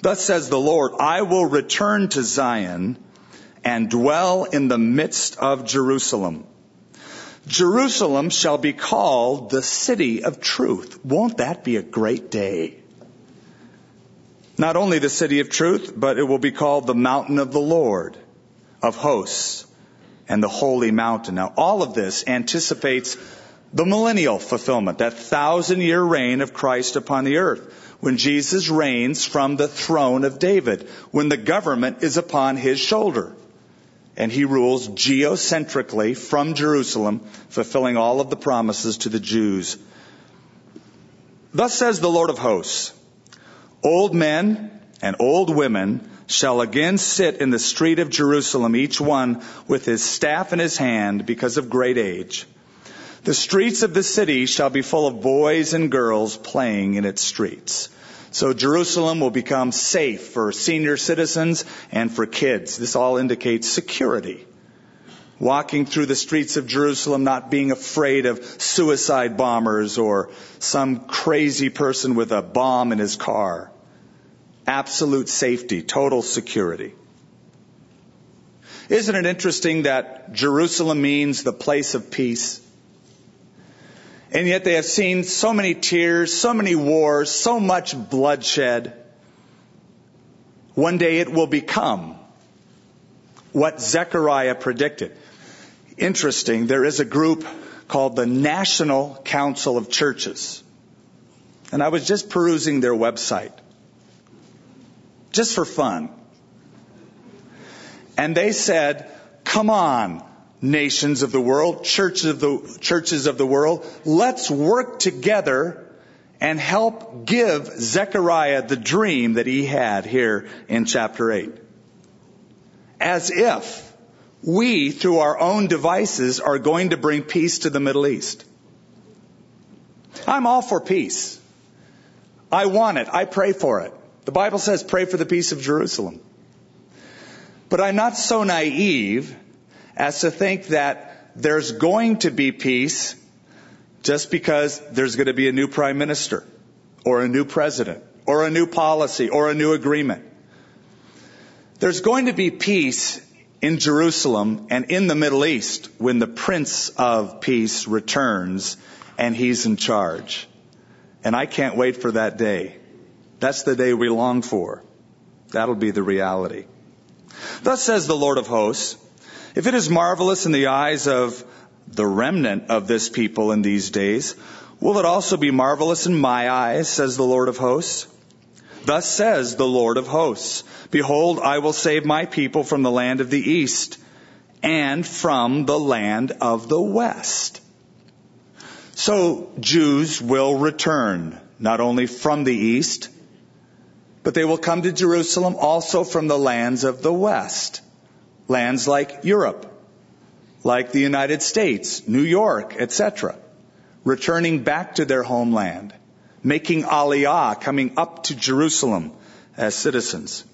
Thus 0.00 0.24
says 0.24 0.48
the 0.48 0.58
Lord, 0.58 0.92
I 1.00 1.22
will 1.22 1.46
return 1.46 2.08
to 2.10 2.22
Zion 2.22 2.98
and 3.64 3.88
dwell 3.88 4.44
in 4.44 4.68
the 4.68 4.78
midst 4.78 5.38
of 5.38 5.64
Jerusalem. 5.64 6.44
Jerusalem 7.46 8.30
shall 8.30 8.58
be 8.58 8.72
called 8.72 9.50
the 9.50 9.62
city 9.62 10.24
of 10.24 10.40
truth. 10.40 11.04
Won't 11.04 11.38
that 11.38 11.64
be 11.64 11.76
a 11.76 11.82
great 11.82 12.30
day? 12.30 12.76
Not 14.58 14.76
only 14.76 14.98
the 14.98 15.08
city 15.08 15.40
of 15.40 15.50
truth, 15.50 15.92
but 15.96 16.18
it 16.18 16.22
will 16.22 16.38
be 16.38 16.52
called 16.52 16.86
the 16.86 16.94
mountain 16.94 17.38
of 17.38 17.52
the 17.52 17.60
Lord 17.60 18.16
of 18.82 18.96
hosts 18.96 19.66
and 20.28 20.42
the 20.42 20.48
holy 20.48 20.90
mountain. 20.90 21.34
Now 21.34 21.52
all 21.56 21.82
of 21.82 21.94
this 21.94 22.24
anticipates 22.26 23.16
the 23.72 23.86
millennial 23.86 24.38
fulfillment, 24.38 24.98
that 24.98 25.14
thousand 25.14 25.80
year 25.80 26.02
reign 26.02 26.42
of 26.42 26.52
Christ 26.52 26.96
upon 26.96 27.24
the 27.24 27.38
earth, 27.38 27.96
when 28.00 28.18
Jesus 28.18 28.68
reigns 28.68 29.24
from 29.24 29.56
the 29.56 29.68
throne 29.68 30.24
of 30.24 30.38
David, 30.38 30.88
when 31.10 31.28
the 31.28 31.36
government 31.36 32.02
is 32.02 32.16
upon 32.16 32.56
his 32.56 32.78
shoulder. 32.78 33.34
And 34.16 34.30
he 34.30 34.44
rules 34.44 34.88
geocentrically 34.88 36.16
from 36.16 36.54
Jerusalem, 36.54 37.20
fulfilling 37.48 37.96
all 37.96 38.20
of 38.20 38.30
the 38.30 38.36
promises 38.36 38.98
to 38.98 39.08
the 39.08 39.20
Jews. 39.20 39.78
Thus 41.54 41.74
says 41.74 42.00
the 42.00 42.10
Lord 42.10 42.30
of 42.30 42.38
hosts, 42.38 42.92
old 43.82 44.14
men 44.14 44.70
and 45.00 45.16
old 45.18 45.54
women 45.54 46.08
shall 46.26 46.60
again 46.60 46.98
sit 46.98 47.36
in 47.36 47.50
the 47.50 47.58
street 47.58 47.98
of 47.98 48.10
Jerusalem, 48.10 48.76
each 48.76 49.00
one 49.00 49.42
with 49.66 49.84
his 49.84 50.02
staff 50.02 50.52
in 50.52 50.58
his 50.58 50.76
hand 50.76 51.26
because 51.26 51.56
of 51.56 51.70
great 51.70 51.98
age. 51.98 52.46
The 53.24 53.34
streets 53.34 53.82
of 53.82 53.94
the 53.94 54.02
city 54.02 54.46
shall 54.46 54.70
be 54.70 54.82
full 54.82 55.06
of 55.06 55.20
boys 55.20 55.74
and 55.74 55.90
girls 55.90 56.36
playing 56.36 56.94
in 56.94 57.04
its 57.04 57.22
streets. 57.22 57.88
So 58.32 58.54
Jerusalem 58.54 59.20
will 59.20 59.30
become 59.30 59.72
safe 59.72 60.28
for 60.28 60.52
senior 60.52 60.96
citizens 60.96 61.66
and 61.90 62.10
for 62.10 62.24
kids. 62.24 62.78
This 62.78 62.96
all 62.96 63.18
indicates 63.18 63.68
security. 63.68 64.46
Walking 65.38 65.84
through 65.84 66.06
the 66.06 66.16
streets 66.16 66.56
of 66.56 66.66
Jerusalem, 66.66 67.24
not 67.24 67.50
being 67.50 67.72
afraid 67.72 68.24
of 68.24 68.42
suicide 68.42 69.36
bombers 69.36 69.98
or 69.98 70.30
some 70.60 71.00
crazy 71.00 71.68
person 71.68 72.14
with 72.14 72.32
a 72.32 72.40
bomb 72.40 72.92
in 72.92 72.98
his 72.98 73.16
car. 73.16 73.70
Absolute 74.66 75.28
safety, 75.28 75.82
total 75.82 76.22
security. 76.22 76.94
Isn't 78.88 79.14
it 79.14 79.26
interesting 79.26 79.82
that 79.82 80.32
Jerusalem 80.32 81.02
means 81.02 81.42
the 81.42 81.52
place 81.52 81.94
of 81.94 82.10
peace? 82.10 82.61
And 84.32 84.48
yet 84.48 84.64
they 84.64 84.74
have 84.74 84.86
seen 84.86 85.24
so 85.24 85.52
many 85.52 85.74
tears, 85.74 86.32
so 86.32 86.54
many 86.54 86.74
wars, 86.74 87.30
so 87.30 87.60
much 87.60 87.94
bloodshed. 87.94 88.94
One 90.74 90.96
day 90.96 91.18
it 91.18 91.30
will 91.30 91.46
become 91.46 92.16
what 93.52 93.80
Zechariah 93.80 94.54
predicted. 94.54 95.14
Interesting, 95.98 96.66
there 96.66 96.84
is 96.84 96.98
a 96.98 97.04
group 97.04 97.46
called 97.88 98.16
the 98.16 98.24
National 98.24 99.20
Council 99.22 99.76
of 99.76 99.90
Churches. 99.90 100.64
And 101.70 101.82
I 101.82 101.88
was 101.88 102.06
just 102.06 102.30
perusing 102.30 102.80
their 102.80 102.94
website. 102.94 103.52
Just 105.30 105.54
for 105.54 105.66
fun. 105.66 106.08
And 108.16 108.34
they 108.34 108.52
said, 108.52 109.10
come 109.44 109.68
on, 109.68 110.24
nations 110.62 111.22
of 111.22 111.32
the 111.32 111.40
world, 111.40 111.84
churches 111.84 112.24
of 112.24 112.40
the, 112.40 112.78
churches 112.80 113.26
of 113.26 113.36
the 113.36 113.46
world, 113.46 113.84
let's 114.04 114.50
work 114.50 115.00
together 115.00 115.84
and 116.40 116.58
help 116.58 117.26
give 117.26 117.66
Zechariah 117.66 118.66
the 118.66 118.76
dream 118.76 119.34
that 119.34 119.46
he 119.46 119.64
had 119.64 120.06
here 120.06 120.48
in 120.68 120.84
chapter 120.84 121.30
8. 121.30 121.52
As 123.00 123.30
if 123.30 123.92
we, 124.42 124.90
through 124.90 125.18
our 125.18 125.38
own 125.38 125.66
devices, 125.66 126.40
are 126.40 126.58
going 126.58 126.90
to 126.90 126.96
bring 126.96 127.22
peace 127.22 127.60
to 127.60 127.70
the 127.70 127.80
Middle 127.80 128.06
East. 128.06 128.44
I'm 130.26 130.46
all 130.46 130.62
for 130.62 130.80
peace. 130.80 131.40
I 132.50 132.66
want 132.66 132.98
it. 132.98 133.08
I 133.12 133.24
pray 133.24 133.52
for 133.52 133.80
it. 133.80 133.92
The 134.24 134.32
Bible 134.32 134.58
says 134.58 134.82
pray 134.82 135.04
for 135.04 135.16
the 135.16 135.26
peace 135.26 135.52
of 135.52 135.60
Jerusalem. 135.60 136.20
But 137.68 137.80
I'm 137.80 137.96
not 137.96 138.16
so 138.16 138.44
naive 138.44 139.34
as 139.96 140.20
to 140.22 140.30
think 140.30 140.68
that 140.68 141.30
there's 141.36 141.72
going 141.72 142.18
to 142.18 142.30
be 142.30 142.52
peace 142.52 143.16
just 144.02 144.30
because 144.30 144.80
there's 144.90 145.16
going 145.16 145.26
to 145.26 145.34
be 145.34 145.48
a 145.48 145.52
new 145.52 145.68
prime 145.68 145.98
minister 145.98 146.44
or 147.04 147.22
a 147.22 147.28
new 147.28 147.44
president 147.44 148.02
or 148.26 148.46
a 148.46 148.50
new 148.50 148.66
policy 148.66 149.28
or 149.28 149.50
a 149.50 149.54
new 149.54 149.72
agreement. 149.72 150.24
There's 151.78 152.00
going 152.00 152.26
to 152.26 152.32
be 152.32 152.50
peace 152.50 153.20
in 153.60 153.78
Jerusalem 153.78 154.66
and 154.70 154.86
in 154.86 155.06
the 155.06 155.14
Middle 155.14 155.44
East 155.44 155.88
when 155.98 156.18
the 156.18 156.26
Prince 156.26 156.90
of 156.90 157.40
Peace 157.40 157.86
returns 157.86 158.76
and 159.18 159.36
he's 159.36 159.66
in 159.66 159.76
charge. 159.76 160.48
And 161.24 161.36
I 161.36 161.46
can't 161.46 161.76
wait 161.76 161.96
for 161.96 162.12
that 162.12 162.38
day. 162.38 162.76
That's 163.38 163.62
the 163.62 163.76
day 163.76 163.94
we 163.94 164.08
long 164.08 164.42
for. 164.42 164.82
That'll 165.50 165.74
be 165.74 165.90
the 165.90 166.02
reality. 166.02 166.64
Thus 167.62 167.82
says 167.82 168.06
the 168.06 168.16
Lord 168.16 168.38
of 168.38 168.46
hosts, 168.46 168.96
if 169.54 169.66
it 169.66 169.74
is 169.74 169.90
marvelous 169.90 170.46
in 170.46 170.52
the 170.52 170.68
eyes 170.68 171.06
of 171.06 171.44
the 171.88 172.06
remnant 172.06 172.70
of 172.70 172.86
this 172.86 173.08
people 173.08 173.52
in 173.52 173.62
these 173.62 173.90
days, 173.90 174.34
will 174.80 174.98
it 174.98 175.04
also 175.04 175.36
be 175.36 175.50
marvelous 175.50 176.06
in 176.06 176.14
my 176.14 176.50
eyes, 176.50 176.88
says 176.88 177.16
the 177.16 177.22
Lord 177.22 177.48
of 177.48 177.58
hosts? 177.58 178.06
Thus 178.84 179.06
says 179.08 179.56
the 179.56 179.66
Lord 179.66 179.96
of 179.96 180.06
hosts, 180.08 180.64
Behold, 180.90 181.38
I 181.38 181.58
will 181.58 181.72
save 181.72 182.04
my 182.04 182.26
people 182.26 182.64
from 182.64 182.82
the 182.82 182.90
land 182.90 183.20
of 183.20 183.30
the 183.30 183.50
east 183.50 183.98
and 184.62 185.06
from 185.06 185.66
the 185.66 185.78
land 185.78 186.32
of 186.40 186.68
the 186.68 186.80
west. 186.80 187.60
So 188.94 189.50
Jews 189.60 190.20
will 190.20 190.56
return, 190.56 191.38
not 191.58 191.80
only 191.80 192.06
from 192.06 192.44
the 192.44 192.54
east, 192.54 193.08
but 194.22 194.34
they 194.34 194.44
will 194.44 194.58
come 194.58 194.82
to 194.82 194.92
Jerusalem 194.92 195.56
also 195.58 196.04
from 196.04 196.28
the 196.28 196.38
lands 196.38 196.84
of 196.84 197.02
the 197.02 197.12
west 197.12 197.80
lands 198.48 198.88
like 198.88 199.24
Europe, 199.24 199.66
like 200.64 200.92
the 200.92 201.00
United 201.00 201.42
States, 201.42 202.06
New 202.06 202.22
York, 202.22 202.76
etc., 202.78 203.36
returning 204.04 204.62
back 204.64 204.96
to 204.96 205.04
their 205.04 205.22
homeland, 205.22 205.94
making 206.42 206.82
aliyah, 206.82 207.60
coming 207.60 207.92
up 207.96 208.24
to 208.24 208.34
Jerusalem 208.34 209.12
as 209.56 209.74
citizens. 209.74 210.44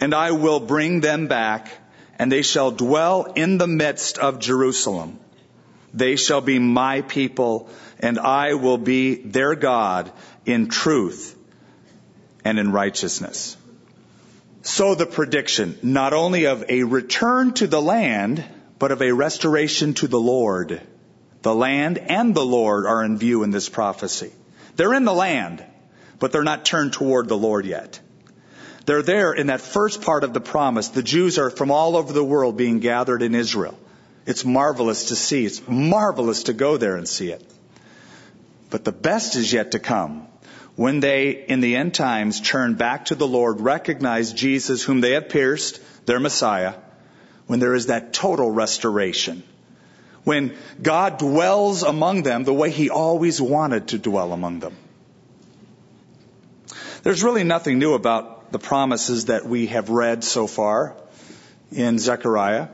And 0.00 0.14
I 0.14 0.32
will 0.32 0.60
bring 0.60 1.00
them 1.00 1.26
back, 1.26 1.70
and 2.18 2.30
they 2.30 2.42
shall 2.42 2.70
dwell 2.70 3.32
in 3.34 3.58
the 3.58 3.66
midst 3.66 4.18
of 4.18 4.38
Jerusalem. 4.38 5.18
They 5.94 6.16
shall 6.16 6.40
be 6.40 6.58
my 6.58 7.02
people, 7.02 7.70
and 8.00 8.18
I 8.18 8.54
will 8.54 8.78
be 8.78 9.14
their 9.14 9.54
God 9.54 10.12
in 10.44 10.68
truth 10.68 11.34
and 12.44 12.58
in 12.58 12.72
righteousness. 12.72 13.56
So 14.66 14.96
the 14.96 15.06
prediction, 15.06 15.78
not 15.84 16.12
only 16.12 16.46
of 16.46 16.64
a 16.68 16.82
return 16.82 17.52
to 17.54 17.68
the 17.68 17.80
land, 17.80 18.44
but 18.80 18.90
of 18.90 19.00
a 19.00 19.12
restoration 19.12 19.94
to 19.94 20.08
the 20.08 20.18
Lord. 20.18 20.80
The 21.42 21.54
land 21.54 21.98
and 21.98 22.34
the 22.34 22.44
Lord 22.44 22.84
are 22.84 23.04
in 23.04 23.16
view 23.16 23.44
in 23.44 23.52
this 23.52 23.68
prophecy. 23.68 24.32
They're 24.74 24.94
in 24.94 25.04
the 25.04 25.14
land, 25.14 25.64
but 26.18 26.32
they're 26.32 26.42
not 26.42 26.64
turned 26.64 26.94
toward 26.94 27.28
the 27.28 27.36
Lord 27.36 27.64
yet. 27.64 28.00
They're 28.86 29.04
there 29.04 29.32
in 29.32 29.46
that 29.46 29.60
first 29.60 30.02
part 30.02 30.24
of 30.24 30.34
the 30.34 30.40
promise. 30.40 30.88
The 30.88 31.00
Jews 31.00 31.38
are 31.38 31.50
from 31.50 31.70
all 31.70 31.96
over 31.96 32.12
the 32.12 32.24
world 32.24 32.56
being 32.56 32.80
gathered 32.80 33.22
in 33.22 33.36
Israel. 33.36 33.78
It's 34.26 34.44
marvelous 34.44 35.10
to 35.10 35.16
see. 35.16 35.46
It's 35.46 35.62
marvelous 35.68 36.42
to 36.44 36.52
go 36.52 36.76
there 36.76 36.96
and 36.96 37.08
see 37.08 37.30
it. 37.30 37.48
But 38.70 38.84
the 38.84 38.90
best 38.90 39.36
is 39.36 39.52
yet 39.52 39.70
to 39.70 39.78
come 39.78 40.26
when 40.76 41.00
they, 41.00 41.30
in 41.30 41.60
the 41.60 41.74
end 41.74 41.94
times, 41.94 42.40
turn 42.40 42.74
back 42.74 43.06
to 43.06 43.14
the 43.14 43.26
Lord, 43.26 43.60
recognize 43.60 44.32
Jesus, 44.32 44.82
whom 44.82 45.00
they 45.00 45.12
have 45.12 45.30
pierced, 45.30 45.80
their 46.06 46.20
Messiah, 46.20 46.74
when 47.46 47.60
there 47.60 47.74
is 47.74 47.86
that 47.86 48.12
total 48.12 48.50
restoration. 48.50 49.42
When 50.24 50.54
God 50.82 51.18
dwells 51.18 51.82
among 51.82 52.24
them 52.24 52.44
the 52.44 52.52
way 52.52 52.70
He 52.70 52.90
always 52.90 53.40
wanted 53.40 53.88
to 53.88 53.98
dwell 53.98 54.32
among 54.32 54.60
them. 54.60 54.76
There's 57.02 57.22
really 57.22 57.44
nothing 57.44 57.78
new 57.78 57.94
about 57.94 58.52
the 58.52 58.58
promises 58.58 59.26
that 59.26 59.46
we 59.46 59.68
have 59.68 59.88
read 59.88 60.24
so 60.24 60.46
far 60.46 60.96
in 61.72 61.98
Zechariah. 61.98 62.68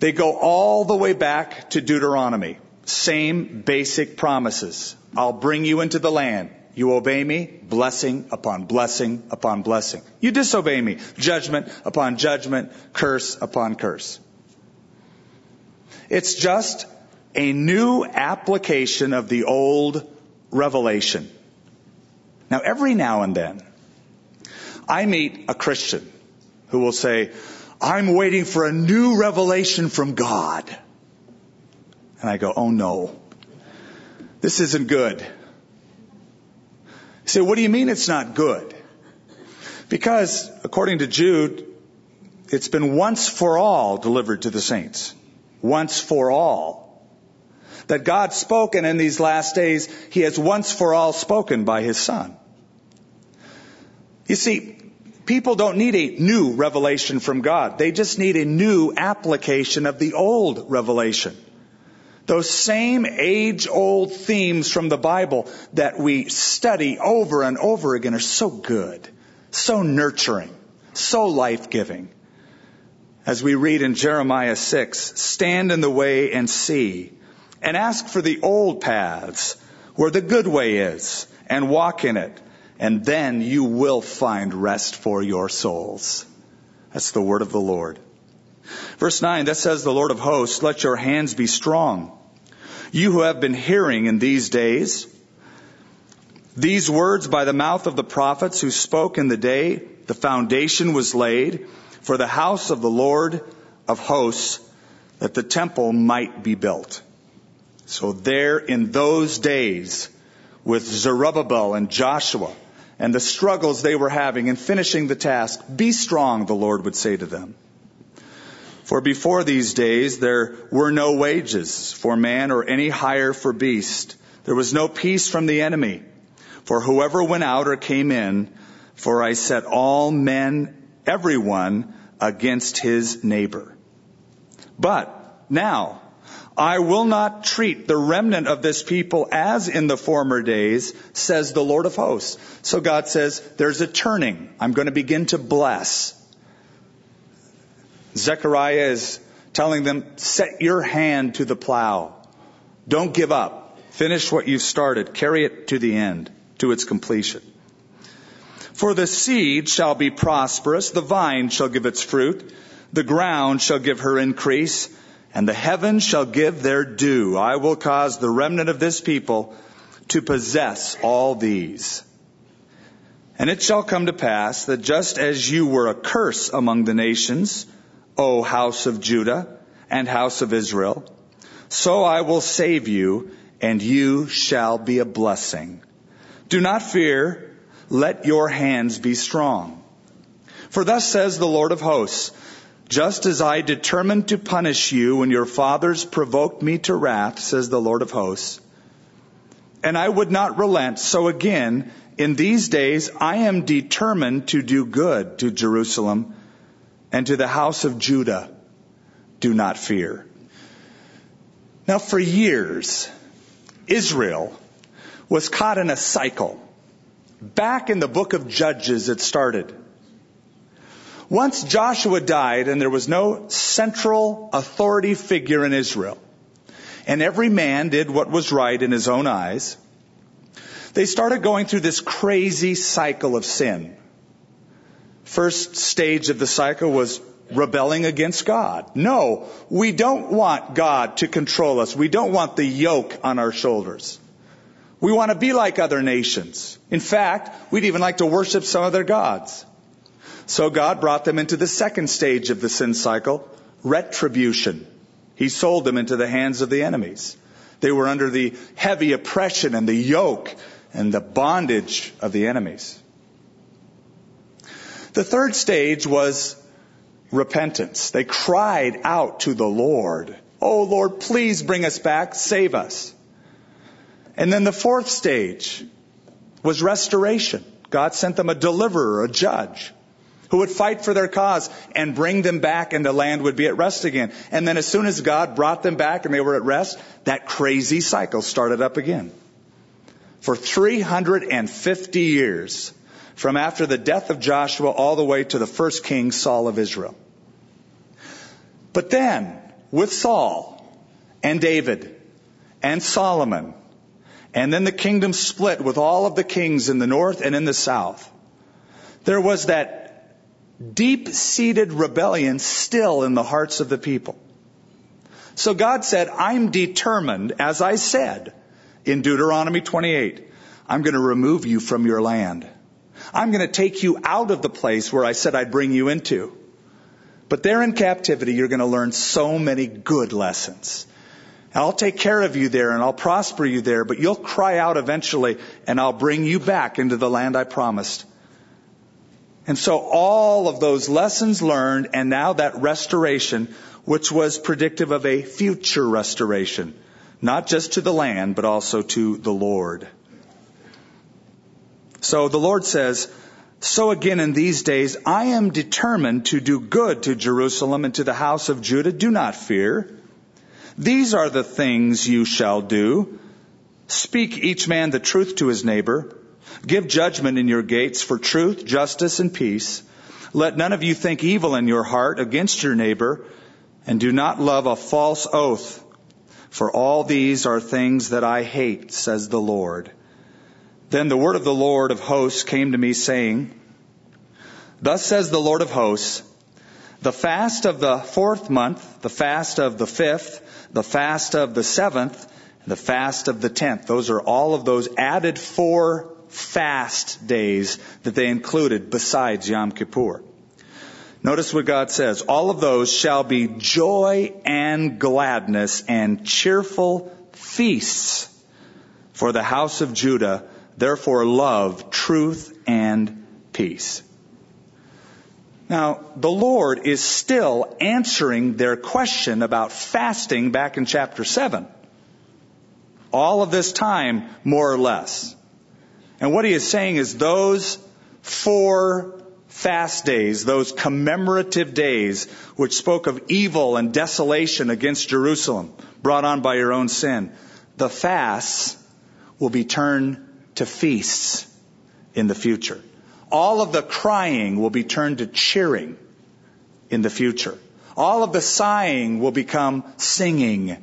They 0.00 0.12
go 0.12 0.36
all 0.36 0.84
the 0.84 0.96
way 0.96 1.12
back 1.12 1.70
to 1.70 1.80
Deuteronomy. 1.80 2.58
Same 2.84 3.62
basic 3.62 4.16
promises. 4.16 4.96
I'll 5.16 5.32
bring 5.32 5.64
you 5.64 5.80
into 5.80 5.98
the 5.98 6.10
land. 6.10 6.50
You 6.74 6.94
obey 6.94 7.22
me, 7.22 7.46
blessing 7.62 8.26
upon 8.30 8.64
blessing 8.64 9.24
upon 9.30 9.62
blessing. 9.62 10.02
You 10.20 10.30
disobey 10.30 10.80
me, 10.80 10.98
judgment 11.18 11.68
upon 11.84 12.16
judgment, 12.16 12.72
curse 12.92 13.40
upon 13.40 13.74
curse. 13.74 14.20
It's 16.08 16.34
just 16.34 16.86
a 17.34 17.52
new 17.52 18.04
application 18.04 19.12
of 19.12 19.28
the 19.28 19.44
old 19.44 20.08
revelation. 20.50 21.30
Now, 22.50 22.60
every 22.60 22.94
now 22.94 23.22
and 23.22 23.34
then, 23.34 23.62
I 24.88 25.06
meet 25.06 25.44
a 25.48 25.54
Christian 25.54 26.10
who 26.68 26.80
will 26.80 26.92
say, 26.92 27.30
I'm 27.80 28.14
waiting 28.14 28.44
for 28.44 28.66
a 28.66 28.72
new 28.72 29.16
revelation 29.16 29.88
from 29.88 30.14
God. 30.14 30.64
And 32.20 32.30
I 32.30 32.36
go, 32.36 32.52
oh 32.54 32.70
no. 32.70 33.18
This 34.40 34.60
isn't 34.60 34.88
good. 34.88 35.20
You 35.20 35.26
say, 37.26 37.40
what 37.40 37.56
do 37.56 37.62
you 37.62 37.68
mean 37.68 37.88
it's 37.88 38.08
not 38.08 38.34
good? 38.34 38.74
Because, 39.88 40.50
according 40.64 40.98
to 40.98 41.06
Jude, 41.06 41.66
it's 42.48 42.68
been 42.68 42.96
once 42.96 43.28
for 43.28 43.58
all 43.58 43.98
delivered 43.98 44.42
to 44.42 44.50
the 44.50 44.60
saints. 44.60 45.14
Once 45.62 46.00
for 46.00 46.30
all. 46.30 47.06
That 47.88 48.04
God 48.04 48.32
spoken 48.32 48.84
in 48.84 48.96
these 48.96 49.20
last 49.20 49.54
days, 49.54 49.88
He 50.10 50.20
has 50.20 50.38
once 50.38 50.72
for 50.72 50.94
all 50.94 51.12
spoken 51.12 51.64
by 51.64 51.82
His 51.82 51.98
Son. 51.98 52.36
You 54.26 54.36
see, 54.36 54.78
people 55.26 55.56
don't 55.56 55.76
need 55.76 55.96
a 55.96 56.20
new 56.20 56.52
revelation 56.52 57.18
from 57.18 57.40
God. 57.40 57.78
They 57.78 57.90
just 57.92 58.18
need 58.18 58.36
a 58.36 58.44
new 58.44 58.92
application 58.96 59.86
of 59.86 59.98
the 59.98 60.14
old 60.14 60.70
revelation. 60.70 61.36
Those 62.30 62.48
same 62.48 63.06
age 63.06 63.66
old 63.66 64.12
themes 64.12 64.70
from 64.70 64.88
the 64.88 64.96
Bible 64.96 65.50
that 65.72 65.98
we 65.98 66.28
study 66.28 66.96
over 66.96 67.42
and 67.42 67.58
over 67.58 67.96
again 67.96 68.14
are 68.14 68.20
so 68.20 68.50
good, 68.50 69.08
so 69.50 69.82
nurturing, 69.82 70.56
so 70.92 71.26
life 71.26 71.70
giving. 71.70 72.08
As 73.26 73.42
we 73.42 73.56
read 73.56 73.82
in 73.82 73.96
Jeremiah 73.96 74.54
6, 74.54 75.20
stand 75.20 75.72
in 75.72 75.80
the 75.80 75.90
way 75.90 76.30
and 76.30 76.48
see, 76.48 77.12
and 77.60 77.76
ask 77.76 78.06
for 78.06 78.22
the 78.22 78.40
old 78.42 78.80
paths 78.80 79.56
where 79.96 80.12
the 80.12 80.20
good 80.20 80.46
way 80.46 80.76
is, 80.76 81.26
and 81.48 81.68
walk 81.68 82.04
in 82.04 82.16
it, 82.16 82.40
and 82.78 83.04
then 83.04 83.40
you 83.40 83.64
will 83.64 84.00
find 84.00 84.54
rest 84.54 84.94
for 84.94 85.20
your 85.20 85.48
souls. 85.48 86.24
That's 86.92 87.10
the 87.10 87.22
word 87.22 87.42
of 87.42 87.50
the 87.50 87.58
Lord. 87.58 87.98
Verse 88.98 89.20
9, 89.20 89.46
that 89.46 89.56
says 89.56 89.82
the 89.82 89.92
Lord 89.92 90.12
of 90.12 90.20
hosts, 90.20 90.62
let 90.62 90.84
your 90.84 90.94
hands 90.94 91.34
be 91.34 91.48
strong 91.48 92.18
you 92.92 93.12
who 93.12 93.20
have 93.20 93.40
been 93.40 93.54
hearing 93.54 94.06
in 94.06 94.18
these 94.18 94.50
days, 94.50 95.06
these 96.56 96.90
words 96.90 97.28
by 97.28 97.44
the 97.44 97.52
mouth 97.52 97.86
of 97.86 97.96
the 97.96 98.04
prophets 98.04 98.60
who 98.60 98.70
spoke 98.70 99.18
in 99.18 99.28
the 99.28 99.36
day 99.36 99.82
the 100.06 100.14
foundation 100.14 100.92
was 100.92 101.14
laid 101.14 101.68
for 102.00 102.16
the 102.16 102.26
house 102.26 102.70
of 102.70 102.80
the 102.80 102.90
Lord 102.90 103.44
of 103.86 104.00
hosts 104.00 104.58
that 105.20 105.34
the 105.34 105.44
temple 105.44 105.92
might 105.92 106.42
be 106.42 106.56
built. 106.56 107.00
So 107.86 108.12
there 108.12 108.58
in 108.58 108.90
those 108.90 109.38
days 109.38 110.08
with 110.64 110.84
Zerubbabel 110.84 111.74
and 111.74 111.90
Joshua 111.90 112.52
and 112.98 113.14
the 113.14 113.20
struggles 113.20 113.82
they 113.82 113.94
were 113.94 114.08
having 114.08 114.48
in 114.48 114.56
finishing 114.56 115.06
the 115.06 115.14
task, 115.14 115.60
be 115.74 115.92
strong, 115.92 116.46
the 116.46 116.54
Lord 116.54 116.84
would 116.84 116.96
say 116.96 117.16
to 117.16 117.26
them. 117.26 117.54
For 118.90 119.00
before 119.00 119.44
these 119.44 119.74
days 119.74 120.18
there 120.18 120.56
were 120.72 120.90
no 120.90 121.12
wages 121.12 121.92
for 121.92 122.16
man 122.16 122.50
or 122.50 122.64
any 122.64 122.88
hire 122.88 123.32
for 123.32 123.52
beast. 123.52 124.16
There 124.42 124.56
was 124.56 124.74
no 124.74 124.88
peace 124.88 125.28
from 125.28 125.46
the 125.46 125.62
enemy. 125.62 126.02
For 126.64 126.80
whoever 126.80 127.22
went 127.22 127.44
out 127.44 127.68
or 127.68 127.76
came 127.76 128.10
in, 128.10 128.52
for 128.96 129.22
I 129.22 129.34
set 129.34 129.64
all 129.64 130.10
men, 130.10 130.88
everyone, 131.06 131.94
against 132.20 132.78
his 132.78 133.22
neighbor. 133.22 133.76
But 134.76 135.44
now, 135.48 136.02
I 136.56 136.80
will 136.80 137.04
not 137.04 137.44
treat 137.44 137.86
the 137.86 137.96
remnant 137.96 138.48
of 138.48 138.60
this 138.60 138.82
people 138.82 139.28
as 139.30 139.68
in 139.68 139.86
the 139.86 139.96
former 139.96 140.42
days, 140.42 140.94
says 141.12 141.52
the 141.52 141.62
Lord 141.62 141.86
of 141.86 141.94
hosts. 141.94 142.38
So 142.62 142.80
God 142.80 143.06
says, 143.06 143.38
there's 143.56 143.82
a 143.82 143.86
turning. 143.86 144.52
I'm 144.58 144.72
going 144.72 144.86
to 144.86 144.92
begin 144.92 145.26
to 145.26 145.38
bless. 145.38 146.19
Zechariah 148.16 148.90
is 148.90 149.20
telling 149.52 149.84
them, 149.84 150.04
set 150.16 150.60
your 150.60 150.82
hand 150.82 151.36
to 151.36 151.44
the 151.44 151.56
plow. 151.56 152.14
Don't 152.88 153.14
give 153.14 153.32
up. 153.32 153.78
Finish 153.90 154.30
what 154.32 154.48
you've 154.48 154.62
started. 154.62 155.14
Carry 155.14 155.44
it 155.44 155.68
to 155.68 155.78
the 155.78 155.96
end, 155.96 156.30
to 156.58 156.72
its 156.72 156.84
completion. 156.84 157.42
For 158.72 158.94
the 158.94 159.06
seed 159.06 159.68
shall 159.68 159.94
be 159.94 160.10
prosperous, 160.10 160.90
the 160.90 161.02
vine 161.02 161.50
shall 161.50 161.68
give 161.68 161.86
its 161.86 162.02
fruit, 162.02 162.52
the 162.92 163.02
ground 163.02 163.60
shall 163.60 163.78
give 163.78 164.00
her 164.00 164.18
increase, 164.18 164.88
and 165.34 165.46
the 165.46 165.52
heavens 165.52 166.02
shall 166.02 166.24
give 166.24 166.62
their 166.62 166.84
due. 166.84 167.36
I 167.36 167.56
will 167.56 167.76
cause 167.76 168.18
the 168.18 168.30
remnant 168.30 168.68
of 168.68 168.80
this 168.80 169.00
people 169.00 169.54
to 170.08 170.22
possess 170.22 170.96
all 171.02 171.34
these. 171.34 172.02
And 173.38 173.48
it 173.48 173.62
shall 173.62 173.82
come 173.82 174.06
to 174.06 174.12
pass 174.12 174.64
that 174.64 174.82
just 174.82 175.18
as 175.18 175.50
you 175.50 175.66
were 175.66 175.88
a 175.88 175.94
curse 175.94 176.48
among 176.48 176.84
the 176.84 176.94
nations, 176.94 177.66
O 178.16 178.42
house 178.42 178.86
of 178.86 179.00
Judah 179.00 179.58
and 179.88 180.08
house 180.08 180.42
of 180.42 180.52
Israel. 180.52 181.04
So 181.68 182.04
I 182.04 182.22
will 182.22 182.40
save 182.40 182.88
you, 182.88 183.30
and 183.60 183.82
you 183.82 184.26
shall 184.28 184.78
be 184.78 184.98
a 184.98 185.04
blessing. 185.04 185.82
Do 186.48 186.60
not 186.60 186.82
fear, 186.82 187.56
let 187.88 188.24
your 188.24 188.48
hands 188.48 188.98
be 188.98 189.14
strong. 189.14 189.82
For 190.70 190.84
thus 190.84 191.08
says 191.08 191.38
the 191.38 191.46
Lord 191.46 191.72
of 191.72 191.80
hosts, 191.80 192.32
just 192.88 193.26
as 193.26 193.40
I 193.40 193.60
determined 193.60 194.28
to 194.28 194.38
punish 194.38 194.90
you 194.90 195.16
when 195.16 195.30
your 195.30 195.46
fathers 195.46 196.04
provoked 196.04 196.60
me 196.60 196.78
to 196.78 196.94
wrath, 196.94 197.38
says 197.38 197.68
the 197.68 197.80
Lord 197.80 198.02
of 198.02 198.10
hosts, 198.10 198.60
and 199.82 199.96
I 199.96 200.08
would 200.08 200.30
not 200.30 200.58
relent, 200.58 200.98
so 200.98 201.28
again, 201.28 201.92
in 202.18 202.34
these 202.34 202.68
days 202.68 203.10
I 203.18 203.36
am 203.36 203.64
determined 203.64 204.48
to 204.48 204.62
do 204.62 204.84
good 204.84 205.38
to 205.38 205.50
Jerusalem 205.50 206.34
and 207.12 207.26
to 207.26 207.36
the 207.36 207.48
house 207.48 207.84
of 207.84 207.98
Judah, 207.98 208.50
do 209.40 209.54
not 209.54 209.78
fear. 209.78 210.26
Now, 211.86 211.98
for 211.98 212.18
years, 212.18 213.08
Israel 213.86 214.56
was 215.28 215.48
caught 215.48 215.78
in 215.78 215.90
a 215.90 215.96
cycle. 215.96 216.60
Back 217.40 217.90
in 217.90 218.00
the 218.00 218.08
book 218.08 218.32
of 218.32 218.48
Judges, 218.48 219.08
it 219.08 219.20
started. 219.20 219.74
Once 221.28 221.62
Joshua 221.62 222.20
died 222.20 222.68
and 222.68 222.80
there 222.80 222.90
was 222.90 223.08
no 223.08 223.48
central 223.48 224.50
authority 224.52 225.14
figure 225.14 225.64
in 225.64 225.72
Israel, 225.72 226.18
and 227.06 227.22
every 227.22 227.48
man 227.48 227.88
did 227.88 228.10
what 228.10 228.30
was 228.30 228.52
right 228.52 228.80
in 228.80 228.90
his 228.90 229.08
own 229.08 229.26
eyes, 229.26 229.76
they 230.92 231.06
started 231.06 231.42
going 231.42 231.66
through 231.66 231.80
this 231.80 232.00
crazy 232.00 232.74
cycle 232.74 233.36
of 233.36 233.44
sin. 233.44 233.96
First 235.30 235.76
stage 235.76 236.28
of 236.28 236.40
the 236.40 236.46
cycle 236.48 236.90
was 236.90 237.20
rebelling 237.52 238.04
against 238.04 238.44
God. 238.44 238.96
No, 238.96 239.46
we 239.68 239.92
don't 239.92 240.32
want 240.32 240.74
God 240.74 241.18
to 241.18 241.28
control 241.28 241.78
us. 241.78 241.94
We 241.94 242.08
don't 242.08 242.32
want 242.32 242.56
the 242.56 242.64
yoke 242.64 243.16
on 243.22 243.38
our 243.38 243.52
shoulders. 243.52 244.18
We 245.00 245.12
want 245.12 245.30
to 245.30 245.36
be 245.36 245.52
like 245.52 245.78
other 245.78 246.02
nations. 246.02 246.80
In 246.90 246.98
fact, 246.98 247.72
we'd 247.72 247.84
even 247.84 248.00
like 248.00 248.16
to 248.16 248.26
worship 248.26 248.64
some 248.64 248.82
of 248.82 248.92
their 248.92 249.04
gods. 249.04 249.64
So 250.46 250.68
God 250.68 251.00
brought 251.00 251.24
them 251.24 251.38
into 251.38 251.56
the 251.56 251.68
second 251.68 252.10
stage 252.10 252.50
of 252.50 252.60
the 252.60 252.68
sin 252.68 252.92
cycle, 252.92 253.48
retribution. 253.84 254.84
He 255.36 255.48
sold 255.48 255.84
them 255.84 255.96
into 255.96 256.16
the 256.16 256.26
hands 256.26 256.60
of 256.60 256.70
the 256.70 256.82
enemies. 256.82 257.36
They 257.78 257.92
were 257.92 258.08
under 258.08 258.30
the 258.30 258.54
heavy 258.74 259.12
oppression 259.12 259.76
and 259.76 259.88
the 259.88 259.94
yoke 259.94 260.52
and 260.92 261.14
the 261.14 261.20
bondage 261.20 262.12
of 262.20 262.32
the 262.32 262.48
enemies. 262.48 262.99
The 265.12 265.24
third 265.24 265.54
stage 265.54 266.06
was 266.06 266.56
repentance. 267.32 268.10
They 268.10 268.24
cried 268.24 269.00
out 269.04 269.40
to 269.40 269.54
the 269.54 269.66
Lord, 269.66 270.36
Oh 270.60 270.82
Lord, 270.82 271.20
please 271.20 271.62
bring 271.62 271.84
us 271.84 271.98
back, 271.98 272.34
save 272.34 272.74
us. 272.74 273.14
And 274.36 274.52
then 274.52 274.64
the 274.64 274.72
fourth 274.72 275.08
stage 275.08 275.84
was 276.62 276.82
restoration. 276.82 277.64
God 277.88 278.14
sent 278.14 278.36
them 278.36 278.50
a 278.50 278.54
deliverer, 278.54 279.24
a 279.24 279.28
judge, 279.28 279.92
who 280.50 280.58
would 280.58 280.70
fight 280.70 281.04
for 281.04 281.14
their 281.14 281.28
cause 281.28 281.70
and 281.94 282.14
bring 282.14 282.42
them 282.42 282.60
back 282.60 282.92
and 282.92 283.04
the 283.04 283.12
land 283.12 283.42
would 283.42 283.56
be 283.56 283.66
at 283.66 283.76
rest 283.76 284.04
again. 284.04 284.32
And 284.50 284.68
then 284.68 284.76
as 284.76 284.86
soon 284.86 285.06
as 285.06 285.20
God 285.20 285.56
brought 285.56 285.82
them 285.82 285.96
back 285.96 286.24
and 286.24 286.34
they 286.34 286.40
were 286.40 286.56
at 286.56 286.62
rest, 286.62 286.98
that 287.24 287.46
crazy 287.46 288.00
cycle 288.00 288.42
started 288.42 288.80
up 288.80 288.96
again. 288.96 289.32
For 290.40 290.56
350 290.56 292.20
years, 292.20 292.92
from 293.34 293.56
after 293.56 293.86
the 293.86 293.98
death 293.98 294.30
of 294.30 294.40
Joshua 294.40 294.90
all 294.90 295.16
the 295.16 295.24
way 295.24 295.44
to 295.44 295.58
the 295.58 295.66
first 295.66 296.04
king, 296.04 296.32
Saul 296.32 296.68
of 296.68 296.78
Israel. 296.78 297.14
But 298.92 299.10
then, 299.10 299.58
with 299.90 300.12
Saul 300.12 300.76
and 301.42 301.60
David 301.60 302.20
and 302.82 303.02
Solomon, 303.02 303.74
and 304.52 304.72
then 304.72 304.84
the 304.84 304.92
kingdom 304.92 305.32
split 305.32 305.80
with 305.80 305.96
all 305.96 306.26
of 306.26 306.34
the 306.34 306.44
kings 306.44 306.88
in 306.88 306.98
the 306.98 307.06
north 307.06 307.40
and 307.40 307.54
in 307.54 307.64
the 307.64 307.74
south, 307.74 308.28
there 309.24 309.40
was 309.40 309.66
that 309.66 310.36
deep 310.94 311.28
seated 311.28 311.92
rebellion 311.92 312.58
still 312.58 313.22
in 313.22 313.34
the 313.34 313.42
hearts 313.42 313.80
of 313.80 313.88
the 313.88 313.98
people. 313.98 314.36
So 315.54 315.74
God 315.74 316.04
said, 316.04 316.28
I'm 316.28 316.70
determined, 316.70 317.52
as 317.58 317.82
I 317.82 317.96
said 317.96 318.54
in 319.04 319.22
Deuteronomy 319.22 319.82
28, 319.82 320.48
I'm 320.88 321.02
going 321.02 321.14
to 321.14 321.20
remove 321.20 321.66
you 321.66 321.80
from 321.80 322.06
your 322.06 322.22
land. 322.22 322.66
I'm 323.32 323.52
going 323.52 323.66
to 323.66 323.72
take 323.72 324.02
you 324.02 324.18
out 324.24 324.50
of 324.50 324.62
the 324.62 324.70
place 324.70 325.12
where 325.12 325.24
I 325.24 325.32
said 325.32 325.54
I'd 325.54 325.70
bring 325.70 325.92
you 325.92 326.08
into. 326.08 326.56
But 327.48 327.62
there 327.62 327.82
in 327.82 327.92
captivity, 327.92 328.54
you're 328.54 328.68
going 328.68 328.80
to 328.80 328.86
learn 328.86 329.12
so 329.12 329.58
many 329.58 329.86
good 329.86 330.32
lessons. 330.32 331.06
And 331.72 331.82
I'll 331.82 331.92
take 331.92 332.18
care 332.18 332.40
of 332.40 332.56
you 332.56 332.68
there 332.68 332.90
and 332.90 333.02
I'll 333.02 333.12
prosper 333.12 333.64
you 333.64 333.80
there, 333.80 334.04
but 334.04 334.18
you'll 334.18 334.36
cry 334.36 334.78
out 334.78 334.96
eventually 334.96 335.58
and 335.86 336.00
I'll 336.00 336.12
bring 336.12 336.44
you 336.44 336.58
back 336.58 336.98
into 336.98 337.16
the 337.16 337.30
land 337.30 337.56
I 337.56 337.64
promised. 337.64 338.24
And 339.66 339.78
so 339.78 339.98
all 339.98 340.68
of 340.68 340.80
those 340.80 341.08
lessons 341.08 341.62
learned 341.62 342.08
and 342.12 342.28
now 342.30 342.54
that 342.54 342.80
restoration, 342.80 343.72
which 344.04 344.32
was 344.32 344.58
predictive 344.58 345.12
of 345.12 345.26
a 345.26 345.42
future 345.42 346.08
restoration, 346.08 346.94
not 347.40 347.66
just 347.68 347.92
to 347.92 348.00
the 348.00 348.12
land, 348.12 348.56
but 348.56 348.64
also 348.64 349.02
to 349.02 349.36
the 349.36 349.52
Lord. 349.52 350.08
So 352.20 352.48
the 352.48 352.58
Lord 352.58 352.84
says, 352.84 353.32
so 353.80 354.10
again 354.10 354.40
in 354.40 354.52
these 354.52 354.82
days, 354.82 355.16
I 355.24 355.44
am 355.46 355.70
determined 355.70 356.46
to 356.46 356.60
do 356.60 356.80
good 356.80 357.22
to 357.24 357.34
Jerusalem 357.34 358.04
and 358.04 358.14
to 358.16 358.24
the 358.24 358.34
house 358.34 358.68
of 358.68 358.82
Judah. 358.82 359.12
Do 359.12 359.30
not 359.30 359.54
fear. 359.54 360.18
These 360.98 361.32
are 361.32 361.48
the 361.48 361.64
things 361.64 362.28
you 362.28 362.44
shall 362.44 362.82
do. 362.82 363.38
Speak 364.06 364.58
each 364.58 364.86
man 364.86 365.10
the 365.10 365.18
truth 365.18 365.56
to 365.56 365.68
his 365.68 365.84
neighbor. 365.84 366.36
Give 366.86 367.08
judgment 367.08 367.56
in 367.58 367.68
your 367.68 367.82
gates 367.82 368.22
for 368.22 368.38
truth, 368.38 368.84
justice, 368.84 369.40
and 369.40 369.52
peace. 369.52 370.02
Let 370.52 370.76
none 370.76 370.92
of 370.92 371.02
you 371.02 371.14
think 371.14 371.42
evil 371.42 371.74
in 371.74 371.88
your 371.88 372.02
heart 372.02 372.38
against 372.38 372.82
your 372.82 372.94
neighbor, 372.94 373.44
and 374.06 374.20
do 374.20 374.32
not 374.32 374.60
love 374.60 374.86
a 374.86 374.96
false 374.96 375.46
oath. 375.50 376.04
For 376.68 376.90
all 376.90 377.24
these 377.24 377.66
are 377.66 377.80
things 377.80 378.30
that 378.30 378.44
I 378.44 378.62
hate, 378.62 379.12
says 379.12 379.48
the 379.48 379.60
Lord. 379.60 380.10
Then 381.10 381.28
the 381.28 381.36
word 381.36 381.56
of 381.56 381.64
the 381.64 381.74
Lord 381.74 382.12
of 382.12 382.20
hosts 382.20 382.62
came 382.62 382.92
to 382.92 382.98
me 382.98 383.12
saying, 383.12 383.74
Thus 385.02 385.26
says 385.26 385.50
the 385.50 385.60
Lord 385.60 385.82
of 385.82 385.90
hosts, 385.90 386.44
the 387.20 387.32
fast 387.32 387.84
of 387.84 387.98
the 387.98 388.18
fourth 388.18 388.70
month, 388.70 389.20
the 389.20 389.28
fast 389.28 389.80
of 389.80 389.98
the 389.98 390.06
fifth, 390.06 390.88
the 390.92 391.02
fast 391.02 391.56
of 391.56 391.74
the 391.74 391.82
seventh, 391.82 392.46
the 392.86 392.96
fast 392.96 393.48
of 393.48 393.60
the 393.60 393.68
tenth. 393.68 394.06
Those 394.06 394.30
are 394.30 394.40
all 394.40 394.72
of 394.72 394.84
those 394.84 395.08
added 395.18 395.58
four 395.58 396.32
fast 396.48 397.44
days 397.44 397.98
that 398.22 398.36
they 398.36 398.46
included 398.46 399.10
besides 399.10 399.68
Yom 399.68 399.90
Kippur. 399.90 400.42
Notice 401.42 401.74
what 401.74 401.86
God 401.86 402.10
says. 402.10 402.42
All 402.42 402.70
of 402.70 402.80
those 402.80 403.12
shall 403.12 403.42
be 403.42 403.66
joy 403.66 404.54
and 404.64 405.18
gladness 405.18 406.04
and 406.06 406.46
cheerful 406.46 407.36
feasts 407.52 408.48
for 409.32 409.50
the 409.50 409.62
house 409.62 410.02
of 410.02 410.12
Judah 410.12 410.68
Therefore, 410.96 411.44
love 411.44 412.10
truth 412.10 412.76
and 412.86 413.46
peace. 413.72 414.22
Now, 415.88 416.20
the 416.36 416.50
Lord 416.50 417.06
is 417.06 417.20
still 417.20 417.96
answering 418.00 418.76
their 418.76 418.96
question 418.96 419.62
about 419.62 419.90
fasting 419.90 420.70
back 420.70 420.96
in 420.96 421.04
chapter 421.04 421.44
7. 421.44 421.86
All 423.32 423.62
of 423.62 423.72
this 423.72 423.92
time, 423.92 424.48
more 424.62 424.92
or 424.92 424.98
less. 424.98 425.56
And 426.38 426.52
what 426.52 426.64
he 426.64 426.72
is 426.72 426.88
saying 426.88 427.16
is 427.16 427.36
those 427.36 427.98
four 428.42 429.42
fast 429.66 430.24
days, 430.24 430.64
those 430.64 430.92
commemorative 430.92 431.92
days, 431.94 432.50
which 432.76 432.96
spoke 432.96 433.26
of 433.26 433.42
evil 433.48 433.96
and 433.96 434.12
desolation 434.12 434.90
against 434.90 435.28
Jerusalem, 435.28 435.92
brought 436.22 436.44
on 436.44 436.60
by 436.60 436.74
your 436.74 436.92
own 436.92 437.08
sin, 437.08 437.52
the 437.96 438.08
fasts 438.08 438.96
will 439.58 439.70
be 439.70 439.84
turned 439.84 440.49
to 440.76 440.86
feasts 440.86 441.66
in 442.34 442.46
the 442.46 442.54
future. 442.54 443.00
All 443.50 443.80
of 443.80 443.92
the 443.92 444.02
crying 444.02 444.80
will 444.80 444.90
be 444.90 445.04
turned 445.04 445.38
to 445.38 445.46
cheering 445.46 446.16
in 447.10 447.22
the 447.22 447.30
future. 447.30 447.76
All 448.16 448.42
of 448.42 448.52
the 448.52 448.60
sighing 448.60 449.40
will 449.40 449.50
become 449.50 450.04
singing 450.16 450.96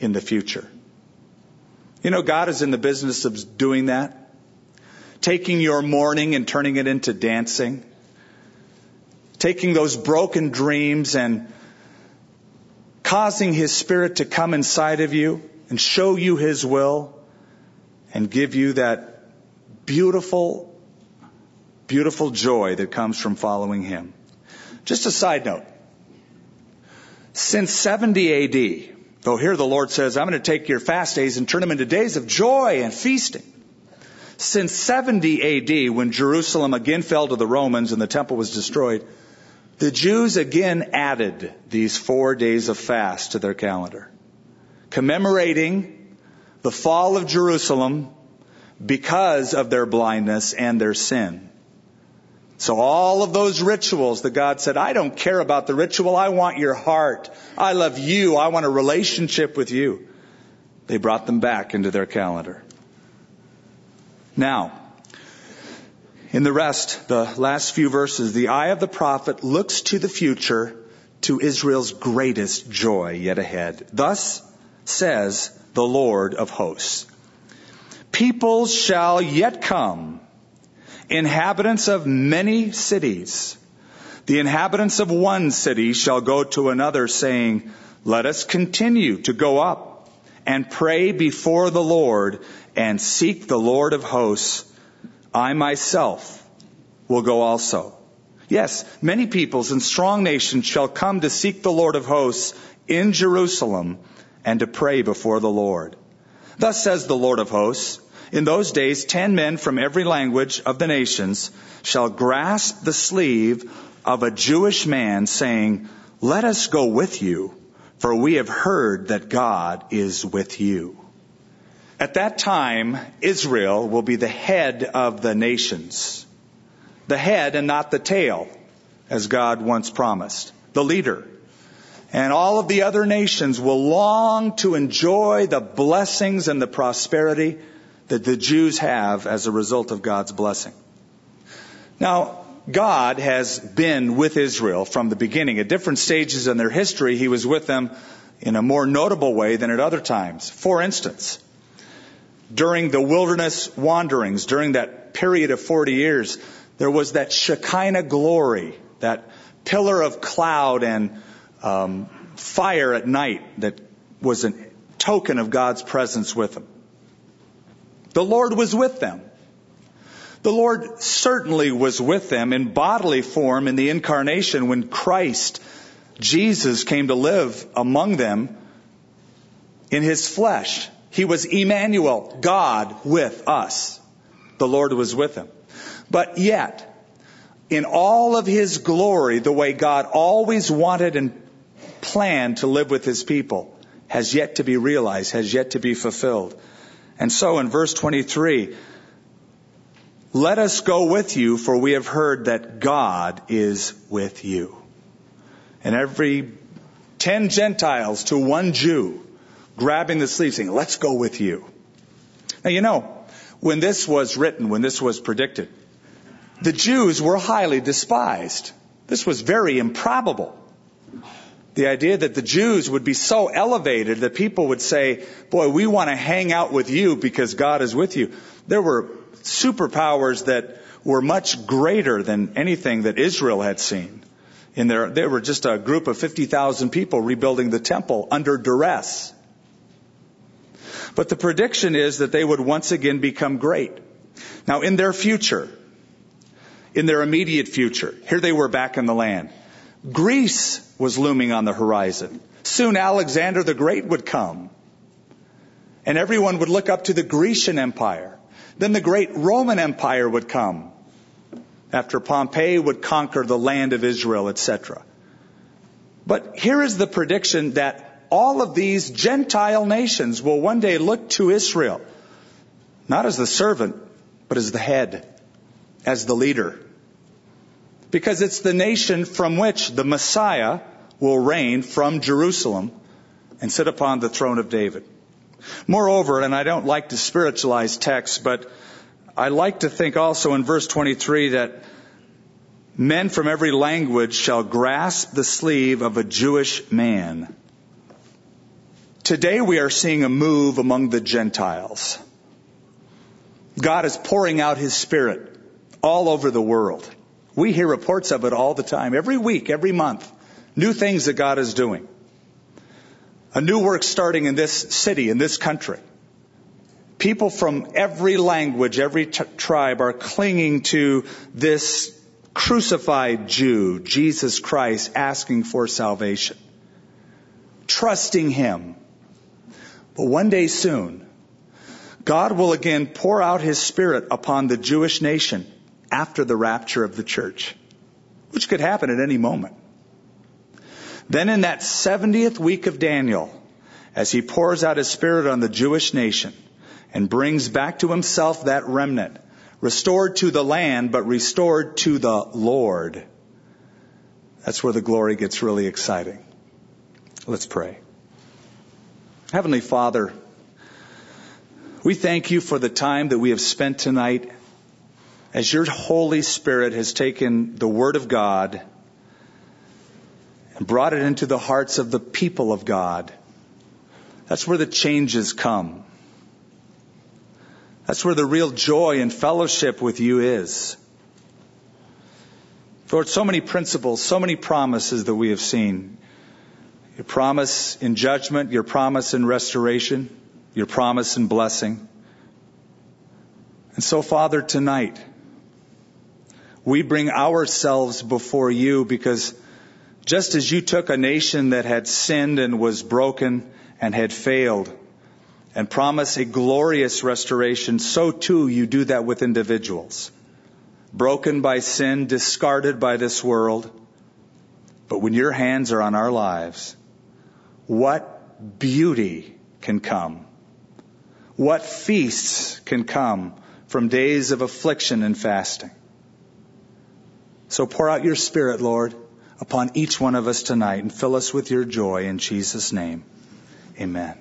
in 0.00 0.12
the 0.12 0.20
future. 0.20 0.68
You 2.02 2.10
know, 2.10 2.22
God 2.22 2.48
is 2.48 2.62
in 2.62 2.70
the 2.70 2.78
business 2.78 3.24
of 3.24 3.56
doing 3.56 3.86
that. 3.86 4.34
Taking 5.20 5.60
your 5.60 5.80
mourning 5.80 6.34
and 6.34 6.46
turning 6.46 6.76
it 6.76 6.86
into 6.86 7.14
dancing. 7.14 7.82
Taking 9.38 9.72
those 9.72 9.96
broken 9.96 10.50
dreams 10.50 11.16
and 11.16 11.50
causing 13.02 13.54
His 13.54 13.72
Spirit 13.72 14.16
to 14.16 14.26
come 14.26 14.52
inside 14.52 15.00
of 15.00 15.14
you 15.14 15.48
and 15.70 15.80
show 15.80 16.16
you 16.16 16.36
His 16.36 16.64
will 16.66 17.18
and 18.12 18.30
give 18.30 18.54
you 18.54 18.74
that 18.74 19.13
beautiful, 19.86 20.74
beautiful 21.86 22.30
joy 22.30 22.74
that 22.76 22.90
comes 22.90 23.20
from 23.20 23.36
following 23.36 23.82
Him. 23.82 24.12
Just 24.84 25.06
a 25.06 25.10
side 25.10 25.44
note. 25.44 25.64
Since 27.32 27.72
70 27.72 28.44
AD, 28.44 28.96
though 29.22 29.36
here 29.36 29.56
the 29.56 29.66
Lord 29.66 29.90
says, 29.90 30.16
I'm 30.16 30.28
going 30.28 30.40
to 30.40 30.50
take 30.52 30.68
your 30.68 30.80
fast 30.80 31.16
days 31.16 31.36
and 31.36 31.48
turn 31.48 31.60
them 31.60 31.70
into 31.70 31.84
days 31.84 32.16
of 32.16 32.26
joy 32.26 32.82
and 32.82 32.92
feasting. 32.92 33.42
Since 34.36 34.72
70 34.72 35.88
AD, 35.88 35.94
when 35.94 36.12
Jerusalem 36.12 36.74
again 36.74 37.02
fell 37.02 37.28
to 37.28 37.36
the 37.36 37.46
Romans 37.46 37.92
and 37.92 38.00
the 38.00 38.06
temple 38.06 38.36
was 38.36 38.54
destroyed, 38.54 39.06
the 39.78 39.90
Jews 39.90 40.36
again 40.36 40.90
added 40.92 41.52
these 41.68 41.96
four 41.96 42.34
days 42.34 42.68
of 42.68 42.78
fast 42.78 43.32
to 43.32 43.38
their 43.38 43.54
calendar, 43.54 44.10
commemorating 44.90 46.16
the 46.62 46.70
fall 46.70 47.16
of 47.16 47.26
Jerusalem 47.26 48.13
because 48.84 49.54
of 49.54 49.70
their 49.70 49.86
blindness 49.86 50.52
and 50.52 50.80
their 50.80 50.94
sin. 50.94 51.48
So 52.56 52.80
all 52.80 53.22
of 53.22 53.32
those 53.32 53.60
rituals 53.60 54.22
that 54.22 54.30
God 54.30 54.60
said, 54.60 54.76
I 54.76 54.92
don't 54.92 55.16
care 55.16 55.40
about 55.40 55.66
the 55.66 55.74
ritual. 55.74 56.16
I 56.16 56.28
want 56.28 56.58
your 56.58 56.74
heart. 56.74 57.30
I 57.58 57.72
love 57.72 57.98
you. 57.98 58.36
I 58.36 58.48
want 58.48 58.64
a 58.64 58.70
relationship 58.70 59.56
with 59.56 59.70
you. 59.70 60.08
They 60.86 60.98
brought 60.98 61.26
them 61.26 61.40
back 61.40 61.74
into 61.74 61.90
their 61.90 62.06
calendar. 62.06 62.62
Now, 64.36 64.80
in 66.32 66.42
the 66.42 66.52
rest, 66.52 67.08
the 67.08 67.32
last 67.36 67.74
few 67.74 67.88
verses, 67.88 68.32
the 68.32 68.48
eye 68.48 68.68
of 68.68 68.80
the 68.80 68.88
prophet 68.88 69.44
looks 69.44 69.82
to 69.82 69.98
the 69.98 70.08
future 70.08 70.76
to 71.22 71.40
Israel's 71.40 71.92
greatest 71.92 72.70
joy 72.70 73.12
yet 73.12 73.38
ahead. 73.38 73.86
Thus 73.92 74.42
says 74.84 75.56
the 75.74 75.84
Lord 75.84 76.34
of 76.34 76.50
hosts. 76.50 77.06
Peoples 78.14 78.72
shall 78.72 79.20
yet 79.20 79.60
come, 79.60 80.20
inhabitants 81.10 81.88
of 81.88 82.06
many 82.06 82.70
cities. 82.70 83.58
The 84.26 84.38
inhabitants 84.38 85.00
of 85.00 85.10
one 85.10 85.50
city 85.50 85.92
shall 85.94 86.20
go 86.20 86.44
to 86.44 86.70
another 86.70 87.08
saying, 87.08 87.72
let 88.04 88.24
us 88.24 88.44
continue 88.44 89.20
to 89.22 89.32
go 89.32 89.58
up 89.58 90.08
and 90.46 90.70
pray 90.70 91.10
before 91.10 91.70
the 91.70 91.82
Lord 91.82 92.44
and 92.76 93.00
seek 93.00 93.48
the 93.48 93.58
Lord 93.58 93.92
of 93.92 94.04
hosts. 94.04 94.64
I 95.34 95.54
myself 95.54 96.46
will 97.08 97.22
go 97.22 97.40
also. 97.40 97.98
Yes, 98.48 98.84
many 99.02 99.26
peoples 99.26 99.72
and 99.72 99.82
strong 99.82 100.22
nations 100.22 100.66
shall 100.66 100.86
come 100.86 101.22
to 101.22 101.30
seek 101.30 101.64
the 101.64 101.72
Lord 101.72 101.96
of 101.96 102.06
hosts 102.06 102.54
in 102.86 103.12
Jerusalem 103.12 103.98
and 104.44 104.60
to 104.60 104.68
pray 104.68 105.02
before 105.02 105.40
the 105.40 105.50
Lord. 105.50 105.96
Thus 106.58 106.84
says 106.84 107.08
the 107.08 107.16
Lord 107.16 107.40
of 107.40 107.50
hosts, 107.50 108.00
in 108.32 108.44
those 108.44 108.72
days, 108.72 109.04
ten 109.04 109.34
men 109.34 109.56
from 109.56 109.78
every 109.78 110.04
language 110.04 110.60
of 110.66 110.78
the 110.78 110.86
nations 110.86 111.50
shall 111.82 112.08
grasp 112.10 112.84
the 112.84 112.92
sleeve 112.92 113.70
of 114.04 114.22
a 114.22 114.30
Jewish 114.30 114.86
man 114.86 115.26
saying, 115.26 115.88
let 116.20 116.44
us 116.44 116.68
go 116.68 116.86
with 116.86 117.20
you, 117.22 117.54
for 117.98 118.14
we 118.14 118.34
have 118.34 118.48
heard 118.48 119.08
that 119.08 119.28
God 119.28 119.84
is 119.90 120.24
with 120.24 120.60
you. 120.60 120.98
At 122.00 122.14
that 122.14 122.38
time, 122.38 122.96
Israel 123.20 123.88
will 123.88 124.02
be 124.02 124.16
the 124.16 124.26
head 124.26 124.84
of 124.84 125.20
the 125.20 125.34
nations. 125.34 126.26
The 127.08 127.18
head 127.18 127.56
and 127.56 127.66
not 127.66 127.90
the 127.90 127.98
tail, 127.98 128.48
as 129.10 129.26
God 129.26 129.60
once 129.60 129.90
promised. 129.90 130.52
The 130.72 130.82
leader. 130.82 131.28
And 132.12 132.32
all 132.32 132.58
of 132.58 132.68
the 132.68 132.82
other 132.82 133.04
nations 133.06 133.60
will 133.60 133.88
long 133.88 134.56
to 134.56 134.76
enjoy 134.76 135.46
the 135.46 135.60
blessings 135.60 136.48
and 136.48 136.62
the 136.62 136.66
prosperity 136.66 137.58
that 138.08 138.24
the 138.24 138.36
Jews 138.36 138.78
have 138.78 139.26
as 139.26 139.46
a 139.46 139.52
result 139.52 139.90
of 139.90 140.02
God's 140.02 140.32
blessing. 140.32 140.72
Now, 142.00 142.44
God 142.70 143.18
has 143.18 143.58
been 143.58 144.16
with 144.16 144.36
Israel 144.36 144.84
from 144.84 145.08
the 145.08 145.16
beginning. 145.16 145.58
At 145.58 145.68
different 145.68 145.98
stages 145.98 146.46
in 146.46 146.56
their 146.56 146.70
history, 146.70 147.16
He 147.16 147.28
was 147.28 147.46
with 147.46 147.66
them 147.66 147.90
in 148.40 148.56
a 148.56 148.62
more 148.62 148.86
notable 148.86 149.34
way 149.34 149.56
than 149.56 149.70
at 149.70 149.80
other 149.80 150.00
times. 150.00 150.50
For 150.50 150.80
instance, 150.82 151.38
during 152.52 152.90
the 152.90 153.00
wilderness 153.00 153.74
wanderings, 153.76 154.46
during 154.46 154.72
that 154.72 155.14
period 155.14 155.50
of 155.50 155.60
40 155.60 155.92
years, 155.92 156.38
there 156.78 156.90
was 156.90 157.12
that 157.12 157.32
Shekinah 157.32 158.04
glory, 158.04 158.78
that 159.00 159.30
pillar 159.64 160.02
of 160.02 160.20
cloud 160.20 160.82
and 160.82 161.22
um, 161.62 162.06
fire 162.36 162.94
at 162.94 163.06
night 163.06 163.60
that 163.60 163.80
was 164.20 164.44
a 164.44 164.52
token 164.98 165.38
of 165.38 165.50
God's 165.50 165.82
presence 165.82 166.34
with 166.34 166.54
them. 166.54 166.66
The 168.14 168.24
Lord 168.24 168.54
was 168.56 168.74
with 168.74 169.00
them. 169.00 169.20
The 170.42 170.52
Lord 170.52 171.02
certainly 171.02 171.72
was 171.72 172.00
with 172.00 172.30
them 172.30 172.52
in 172.52 172.72
bodily 172.72 173.22
form 173.22 173.66
in 173.66 173.76
the 173.76 173.90
incarnation 173.90 174.68
when 174.68 174.88
Christ, 174.88 175.60
Jesus, 176.20 176.84
came 176.84 177.08
to 177.08 177.14
live 177.14 177.66
among 177.74 178.16
them 178.16 178.56
in 179.90 180.02
his 180.02 180.28
flesh. 180.28 180.88
He 181.10 181.24
was 181.24 181.44
Emmanuel, 181.44 182.38
God 182.40 182.94
with 183.04 183.48
us. 183.48 184.00
The 184.58 184.68
Lord 184.68 184.92
was 184.92 185.14
with 185.14 185.34
him. 185.34 185.48
But 186.10 186.38
yet, 186.38 187.06
in 187.70 187.84
all 187.84 188.36
of 188.36 188.46
his 188.46 188.78
glory, 188.78 189.40
the 189.40 189.52
way 189.52 189.72
God 189.72 190.06
always 190.12 190.70
wanted 190.70 191.16
and 191.16 191.42
planned 192.00 192.58
to 192.58 192.66
live 192.66 192.90
with 192.90 193.04
his 193.04 193.24
people, 193.24 193.76
has 194.06 194.34
yet 194.34 194.56
to 194.56 194.64
be 194.64 194.76
realized, 194.76 195.32
has 195.32 195.52
yet 195.52 195.72
to 195.72 195.80
be 195.80 195.94
fulfilled. 195.94 196.60
And 197.18 197.30
so 197.30 197.58
in 197.58 197.68
verse 197.68 197.94
23, 197.94 198.76
let 200.32 200.58
us 200.58 200.80
go 200.80 201.06
with 201.06 201.36
you, 201.36 201.56
for 201.56 201.78
we 201.78 201.92
have 201.92 202.06
heard 202.06 202.46
that 202.46 202.80
God 202.80 203.42
is 203.48 203.94
with 204.10 204.44
you. 204.44 204.76
And 205.84 205.94
every 205.94 206.52
ten 207.18 207.50
Gentiles 207.50 208.24
to 208.24 208.38
one 208.38 208.72
Jew 208.72 209.24
grabbing 209.76 210.18
the 210.18 210.26
sleeve 210.26 210.54
saying, 210.54 210.70
let's 210.70 210.96
go 210.96 211.14
with 211.14 211.40
you. 211.40 211.64
Now 212.64 212.70
you 212.70 212.80
know, 212.80 213.24
when 213.60 213.80
this 213.80 214.08
was 214.08 214.36
written, 214.36 214.68
when 214.68 214.82
this 214.82 215.00
was 215.00 215.20
predicted, 215.20 215.68
the 216.62 216.72
Jews 216.72 217.20
were 217.20 217.36
highly 217.36 217.80
despised. 217.80 218.72
This 219.06 219.26
was 219.26 219.42
very 219.42 219.78
improbable. 219.78 220.58
The 221.74 221.88
idea 221.88 222.16
that 222.16 222.34
the 222.34 222.42
Jews 222.42 222.88
would 222.88 223.04
be 223.04 223.14
so 223.14 223.48
elevated 223.48 224.18
that 224.18 224.34
people 224.34 224.68
would 224.68 224.80
say, 224.80 225.24
boy, 225.50 225.68
we 225.68 225.86
want 225.86 226.08
to 226.08 226.16
hang 226.16 226.52
out 226.52 226.72
with 226.72 226.88
you 226.88 227.16
because 227.16 227.54
God 227.54 227.82
is 227.82 227.94
with 227.94 228.16
you. 228.16 228.32
There 228.68 228.80
were 228.82 229.10
superpowers 229.42 230.44
that 230.46 230.80
were 231.02 231.20
much 231.20 231.66
greater 231.66 232.22
than 232.22 232.56
anything 232.56 233.02
that 233.02 233.18
Israel 233.18 233.60
had 233.60 233.80
seen. 233.80 234.22
In 234.76 234.86
there, 234.86 235.10
they 235.10 235.26
were 235.26 235.40
just 235.40 235.66
a 235.66 235.78
group 235.78 236.06
of 236.06 236.16
50,000 236.16 236.90
people 236.90 237.20
rebuilding 237.20 237.70
the 237.70 237.80
temple 237.80 238.28
under 238.30 238.56
duress. 238.56 239.32
But 241.14 241.28
the 241.28 241.36
prediction 241.36 241.94
is 241.94 242.18
that 242.18 242.32
they 242.32 242.44
would 242.44 242.60
once 242.60 242.90
again 242.92 243.18
become 243.18 243.58
great. 243.58 243.92
Now, 244.66 244.80
in 244.80 244.96
their 244.96 245.12
future, 245.12 245.68
in 246.94 247.06
their 247.06 247.22
immediate 247.22 247.68
future, 247.68 248.14
here 248.28 248.40
they 248.40 248.52
were 248.52 248.68
back 248.68 248.96
in 248.96 249.06
the 249.06 249.14
land. 249.14 249.50
Greece 250.10 250.83
was 250.98 251.18
looming 251.18 251.52
on 251.52 251.64
the 251.64 251.72
horizon. 251.72 252.40
Soon 252.62 252.96
Alexander 252.96 253.62
the 253.62 253.74
Great 253.74 254.04
would 254.04 254.24
come. 254.24 254.70
And 256.06 256.18
everyone 256.18 256.58
would 256.58 256.68
look 256.68 256.88
up 256.88 257.04
to 257.04 257.14
the 257.14 257.22
Grecian 257.22 257.78
Empire. 257.78 258.38
Then 258.78 258.92
the 258.92 259.00
great 259.00 259.30
Roman 259.34 259.78
Empire 259.78 260.28
would 260.28 260.48
come 260.48 260.92
after 261.92 262.18
Pompey 262.18 262.78
would 262.78 263.02
conquer 263.02 263.44
the 263.44 263.58
land 263.58 263.92
of 263.92 264.02
Israel, 264.02 264.48
etc. 264.48 265.04
But 266.26 266.58
here 266.58 266.82
is 266.82 266.98
the 266.98 267.06
prediction 267.06 267.74
that 267.74 268.26
all 268.30 268.62
of 268.62 268.74
these 268.74 269.10
Gentile 269.10 269.86
nations 269.86 270.42
will 270.42 270.60
one 270.60 270.80
day 270.80 270.98
look 270.98 271.28
to 271.30 271.50
Israel, 271.50 272.00
not 273.08 273.26
as 273.26 273.36
the 273.36 273.46
servant, 273.46 273.96
but 274.48 274.58
as 274.58 274.72
the 274.72 274.78
head, 274.78 275.40
as 276.04 276.26
the 276.26 276.34
leader. 276.34 276.83
Because 278.14 278.42
it's 278.42 278.60
the 278.60 278.72
nation 278.72 279.24
from 279.24 279.56
which 279.56 279.90
the 279.90 280.04
Messiah 280.04 280.78
will 281.18 281.36
reign 281.36 281.82
from 281.82 282.20
Jerusalem 282.20 282.92
and 283.60 283.72
sit 283.72 283.88
upon 283.88 284.20
the 284.20 284.28
throne 284.28 284.58
of 284.58 284.68
David. 284.68 285.02
Moreover, 285.88 286.40
and 286.40 286.54
I 286.54 286.62
don't 286.62 286.86
like 286.86 287.08
to 287.08 287.16
spiritualize 287.16 287.96
texts, 287.96 288.38
but 288.38 288.70
I 289.36 289.48
like 289.48 289.80
to 289.80 289.90
think 289.90 290.16
also 290.16 290.54
in 290.54 290.62
verse 290.62 290.86
23 290.86 291.48
that 291.48 291.82
men 292.96 293.30
from 293.30 293.48
every 293.48 293.72
language 293.72 294.34
shall 294.34 294.62
grasp 294.62 295.32
the 295.32 295.42
sleeve 295.42 296.00
of 296.00 296.16
a 296.16 296.22
Jewish 296.22 296.92
man. 296.92 297.52
Today 299.24 299.60
we 299.60 299.80
are 299.80 299.90
seeing 299.90 300.22
a 300.22 300.28
move 300.28 300.78
among 300.78 301.08
the 301.08 301.20
Gentiles. 301.20 302.16
God 303.76 304.04
is 304.04 304.16
pouring 304.16 304.60
out 304.60 304.78
His 304.78 304.94
Spirit 304.94 305.58
all 306.00 306.28
over 306.28 306.52
the 306.52 306.62
world. 306.62 307.12
We 307.56 307.72
hear 307.72 307.86
reports 307.86 308.32
of 308.32 308.44
it 308.44 308.52
all 308.52 308.74
the 308.74 308.82
time, 308.82 309.14
every 309.14 309.38
week, 309.38 309.70
every 309.70 309.92
month. 309.92 310.30
New 310.74 310.92
things 310.92 311.26
that 311.26 311.34
God 311.34 311.58
is 311.58 311.74
doing. 311.74 312.08
A 313.54 313.60
new 313.60 313.78
work 313.78 314.02
starting 314.02 314.46
in 314.46 314.56
this 314.56 314.72
city, 314.72 315.30
in 315.30 315.38
this 315.38 315.56
country. 315.56 316.00
People 317.18 317.50
from 317.50 317.92
every 317.94 318.36
language, 318.36 318.98
every 318.98 319.26
t- 319.26 319.44
tribe 319.56 320.00
are 320.00 320.12
clinging 320.12 320.82
to 320.82 321.24
this 321.54 322.10
crucified 322.52 323.48
Jew, 323.48 324.00
Jesus 324.00 324.58
Christ, 324.58 325.12
asking 325.14 325.64
for 325.64 325.86
salvation. 325.86 326.58
Trusting 327.86 328.50
Him. 328.50 328.96
But 330.16 330.26
one 330.26 330.50
day 330.50 330.66
soon, 330.66 331.24
God 332.24 332.52
will 332.52 332.72
again 332.72 333.06
pour 333.06 333.40
out 333.40 333.60
His 333.60 333.78
Spirit 333.78 334.26
upon 334.32 334.66
the 334.66 334.76
Jewish 334.76 335.22
nation 335.22 335.70
after 336.14 336.44
the 336.44 336.56
rapture 336.56 337.02
of 337.02 337.16
the 337.16 337.24
church, 337.24 337.74
which 338.50 338.68
could 338.68 338.80
happen 338.80 339.10
at 339.10 339.18
any 339.18 339.36
moment. 339.36 339.74
Then 341.28 341.48
in 341.48 341.62
that 341.62 341.80
70th 341.80 342.60
week 342.60 342.86
of 342.86 343.00
Daniel, 343.00 343.50
as 344.14 344.30
he 344.30 344.40
pours 344.40 344.84
out 344.84 344.96
his 344.96 345.08
spirit 345.08 345.48
on 345.48 345.58
the 345.58 345.68
Jewish 345.68 346.14
nation 346.14 346.52
and 347.12 347.28
brings 347.28 347.68
back 347.68 347.98
to 347.98 348.08
himself 348.08 348.66
that 348.66 348.86
remnant, 348.86 349.38
restored 349.80 350.36
to 350.36 350.52
the 350.52 350.62
land, 350.62 351.10
but 351.10 351.26
restored 351.26 351.96
to 352.04 352.18
the 352.18 352.44
Lord, 352.44 353.24
that's 354.64 354.84
where 354.84 354.92
the 354.92 355.02
glory 355.02 355.34
gets 355.34 355.64
really 355.64 355.88
exciting. 355.88 356.38
Let's 357.44 357.66
pray. 357.66 357.98
Heavenly 359.52 359.80
Father, 359.80 360.32
we 362.04 362.14
thank 362.14 362.52
you 362.52 362.60
for 362.60 362.78
the 362.78 362.88
time 362.88 363.30
that 363.30 363.40
we 363.40 363.50
have 363.50 363.60
spent 363.60 363.98
tonight 363.98 364.52
as 365.54 365.72
your 365.72 365.84
Holy 365.84 366.42
Spirit 366.42 366.92
has 366.92 367.12
taken 367.12 367.76
the 367.76 367.86
Word 367.86 368.16
of 368.16 368.26
God 368.26 368.82
and 370.76 370.86
brought 370.86 371.12
it 371.12 371.22
into 371.22 371.46
the 371.46 371.58
hearts 371.58 371.98
of 371.98 372.10
the 372.10 372.18
people 372.18 372.72
of 372.72 372.84
God. 372.84 373.32
That's 374.46 374.66
where 374.66 374.76
the 374.76 374.86
changes 374.86 375.52
come. 375.52 376.04
That's 378.06 378.24
where 378.24 378.34
the 378.34 378.44
real 378.44 378.72
joy 378.72 379.20
and 379.20 379.32
fellowship 379.32 380.02
with 380.02 380.18
you 380.18 380.40
is. 380.40 380.96
Lord, 383.12 383.28
so 383.28 383.44
many 383.44 383.60
principles, 383.60 384.20
so 384.20 384.40
many 384.40 384.56
promises 384.56 385.24
that 385.24 385.34
we 385.36 385.50
have 385.50 385.60
seen. 385.60 386.18
Your 387.16 387.24
promise 387.24 387.94
in 388.02 388.16
judgment, 388.16 388.72
your 388.72 388.82
promise 388.82 389.34
in 389.34 389.46
restoration, 389.46 390.36
your 390.74 390.86
promise 390.86 391.36
in 391.36 391.46
blessing. 391.46 392.08
And 393.94 394.02
so, 394.02 394.20
Father, 394.20 394.60
tonight, 394.60 395.20
we 396.84 397.02
bring 397.02 397.30
ourselves 397.30 398.22
before 398.22 398.70
you 398.70 399.04
because 399.04 399.54
just 400.26 400.54
as 400.54 400.70
you 400.70 400.80
took 400.80 401.10
a 401.10 401.16
nation 401.16 401.70
that 401.70 401.84
had 401.84 402.06
sinned 402.06 402.58
and 402.58 402.78
was 402.78 403.02
broken 403.02 403.70
and 404.00 404.14
had 404.14 404.32
failed 404.32 404.92
and 405.74 405.88
promised 405.90 406.36
a 406.36 406.44
glorious 406.44 407.22
restoration, 407.22 407.98
so 407.98 408.30
too 408.30 408.68
you 408.68 408.86
do 408.86 409.04
that 409.04 409.24
with 409.24 409.42
individuals. 409.42 410.30
Broken 411.12 411.60
by 411.60 411.80
sin, 411.80 412.26
discarded 412.26 413.00
by 413.00 413.16
this 413.16 413.42
world. 413.42 413.90
But 415.08 415.18
when 415.18 415.32
your 415.32 415.52
hands 415.52 415.92
are 415.92 416.02
on 416.02 416.14
our 416.14 416.30
lives, 416.30 416.96
what 417.86 418.78
beauty 418.78 419.56
can 419.80 420.00
come? 420.00 420.46
What 421.56 421.84
feasts 421.84 422.80
can 422.80 423.04
come 423.04 423.54
from 423.86 424.08
days 424.08 424.50
of 424.50 424.62
affliction 424.62 425.22
and 425.22 425.36
fasting? 425.36 425.90
So 427.74 427.86
pour 427.86 428.08
out 428.08 428.24
your 428.24 428.36
spirit, 428.36 428.80
Lord 428.80 429.14
upon 429.60 429.90
each 429.94 430.20
one 430.20 430.34
of 430.34 430.48
us 430.48 430.62
tonight 430.62 431.02
and 431.02 431.12
fill 431.12 431.36
us 431.36 431.54
with 431.54 431.70
your 431.70 431.84
joy 431.84 432.26
in 432.26 432.38
Jesus' 432.38 432.92
name. 432.92 433.24
Amen. 434.00 434.36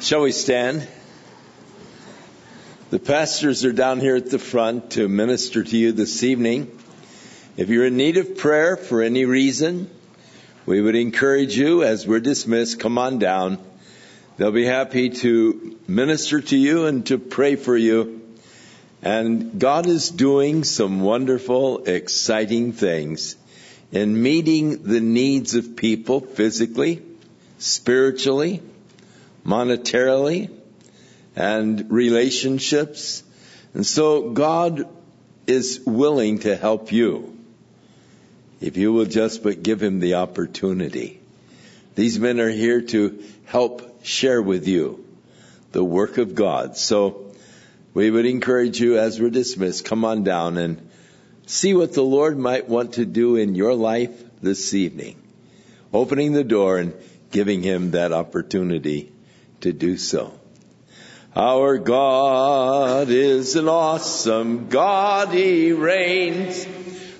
Shall 0.00 0.22
we 0.22 0.32
stand? 0.32 0.86
The 2.90 2.98
pastors 2.98 3.64
are 3.64 3.72
down 3.72 4.00
here 4.00 4.16
at 4.16 4.30
the 4.30 4.38
front 4.38 4.92
to 4.92 5.08
minister 5.08 5.62
to 5.62 5.76
you 5.76 5.92
this 5.92 6.22
evening. 6.22 6.70
If 7.56 7.68
you're 7.68 7.86
in 7.86 7.96
need 7.96 8.16
of 8.16 8.36
prayer 8.36 8.76
for 8.76 9.02
any 9.02 9.24
reason, 9.24 9.90
we 10.66 10.80
would 10.80 10.94
encourage 10.94 11.56
you 11.56 11.82
as 11.84 12.06
we're 12.06 12.20
dismissed, 12.20 12.80
come 12.80 12.98
on 12.98 13.18
down. 13.18 13.58
They'll 14.36 14.52
be 14.52 14.66
happy 14.66 15.10
to 15.10 15.78
minister 15.88 16.40
to 16.40 16.56
you 16.56 16.86
and 16.86 17.04
to 17.06 17.18
pray 17.18 17.56
for 17.56 17.76
you. 17.76 18.27
And 19.02 19.60
God 19.60 19.86
is 19.86 20.10
doing 20.10 20.64
some 20.64 21.00
wonderful, 21.00 21.84
exciting 21.84 22.72
things 22.72 23.36
in 23.92 24.20
meeting 24.20 24.82
the 24.82 25.00
needs 25.00 25.54
of 25.54 25.76
people 25.76 26.20
physically, 26.20 27.02
spiritually, 27.58 28.60
monetarily, 29.46 30.50
and 31.36 31.90
relationships. 31.90 33.22
And 33.72 33.86
so 33.86 34.30
God 34.30 34.88
is 35.46 35.80
willing 35.86 36.40
to 36.40 36.56
help 36.56 36.92
you 36.92 37.38
if 38.60 38.76
you 38.76 38.92
will 38.92 39.06
just 39.06 39.42
but 39.42 39.62
give 39.62 39.82
him 39.82 40.00
the 40.00 40.14
opportunity. 40.14 41.20
These 41.94 42.18
men 42.18 42.40
are 42.40 42.50
here 42.50 42.82
to 42.82 43.22
help 43.46 44.04
share 44.04 44.42
with 44.42 44.66
you 44.66 45.04
the 45.72 45.84
work 45.84 46.18
of 46.18 46.34
God. 46.34 46.76
So 46.76 47.27
we 47.98 48.12
would 48.12 48.26
encourage 48.26 48.80
you 48.80 48.96
as 48.96 49.20
we're 49.20 49.28
dismissed, 49.28 49.84
come 49.84 50.04
on 50.04 50.22
down 50.22 50.56
and 50.56 50.88
see 51.46 51.74
what 51.74 51.94
the 51.94 52.00
Lord 52.00 52.38
might 52.38 52.68
want 52.68 52.92
to 52.92 53.04
do 53.04 53.34
in 53.34 53.56
your 53.56 53.74
life 53.74 54.22
this 54.40 54.72
evening, 54.72 55.20
opening 55.92 56.30
the 56.30 56.44
door 56.44 56.78
and 56.78 56.94
giving 57.32 57.60
Him 57.60 57.90
that 57.90 58.12
opportunity 58.12 59.10
to 59.62 59.72
do 59.72 59.96
so. 59.96 60.32
Our 61.34 61.78
God 61.78 63.08
is 63.08 63.56
an 63.56 63.66
awesome 63.68 64.68
God. 64.68 65.32
He 65.32 65.72
reigns 65.72 66.66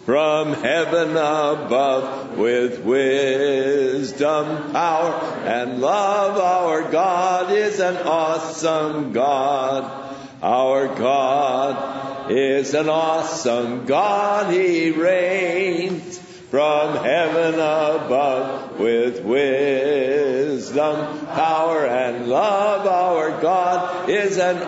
from 0.05 0.53
heaven 0.53 1.11
above 1.11 2.39
with 2.39 2.85
wisdom, 2.85 4.73
power, 4.73 5.13
and 5.45 5.81
love. 5.81 6.39
Our 6.39 6.89
God 6.89 7.51
is 7.51 7.81
an 7.81 7.97
awesome 7.97 9.13
God. 9.13 10.08
Our 10.43 10.95
God 10.95 12.31
is 12.31 12.73
an 12.75 12.89
awesome 12.89 13.87
God. 13.87 14.53
He 14.53 14.91
reigns 14.91 16.19
from 16.51 17.05
heaven 17.05 17.55
above 17.55 18.79
with 18.79 19.23
wisdom, 19.23 20.97
power, 21.27 21.87
and 21.87 22.29
love. 22.29 22.87
Our 22.87 23.43
God 23.43 24.09
is 24.09 24.39
an 24.39 24.57